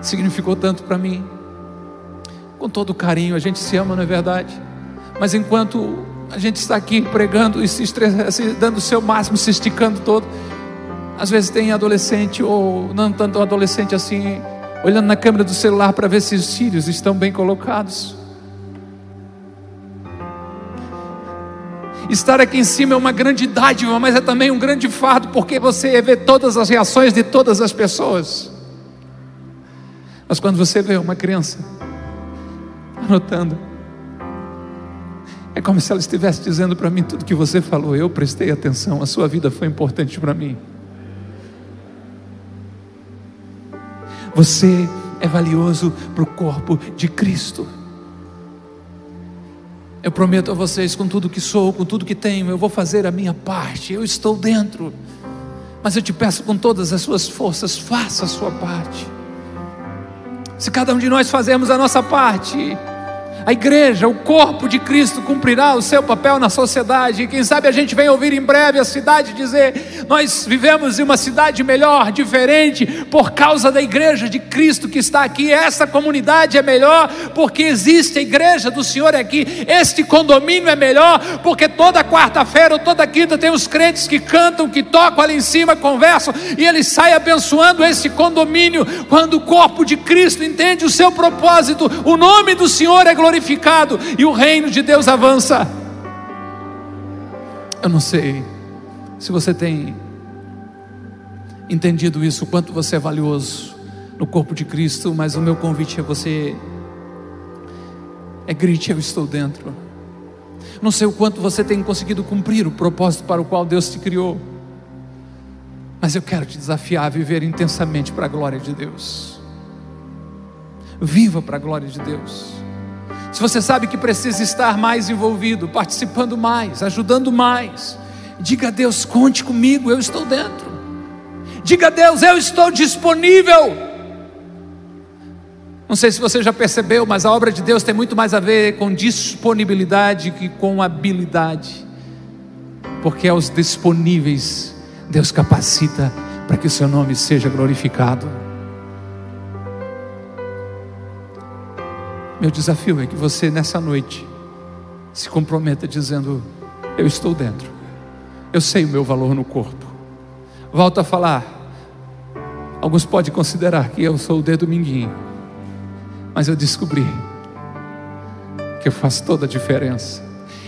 Significou 0.00 0.56
tanto 0.56 0.82
para 0.84 0.96
mim. 0.96 1.22
Com 2.58 2.70
todo 2.70 2.94
carinho, 2.94 3.36
a 3.36 3.38
gente 3.38 3.58
se 3.58 3.76
ama, 3.76 3.94
não 3.94 4.02
é 4.02 4.06
verdade? 4.06 4.58
Mas 5.20 5.34
enquanto 5.34 6.06
a 6.30 6.38
gente 6.38 6.56
está 6.56 6.74
aqui 6.74 7.02
pregando 7.02 7.62
e 7.62 7.68
se, 7.68 7.84
dando 8.58 8.78
o 8.78 8.80
seu 8.80 9.02
máximo, 9.02 9.36
se 9.36 9.50
esticando 9.50 10.00
todo, 10.00 10.26
às 11.18 11.30
vezes 11.30 11.50
tem 11.50 11.72
adolescente, 11.72 12.42
ou 12.42 12.92
não 12.94 13.10
tanto 13.10 13.40
adolescente 13.40 13.94
assim, 13.94 14.40
olhando 14.84 15.06
na 15.06 15.16
câmera 15.16 15.44
do 15.44 15.54
celular 15.54 15.92
para 15.92 16.08
ver 16.08 16.20
se 16.20 16.34
os 16.34 16.44
cílios 16.46 16.88
estão 16.88 17.14
bem 17.14 17.32
colocados. 17.32 18.16
Estar 22.08 22.40
aqui 22.40 22.58
em 22.58 22.64
cima 22.64 22.94
é 22.94 22.96
uma 22.96 23.10
grande 23.10 23.46
dádiva, 23.46 23.98
mas 23.98 24.14
é 24.14 24.20
também 24.20 24.50
um 24.50 24.58
grande 24.58 24.88
fardo, 24.88 25.28
porque 25.28 25.58
você 25.58 26.00
vê 26.00 26.16
todas 26.16 26.56
as 26.56 26.68
reações 26.68 27.12
de 27.12 27.24
todas 27.24 27.60
as 27.60 27.72
pessoas. 27.72 28.50
Mas 30.28 30.38
quando 30.38 30.56
você 30.56 30.82
vê 30.82 30.96
uma 30.96 31.16
criança 31.16 31.58
anotando, 32.96 33.58
é 35.54 35.60
como 35.60 35.80
se 35.80 35.90
ela 35.90 35.98
estivesse 35.98 36.42
dizendo 36.42 36.76
para 36.76 36.90
mim 36.90 37.02
tudo 37.02 37.24
que 37.24 37.34
você 37.34 37.60
falou. 37.60 37.96
Eu 37.96 38.10
prestei 38.10 38.50
atenção, 38.50 39.02
a 39.02 39.06
sua 39.06 39.26
vida 39.26 39.50
foi 39.50 39.66
importante 39.66 40.20
para 40.20 40.34
mim. 40.34 40.56
Você 44.36 44.86
é 45.18 45.26
valioso 45.26 45.90
para 46.14 46.22
o 46.22 46.26
corpo 46.26 46.78
de 46.94 47.08
Cristo. 47.08 47.66
Eu 50.02 50.12
prometo 50.12 50.50
a 50.50 50.54
vocês, 50.54 50.94
com 50.94 51.08
tudo 51.08 51.30
que 51.30 51.40
sou, 51.40 51.72
com 51.72 51.86
tudo 51.86 52.04
que 52.04 52.14
tenho, 52.14 52.50
eu 52.50 52.58
vou 52.58 52.68
fazer 52.68 53.06
a 53.06 53.10
minha 53.10 53.32
parte, 53.32 53.94
eu 53.94 54.04
estou 54.04 54.36
dentro. 54.36 54.92
Mas 55.82 55.96
eu 55.96 56.02
te 56.02 56.12
peço 56.12 56.42
com 56.42 56.54
todas 56.54 56.92
as 56.92 57.00
suas 57.00 57.26
forças, 57.26 57.78
faça 57.78 58.26
a 58.26 58.28
sua 58.28 58.50
parte. 58.50 59.06
Se 60.58 60.70
cada 60.70 60.92
um 60.92 60.98
de 60.98 61.08
nós 61.08 61.30
fazermos 61.30 61.70
a 61.70 61.78
nossa 61.78 62.02
parte, 62.02 62.76
a 63.46 63.52
igreja, 63.52 64.08
o 64.08 64.14
corpo 64.14 64.68
de 64.68 64.76
Cristo 64.80 65.22
cumprirá 65.22 65.76
o 65.76 65.80
seu 65.80 66.02
papel 66.02 66.36
na 66.40 66.50
sociedade. 66.50 67.22
E 67.22 67.28
quem 67.28 67.44
sabe 67.44 67.68
a 67.68 67.70
gente 67.70 67.94
vem 67.94 68.08
ouvir 68.08 68.32
em 68.32 68.42
breve 68.42 68.80
a 68.80 68.84
cidade 68.84 69.34
dizer: 69.34 70.04
Nós 70.08 70.44
vivemos 70.44 70.98
em 70.98 71.04
uma 71.04 71.16
cidade 71.16 71.62
melhor, 71.62 72.10
diferente, 72.10 72.84
por 73.08 73.30
causa 73.30 73.70
da 73.70 73.80
igreja 73.80 74.28
de 74.28 74.40
Cristo 74.40 74.88
que 74.88 74.98
está 74.98 75.22
aqui. 75.22 75.52
Essa 75.52 75.86
comunidade 75.86 76.58
é 76.58 76.62
melhor 76.62 77.08
porque 77.36 77.62
existe 77.62 78.18
a 78.18 78.22
igreja 78.22 78.68
do 78.68 78.82
Senhor 78.82 79.14
aqui. 79.14 79.64
Este 79.68 80.02
condomínio 80.02 80.68
é 80.68 80.74
melhor 80.74 81.20
porque 81.44 81.68
toda 81.68 82.02
quarta-feira 82.02 82.74
ou 82.74 82.80
toda 82.80 83.06
quinta 83.06 83.38
tem 83.38 83.50
os 83.50 83.68
crentes 83.68 84.08
que 84.08 84.18
cantam, 84.18 84.68
que 84.68 84.82
tocam 84.82 85.22
ali 85.22 85.36
em 85.36 85.40
cima, 85.40 85.76
conversam 85.76 86.34
e 86.58 86.66
eles 86.66 86.88
saem 86.88 87.14
abençoando 87.14 87.84
esse 87.84 88.10
condomínio. 88.10 88.84
Quando 89.08 89.34
o 89.34 89.40
corpo 89.42 89.84
de 89.84 89.96
Cristo 89.96 90.42
entende 90.42 90.84
o 90.84 90.90
seu 90.90 91.12
propósito, 91.12 91.88
o 92.04 92.16
nome 92.16 92.56
do 92.56 92.68
Senhor 92.68 93.06
é 93.06 93.14
glorificado 93.14 93.35
glorificado 93.36 93.98
e 94.18 94.24
o 94.24 94.32
reino 94.32 94.70
de 94.70 94.82
Deus 94.82 95.08
avança. 95.08 95.68
Eu 97.82 97.88
não 97.88 98.00
sei 98.00 98.42
se 99.18 99.30
você 99.30 99.52
tem 99.52 99.94
entendido 101.68 102.24
isso, 102.24 102.44
o 102.44 102.46
quanto 102.46 102.72
você 102.72 102.96
é 102.96 102.98
valioso 102.98 103.74
no 104.18 104.26
corpo 104.26 104.54
de 104.54 104.64
Cristo, 104.64 105.14
mas 105.14 105.34
o 105.34 105.40
meu 105.40 105.56
convite 105.56 106.00
a 106.00 106.02
você 106.02 106.56
é 108.46 108.54
grite, 108.54 108.90
eu 108.90 108.98
estou 108.98 109.26
dentro. 109.26 109.72
Não 110.80 110.90
sei 110.90 111.06
o 111.06 111.12
quanto 111.12 111.40
você 111.40 111.64
tem 111.64 111.82
conseguido 111.82 112.22
cumprir 112.24 112.66
o 112.66 112.70
propósito 112.70 113.24
para 113.24 113.40
o 113.40 113.44
qual 113.44 113.64
Deus 113.64 113.90
te 113.90 113.98
criou, 113.98 114.40
mas 116.00 116.14
eu 116.14 116.22
quero 116.22 116.46
te 116.46 116.56
desafiar 116.56 117.06
a 117.06 117.08
viver 117.08 117.42
intensamente 117.42 118.12
para 118.12 118.26
a 118.26 118.28
glória 118.28 118.58
de 118.58 118.74
Deus. 118.74 119.40
Viva 121.00 121.42
para 121.42 121.56
a 121.56 121.60
glória 121.60 121.88
de 121.88 121.98
Deus. 122.00 122.65
Se 123.32 123.40
você 123.40 123.60
sabe 123.60 123.86
que 123.86 123.96
precisa 123.96 124.42
estar 124.42 124.78
mais 124.78 125.10
envolvido, 125.10 125.68
participando 125.68 126.36
mais, 126.36 126.82
ajudando 126.82 127.30
mais, 127.30 127.98
diga 128.40 128.68
a 128.68 128.70
Deus: 128.70 129.04
conte 129.04 129.44
comigo, 129.44 129.90
eu 129.90 129.98
estou 129.98 130.24
dentro. 130.24 130.76
Diga 131.62 131.88
a 131.88 131.90
Deus: 131.90 132.22
eu 132.22 132.38
estou 132.38 132.70
disponível. 132.70 133.76
Não 135.88 135.94
sei 135.94 136.10
se 136.10 136.20
você 136.20 136.42
já 136.42 136.52
percebeu, 136.52 137.06
mas 137.06 137.24
a 137.24 137.30
obra 137.30 137.52
de 137.52 137.62
Deus 137.62 137.82
tem 137.82 137.94
muito 137.94 138.16
mais 138.16 138.34
a 138.34 138.40
ver 138.40 138.76
com 138.76 138.92
disponibilidade 138.92 140.32
que 140.32 140.48
com 140.48 140.82
habilidade, 140.82 141.86
porque 143.02 143.28
aos 143.28 143.48
disponíveis 143.48 144.74
Deus 145.08 145.30
capacita 145.30 146.12
para 146.48 146.56
que 146.56 146.66
o 146.66 146.70
seu 146.70 146.88
nome 146.88 147.14
seja 147.14 147.48
glorificado. 147.48 148.45
Meu 152.38 152.50
desafio 152.50 153.00
é 153.00 153.06
que 153.06 153.16
você 153.16 153.50
nessa 153.50 153.80
noite 153.80 154.26
se 155.12 155.28
comprometa 155.28 155.88
dizendo: 155.88 156.42
Eu 156.98 157.06
estou 157.06 157.34
dentro, 157.34 157.70
eu 158.52 158.60
sei 158.60 158.84
o 158.84 158.88
meu 158.88 159.02
valor 159.02 159.34
no 159.34 159.42
corpo. 159.42 159.86
Volto 160.70 161.00
a 161.00 161.04
falar. 161.04 161.54
Alguns 162.82 163.06
podem 163.06 163.32
considerar 163.32 163.88
que 163.88 164.02
eu 164.02 164.18
sou 164.18 164.40
o 164.40 164.42
dedo 164.42 164.68
minguinho, 164.68 165.10
mas 166.34 166.46
eu 166.46 166.54
descobri 166.54 167.06
que 168.82 168.88
eu 168.88 168.92
faço 168.92 169.24
toda 169.24 169.46
a 169.46 169.48
diferença. 169.48 170.22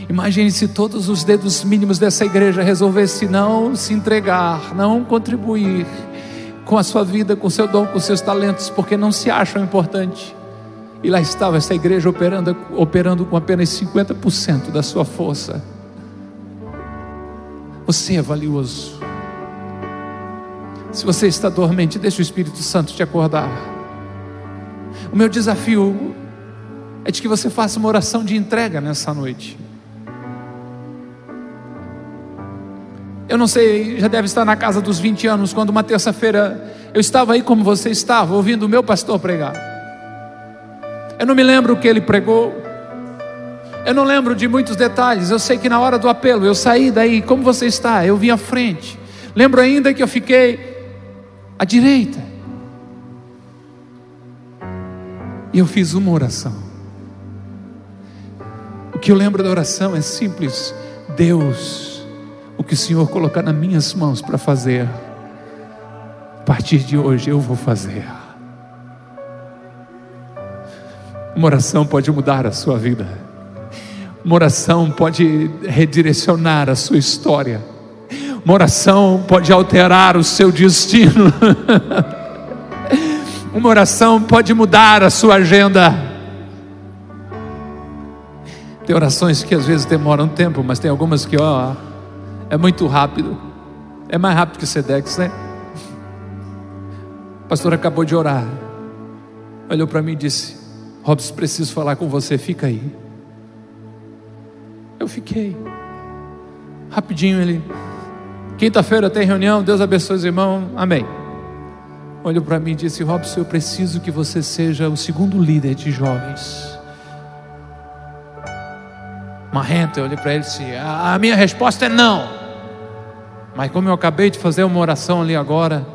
Imagine 0.09 0.51
se 0.51 0.69
todos 0.69 1.11
os 1.11 1.23
dedos 1.23 1.63
mínimos 1.63 1.99
dessa 1.99 2.25
igreja 2.25 2.63
resolvessem 2.63 3.29
não 3.29 3.77
se 3.77 3.93
entregar, 3.93 4.75
não 4.75 5.05
contribuir 5.05 5.87
com 6.65 6.79
a 6.79 6.83
sua 6.83 7.05
vida, 7.05 7.37
com 7.37 7.47
o 7.47 7.51
seu 7.51 7.69
dom, 7.69 7.87
com 7.87 7.99
os 7.99 8.05
seus 8.05 8.23
talentos, 8.23 8.71
porque 8.71 8.97
não 8.97 9.13
se 9.13 9.31
acham 9.31 9.63
importantes 9.63 10.38
e 11.03 11.11
lá 11.11 11.21
estava 11.21 11.57
essa 11.57 11.75
igreja 11.75 12.09
operando, 12.09 12.57
operando 12.77 13.25
com 13.25 13.37
apenas 13.37 13.69
50% 13.69 14.71
da 14.71 14.83
sua 14.83 15.05
força. 15.05 15.63
Você 17.87 18.17
é 18.17 18.23
valioso. 18.23 18.99
Se 20.93 21.05
você 21.05 21.29
está 21.29 21.49
dormente, 21.49 21.99
deixa 21.99 22.19
o 22.19 22.23
Espírito 22.23 22.59
Santo 22.59 22.93
te 22.93 23.03
acordar. 23.03 23.49
O 25.13 25.17
meu 25.17 25.29
desafio 25.29 26.15
é 27.05 27.11
de 27.11 27.23
que 27.23 27.29
você 27.29 27.49
faça 27.49 27.79
uma 27.79 27.89
oração 27.89 28.25
de 28.25 28.37
entrega 28.37 28.81
nessa 28.81 29.15
noite. 29.15 29.57
Eu 33.29 33.39
não 33.39 33.47
sei, 33.47 34.01
já 34.01 34.09
deve 34.09 34.27
estar 34.27 34.45
na 34.45 34.57
casa 34.57 34.81
dos 34.81 34.99
20 34.99 35.27
anos, 35.27 35.53
quando 35.53 35.71
uma 35.71 35.85
terça-feira 35.85 36.75
eu 36.93 37.01
estava 37.01 37.35
aí 37.35 37.43
como 37.43 37.63
você 37.63 37.91
estava, 37.91 38.35
ouvindo 38.35 38.65
o 38.65 38.69
meu 38.69 38.83
pastor 38.83 39.19
pregar. 39.19 39.78
Eu 41.19 41.27
não 41.27 41.35
me 41.35 41.43
lembro 41.43 41.75
o 41.75 41.77
que 41.77 41.89
ele 41.89 42.01
pregou, 42.01 42.55
eu 43.89 43.95
não 43.95 44.05
lembro 44.05 44.35
de 44.35 44.47
muitos 44.47 44.77
detalhes, 44.77 45.31
eu 45.31 45.39
sei 45.39 45.57
que 45.57 45.69
na 45.69 45.81
hora 45.81 45.99
do 45.99 46.09
apelo 46.09 46.45
eu 46.45 46.55
saí 46.55 46.91
daí, 46.91 47.23
como 47.23 47.43
você 47.43 47.67
está, 47.67 48.05
eu 48.05 48.17
vim 48.17 48.29
à 48.29 48.37
frente. 48.37 48.99
Lembro 49.35 49.61
ainda 49.61 49.95
que 49.95 50.03
eu 50.03 50.09
fiquei 50.09 50.77
à 51.59 51.65
direita. 51.65 52.23
E 55.53 55.59
eu 55.59 55.67
fiz 55.67 55.95
uma 55.95 56.13
oração. 56.13 56.53
O 58.93 58.99
que 58.99 59.11
eu 59.11 59.17
lembro 59.17 59.43
da 59.43 59.49
oração 59.49 59.97
é 59.97 60.01
simples: 60.01 60.75
Deus, 61.17 62.07
o 62.57 62.63
que 62.63 62.75
o 62.75 62.77
Senhor 62.77 63.09
colocar 63.09 63.43
nas 63.43 63.55
minhas 63.55 63.95
mãos 63.95 64.21
para 64.21 64.37
fazer, 64.37 64.87
a 66.41 66.43
partir 66.45 66.81
de 66.81 66.99
hoje 66.99 67.31
eu 67.31 67.41
vou 67.41 67.57
fazer. 67.57 68.05
Uma 71.39 71.47
oração 71.47 71.87
pode 71.87 72.11
mudar 72.11 72.49
a 72.49 72.51
sua 72.51 72.77
vida. 72.77 73.07
Uma 74.25 74.35
oração 74.35 74.91
pode 74.91 75.49
redirecionar 75.63 76.69
a 76.69 76.75
sua 76.75 76.99
história. 76.99 77.61
Uma 78.45 78.55
oração 78.55 79.23
pode 79.25 79.53
alterar 79.53 80.17
o 80.17 80.25
seu 80.25 80.51
destino. 80.51 81.33
Uma 83.55 83.69
oração 83.69 84.21
pode 84.21 84.53
mudar 84.53 85.05
a 85.05 85.11
sua 85.11 85.37
agenda. 85.37 85.95
Tem 88.85 88.97
orações 88.97 89.45
que 89.45 89.55
às 89.55 89.65
vezes 89.65 89.87
demoram 89.87 90.27
tempo, 90.27 90.65
mas 90.65 90.81
tem 90.81 90.91
algumas 90.91 91.25
que, 91.25 91.41
ó, 91.41 91.73
é 92.51 92.57
muito 92.57 92.85
rápido. 92.89 93.39
É 94.09 94.19
mais 94.19 94.35
rápido 94.35 94.59
que 94.59 94.65
o 94.65 94.67
Sedex, 94.67 95.17
né? 95.19 95.31
O 97.45 97.49
pastor 97.49 97.73
acabou 97.73 98.05
de 98.05 98.17
orar. 98.17 98.45
Olhou 99.71 99.87
para 99.87 100.03
mim 100.03 100.15
e 100.15 100.17
disse: 100.17 100.58
Robson, 101.09 101.35
preciso 101.35 101.73
falar 101.73 101.97
com 101.97 102.07
você, 102.07 102.37
fica 102.37 102.67
aí. 102.67 102.83
Eu 105.01 105.09
fiquei. 105.09 105.57
Rapidinho 106.91 107.41
ele. 107.41 107.65
Quinta-feira 108.59 109.09
tem 109.09 109.27
reunião, 109.27 109.63
Deus 109.63 109.81
abençoe 109.81 110.17
os 110.17 110.25
irmãos, 110.27 110.69
amém. 110.77 111.07
Olhou 112.23 112.45
para 112.45 112.61
mim 112.61 112.73
e 112.73 112.75
disse: 112.75 113.03
Robson, 113.03 113.41
eu 113.41 113.47
preciso 113.47 114.03
que 114.03 114.11
você 114.11 114.43
seja 114.43 114.87
o 114.91 114.99
segundo 114.99 115.43
líder 115.43 115.75
de 115.75 115.91
jovens. 115.91 116.79
Marrento, 119.51 120.01
eu 120.01 120.05
olhei 120.05 120.19
para 120.19 120.35
ele 120.35 120.43
e 120.43 120.47
disse: 120.47 120.63
a 120.77 121.19
minha 121.19 121.37
resposta 121.37 121.87
é 121.87 121.89
não. 121.89 122.29
Mas 123.57 123.71
como 123.71 123.89
eu 123.89 123.95
acabei 123.95 124.29
de 124.29 124.39
fazer 124.39 124.63
uma 124.63 124.79
oração 124.79 125.23
ali 125.23 125.35
agora, 125.35 125.87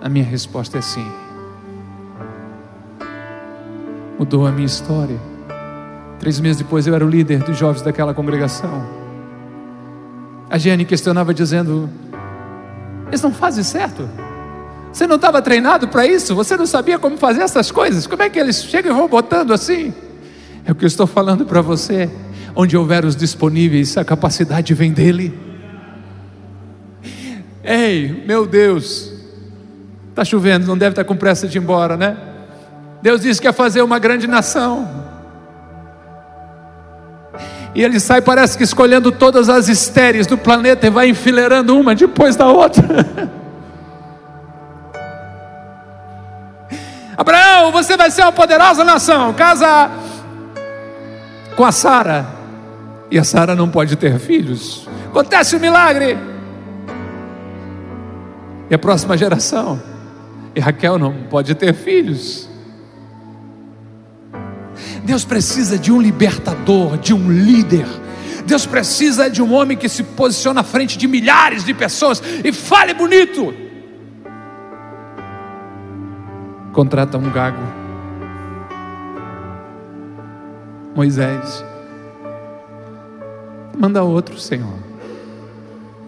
a 0.00 0.08
minha 0.08 0.24
resposta 0.24 0.78
é 0.78 0.80
sim. 0.80 1.21
Mudou 4.22 4.46
a 4.46 4.52
minha 4.52 4.66
história. 4.66 5.18
Três 6.20 6.38
meses 6.38 6.58
depois 6.58 6.86
eu 6.86 6.94
era 6.94 7.04
o 7.04 7.08
líder 7.08 7.42
dos 7.42 7.58
jovens 7.58 7.82
daquela 7.82 8.14
congregação. 8.14 8.86
A 10.48 10.56
Jenny 10.56 10.84
questionava 10.84 11.34
dizendo: 11.34 11.90
Eles 13.08 13.20
não 13.20 13.32
fazem 13.32 13.64
certo? 13.64 14.08
Você 14.92 15.08
não 15.08 15.16
estava 15.16 15.42
treinado 15.42 15.88
para 15.88 16.06
isso? 16.06 16.36
Você 16.36 16.56
não 16.56 16.66
sabia 16.66 17.00
como 17.00 17.18
fazer 17.18 17.40
essas 17.40 17.72
coisas? 17.72 18.06
Como 18.06 18.22
é 18.22 18.30
que 18.30 18.38
eles 18.38 18.62
chegam 18.62 18.92
e 18.92 18.96
vão 18.96 19.08
botando 19.08 19.52
assim? 19.52 19.92
É 20.64 20.70
o 20.70 20.74
que 20.76 20.84
eu 20.84 20.86
estou 20.86 21.08
falando 21.08 21.44
para 21.44 21.60
você. 21.60 22.08
Onde 22.54 22.76
houver 22.76 23.04
os 23.04 23.16
disponíveis, 23.16 23.96
a 23.96 24.04
capacidade 24.04 24.72
vem 24.72 24.92
dele. 24.92 25.36
Ei, 27.64 28.22
meu 28.24 28.46
Deus, 28.46 29.12
está 30.10 30.24
chovendo, 30.24 30.64
não 30.64 30.78
deve 30.78 30.92
estar 30.92 31.02
tá 31.02 31.08
com 31.08 31.16
pressa 31.16 31.48
de 31.48 31.58
ir 31.58 31.60
embora, 31.60 31.96
né? 31.96 32.31
Deus 33.02 33.20
disse 33.20 33.40
que 33.40 33.48
ia 33.48 33.52
fazer 33.52 33.82
uma 33.82 33.98
grande 33.98 34.28
nação. 34.28 34.88
E 37.74 37.82
ele 37.82 37.98
sai, 37.98 38.22
parece 38.22 38.56
que 38.56 38.62
escolhendo 38.62 39.10
todas 39.10 39.48
as 39.48 39.68
estéreis 39.68 40.26
do 40.26 40.38
planeta 40.38 40.86
e 40.86 40.90
vai 40.90 41.08
enfileirando 41.08 41.76
uma 41.76 41.94
depois 41.94 42.36
da 42.36 42.46
outra. 42.46 42.84
Abraão, 47.16 47.72
você 47.72 47.96
vai 47.96 48.10
ser 48.10 48.22
uma 48.22 48.32
poderosa 48.32 48.84
nação. 48.84 49.32
Casa 49.32 49.90
com 51.56 51.64
a 51.64 51.72
Sara. 51.72 52.26
E 53.10 53.18
a 53.18 53.24
Sara 53.24 53.54
não 53.54 53.68
pode 53.68 53.96
ter 53.96 54.18
filhos. 54.18 54.88
Acontece 55.08 55.54
o 55.54 55.58
um 55.58 55.60
milagre. 55.60 56.18
E 58.70 58.74
a 58.74 58.78
próxima 58.78 59.16
geração. 59.16 59.80
E 60.54 60.60
Raquel 60.60 60.98
não 60.98 61.12
pode 61.30 61.54
ter 61.54 61.74
filhos. 61.74 62.51
Deus 65.04 65.24
precisa 65.24 65.78
de 65.78 65.90
um 65.90 66.00
libertador, 66.00 66.96
de 66.96 67.12
um 67.12 67.30
líder. 67.30 67.86
Deus 68.46 68.66
precisa 68.66 69.28
de 69.30 69.42
um 69.42 69.52
homem 69.52 69.76
que 69.76 69.88
se 69.88 70.02
posicione 70.02 70.58
à 70.58 70.62
frente 70.62 70.96
de 70.96 71.06
milhares 71.06 71.64
de 71.64 71.74
pessoas 71.74 72.22
e 72.44 72.52
fale 72.52 72.94
bonito. 72.94 73.54
Contrata 76.72 77.18
um 77.18 77.30
gago. 77.30 77.62
Moisés. 80.94 81.64
Manda 83.78 84.02
outro, 84.02 84.38
Senhor. 84.38 84.78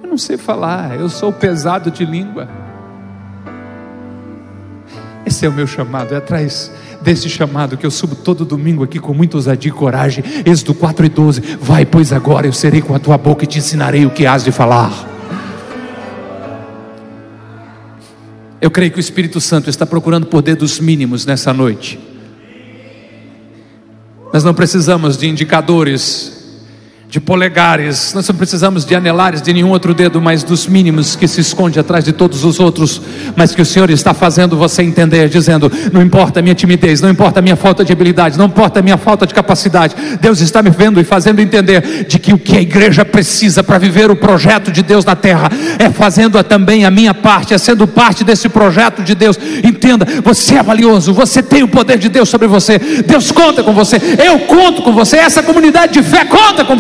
Eu 0.03 0.09
não 0.09 0.19
sei 0.19 0.37
falar, 0.37 0.99
eu 0.99 1.09
sou 1.09 1.33
pesado 1.33 1.91
de 1.91 2.05
língua. 2.05 2.49
Esse 5.27 5.47
é 5.47 5.49
o 5.49 5.53
meu 5.53 5.67
chamado, 5.67 6.15
é 6.15 6.19
atrás 6.19 6.71
desse 7.05 7.29
chamado 7.29 7.77
que 7.77 7.85
eu 7.85 7.91
subo 7.91 8.17
todo 8.17 8.45
domingo 8.45 8.83
aqui 8.83 8.99
com 8.99 9.13
muita 9.13 9.37
ousadia 9.37 9.71
e 9.71 9.75
coragem. 9.75 10.25
Êxodo 10.45 10.75
4 10.75 11.05
e 11.07 11.09
12. 11.09 11.41
Vai, 11.61 11.85
pois 11.85 12.13
agora 12.13 12.47
eu 12.47 12.53
serei 12.53 12.81
com 12.81 12.95
a 12.95 12.99
tua 12.99 13.19
boca 13.19 13.45
e 13.45 13.47
te 13.47 13.59
ensinarei 13.59 14.07
o 14.07 14.11
que 14.11 14.27
has 14.27 14.43
de 14.43 14.51
falar. 14.51 15.11
Eu 18.61 18.71
creio 18.71 18.91
que 18.91 18.99
o 18.99 19.01
Espírito 19.01 19.41
Santo 19.41 19.69
está 19.69 19.85
procurando 19.85 20.27
por 20.27 20.41
dedos 20.41 20.81
mínimos 20.81 21.27
nessa 21.27 21.53
noite. 21.53 22.01
Nós 24.33 24.43
não 24.43 24.55
precisamos 24.55 25.19
de 25.19 25.29
indicadores 25.29 26.44
de 27.15 27.21
polegares, 27.21 28.13
nós 28.13 28.29
não 28.29 28.35
precisamos 28.35 28.85
de 28.85 28.93
anelares 28.93 29.41
de 29.41 29.53
nenhum 29.53 29.71
outro 29.71 29.95
dedo, 29.95 30.21
mas 30.21 30.43
dos 30.43 30.67
mínimos 30.67 31.15
que 31.15 31.29
se 31.29 31.41
esconde 31.41 31.79
atrás 31.79 32.05
de 32.05 32.13
todos 32.13 32.43
os 32.43 32.59
outros, 32.59 33.01
mas 33.37 33.55
que 33.55 33.63
o 33.63 33.65
Senhor 33.65 33.89
está 33.89 34.13
fazendo 34.13 34.57
você 34.57 34.83
entender, 34.83 35.29
dizendo: 35.29 35.71
não 35.93 36.03
importa 36.03 36.41
a 36.41 36.43
minha 36.43 36.57
timidez, 36.57 37.01
não 37.01 37.09
importa 37.09 37.39
a 37.39 37.43
minha 37.43 37.55
falta 37.55 37.85
de 37.85 37.93
habilidade, 37.93 38.37
não 38.37 38.47
importa 38.47 38.81
a 38.81 38.83
minha 38.83 38.97
falta 38.97 39.29
de 39.29 39.33
capacidade, 39.33 39.95
Deus 40.21 40.41
está 40.41 40.61
me 40.61 40.71
vendo 40.71 41.01
e 41.01 41.05
fazendo 41.05 41.39
entender 41.39 42.05
de 42.09 42.19
que 42.19 42.33
o 42.33 42.39
que 42.39 42.57
a 42.57 42.61
igreja 42.61 43.05
precisa 43.05 43.63
para 43.63 43.79
viver 43.79 44.11
o 44.11 44.17
projeto 44.17 44.73
de 44.73 44.83
Deus 44.83 45.05
na 45.05 45.15
terra 45.15 45.49
é 45.79 45.91
fazendo 45.91 46.43
também 46.43 46.85
a 46.85 46.91
minha 46.91 47.15
parte, 47.15 47.55
é 47.55 47.59
sendo 47.59 47.87
parte 47.87 48.25
desse 48.25 48.49
projeto 48.49 49.05
de 49.05 49.15
Deus. 49.15 49.39
Entenda, 49.63 50.05
você 50.25 50.57
é 50.57 50.65
valioso, 50.65 51.15
você 51.15 51.45
tem 51.45 51.63
o 51.63 51.69
poder 51.69 51.97
de 51.97 52.09
Deus 52.09 52.29
sobre 52.29 52.49
você, 52.49 52.77
Deus 53.07 53.31
conta 53.31 53.63
com 53.63 53.73
você, 53.73 54.01
eu 54.19 54.41
conto 54.41 54.83
com 54.83 54.93
você, 54.93 55.19
essa 55.19 55.45
comunidade 55.45 55.93
de 55.93 56.03
fé 56.03 56.25
conta 56.25 56.65
com 56.65 56.75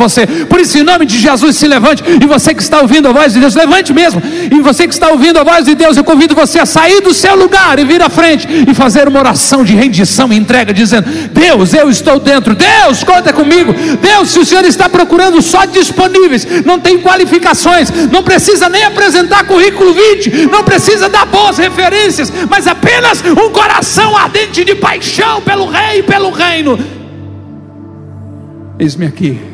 Por 0.49 0.61
isso, 0.61 0.79
em 0.79 0.83
nome 0.83 1.07
de 1.07 1.18
Jesus, 1.18 1.57
se 1.57 1.66
levante. 1.66 2.03
E 2.22 2.27
você 2.27 2.55
que 2.55 2.62
está 2.62 2.81
ouvindo 2.81 3.09
a 3.09 3.12
voz 3.12 3.33
de 3.33 3.41
Deus, 3.41 3.55
levante 3.55 3.93
mesmo. 3.93 4.22
E 4.51 4.61
você 4.61 4.87
que 4.87 4.95
está 4.95 5.09
ouvindo 5.09 5.39
a 5.39 5.45
voz 5.45 5.64
de 5.64 5.75
Deus, 5.75 5.97
eu 5.97 6.05
convido 6.05 6.35
você 6.35 6.59
a 6.59 6.66
sair 6.66 7.01
do 7.01 7.12
seu 7.12 7.37
lugar 7.37 7.79
e 7.79 7.85
vir 7.85 8.03
à 8.03 8.09
frente 8.09 8.47
e 8.68 8.75
fazer 8.75 9.09
uma 9.09 9.18
oração 9.18 9.64
de 9.64 9.75
rendição 9.75 10.33
e 10.33 10.37
entrega, 10.37 10.72
dizendo: 10.72 11.09
Deus, 11.33 11.72
eu 11.75 11.89
estou 11.91 12.18
dentro. 12.18 12.55
Deus, 12.55 13.05
conta 13.05 13.33
comigo. 13.33 13.75
Deus, 14.01 14.31
se 14.31 14.39
o 14.39 14.45
Senhor 14.45 14.64
está 14.64 14.89
procurando 14.89 15.41
só 15.43 15.64
disponíveis, 15.64 16.47
não 16.64 16.79
tem 16.79 16.99
qualificações, 16.99 17.91
não 18.11 18.22
precisa 18.22 18.68
nem 18.68 18.85
apresentar 18.85 19.45
currículo 19.45 19.93
20, 19.93 20.49
não 20.51 20.64
precisa 20.64 21.09
dar 21.09 21.27
boas 21.27 21.59
referências, 21.59 22.33
mas 22.49 22.66
apenas 22.66 23.22
um 23.22 23.51
coração 23.51 24.16
ardente 24.16 24.64
de 24.64 24.75
paixão 24.75 25.41
pelo 25.43 25.66
Rei 25.66 26.01
e 26.01 26.03
pelo 26.03 26.31
Reino. 26.31 26.79
Eis-me 28.79 29.07
aqui 29.07 29.54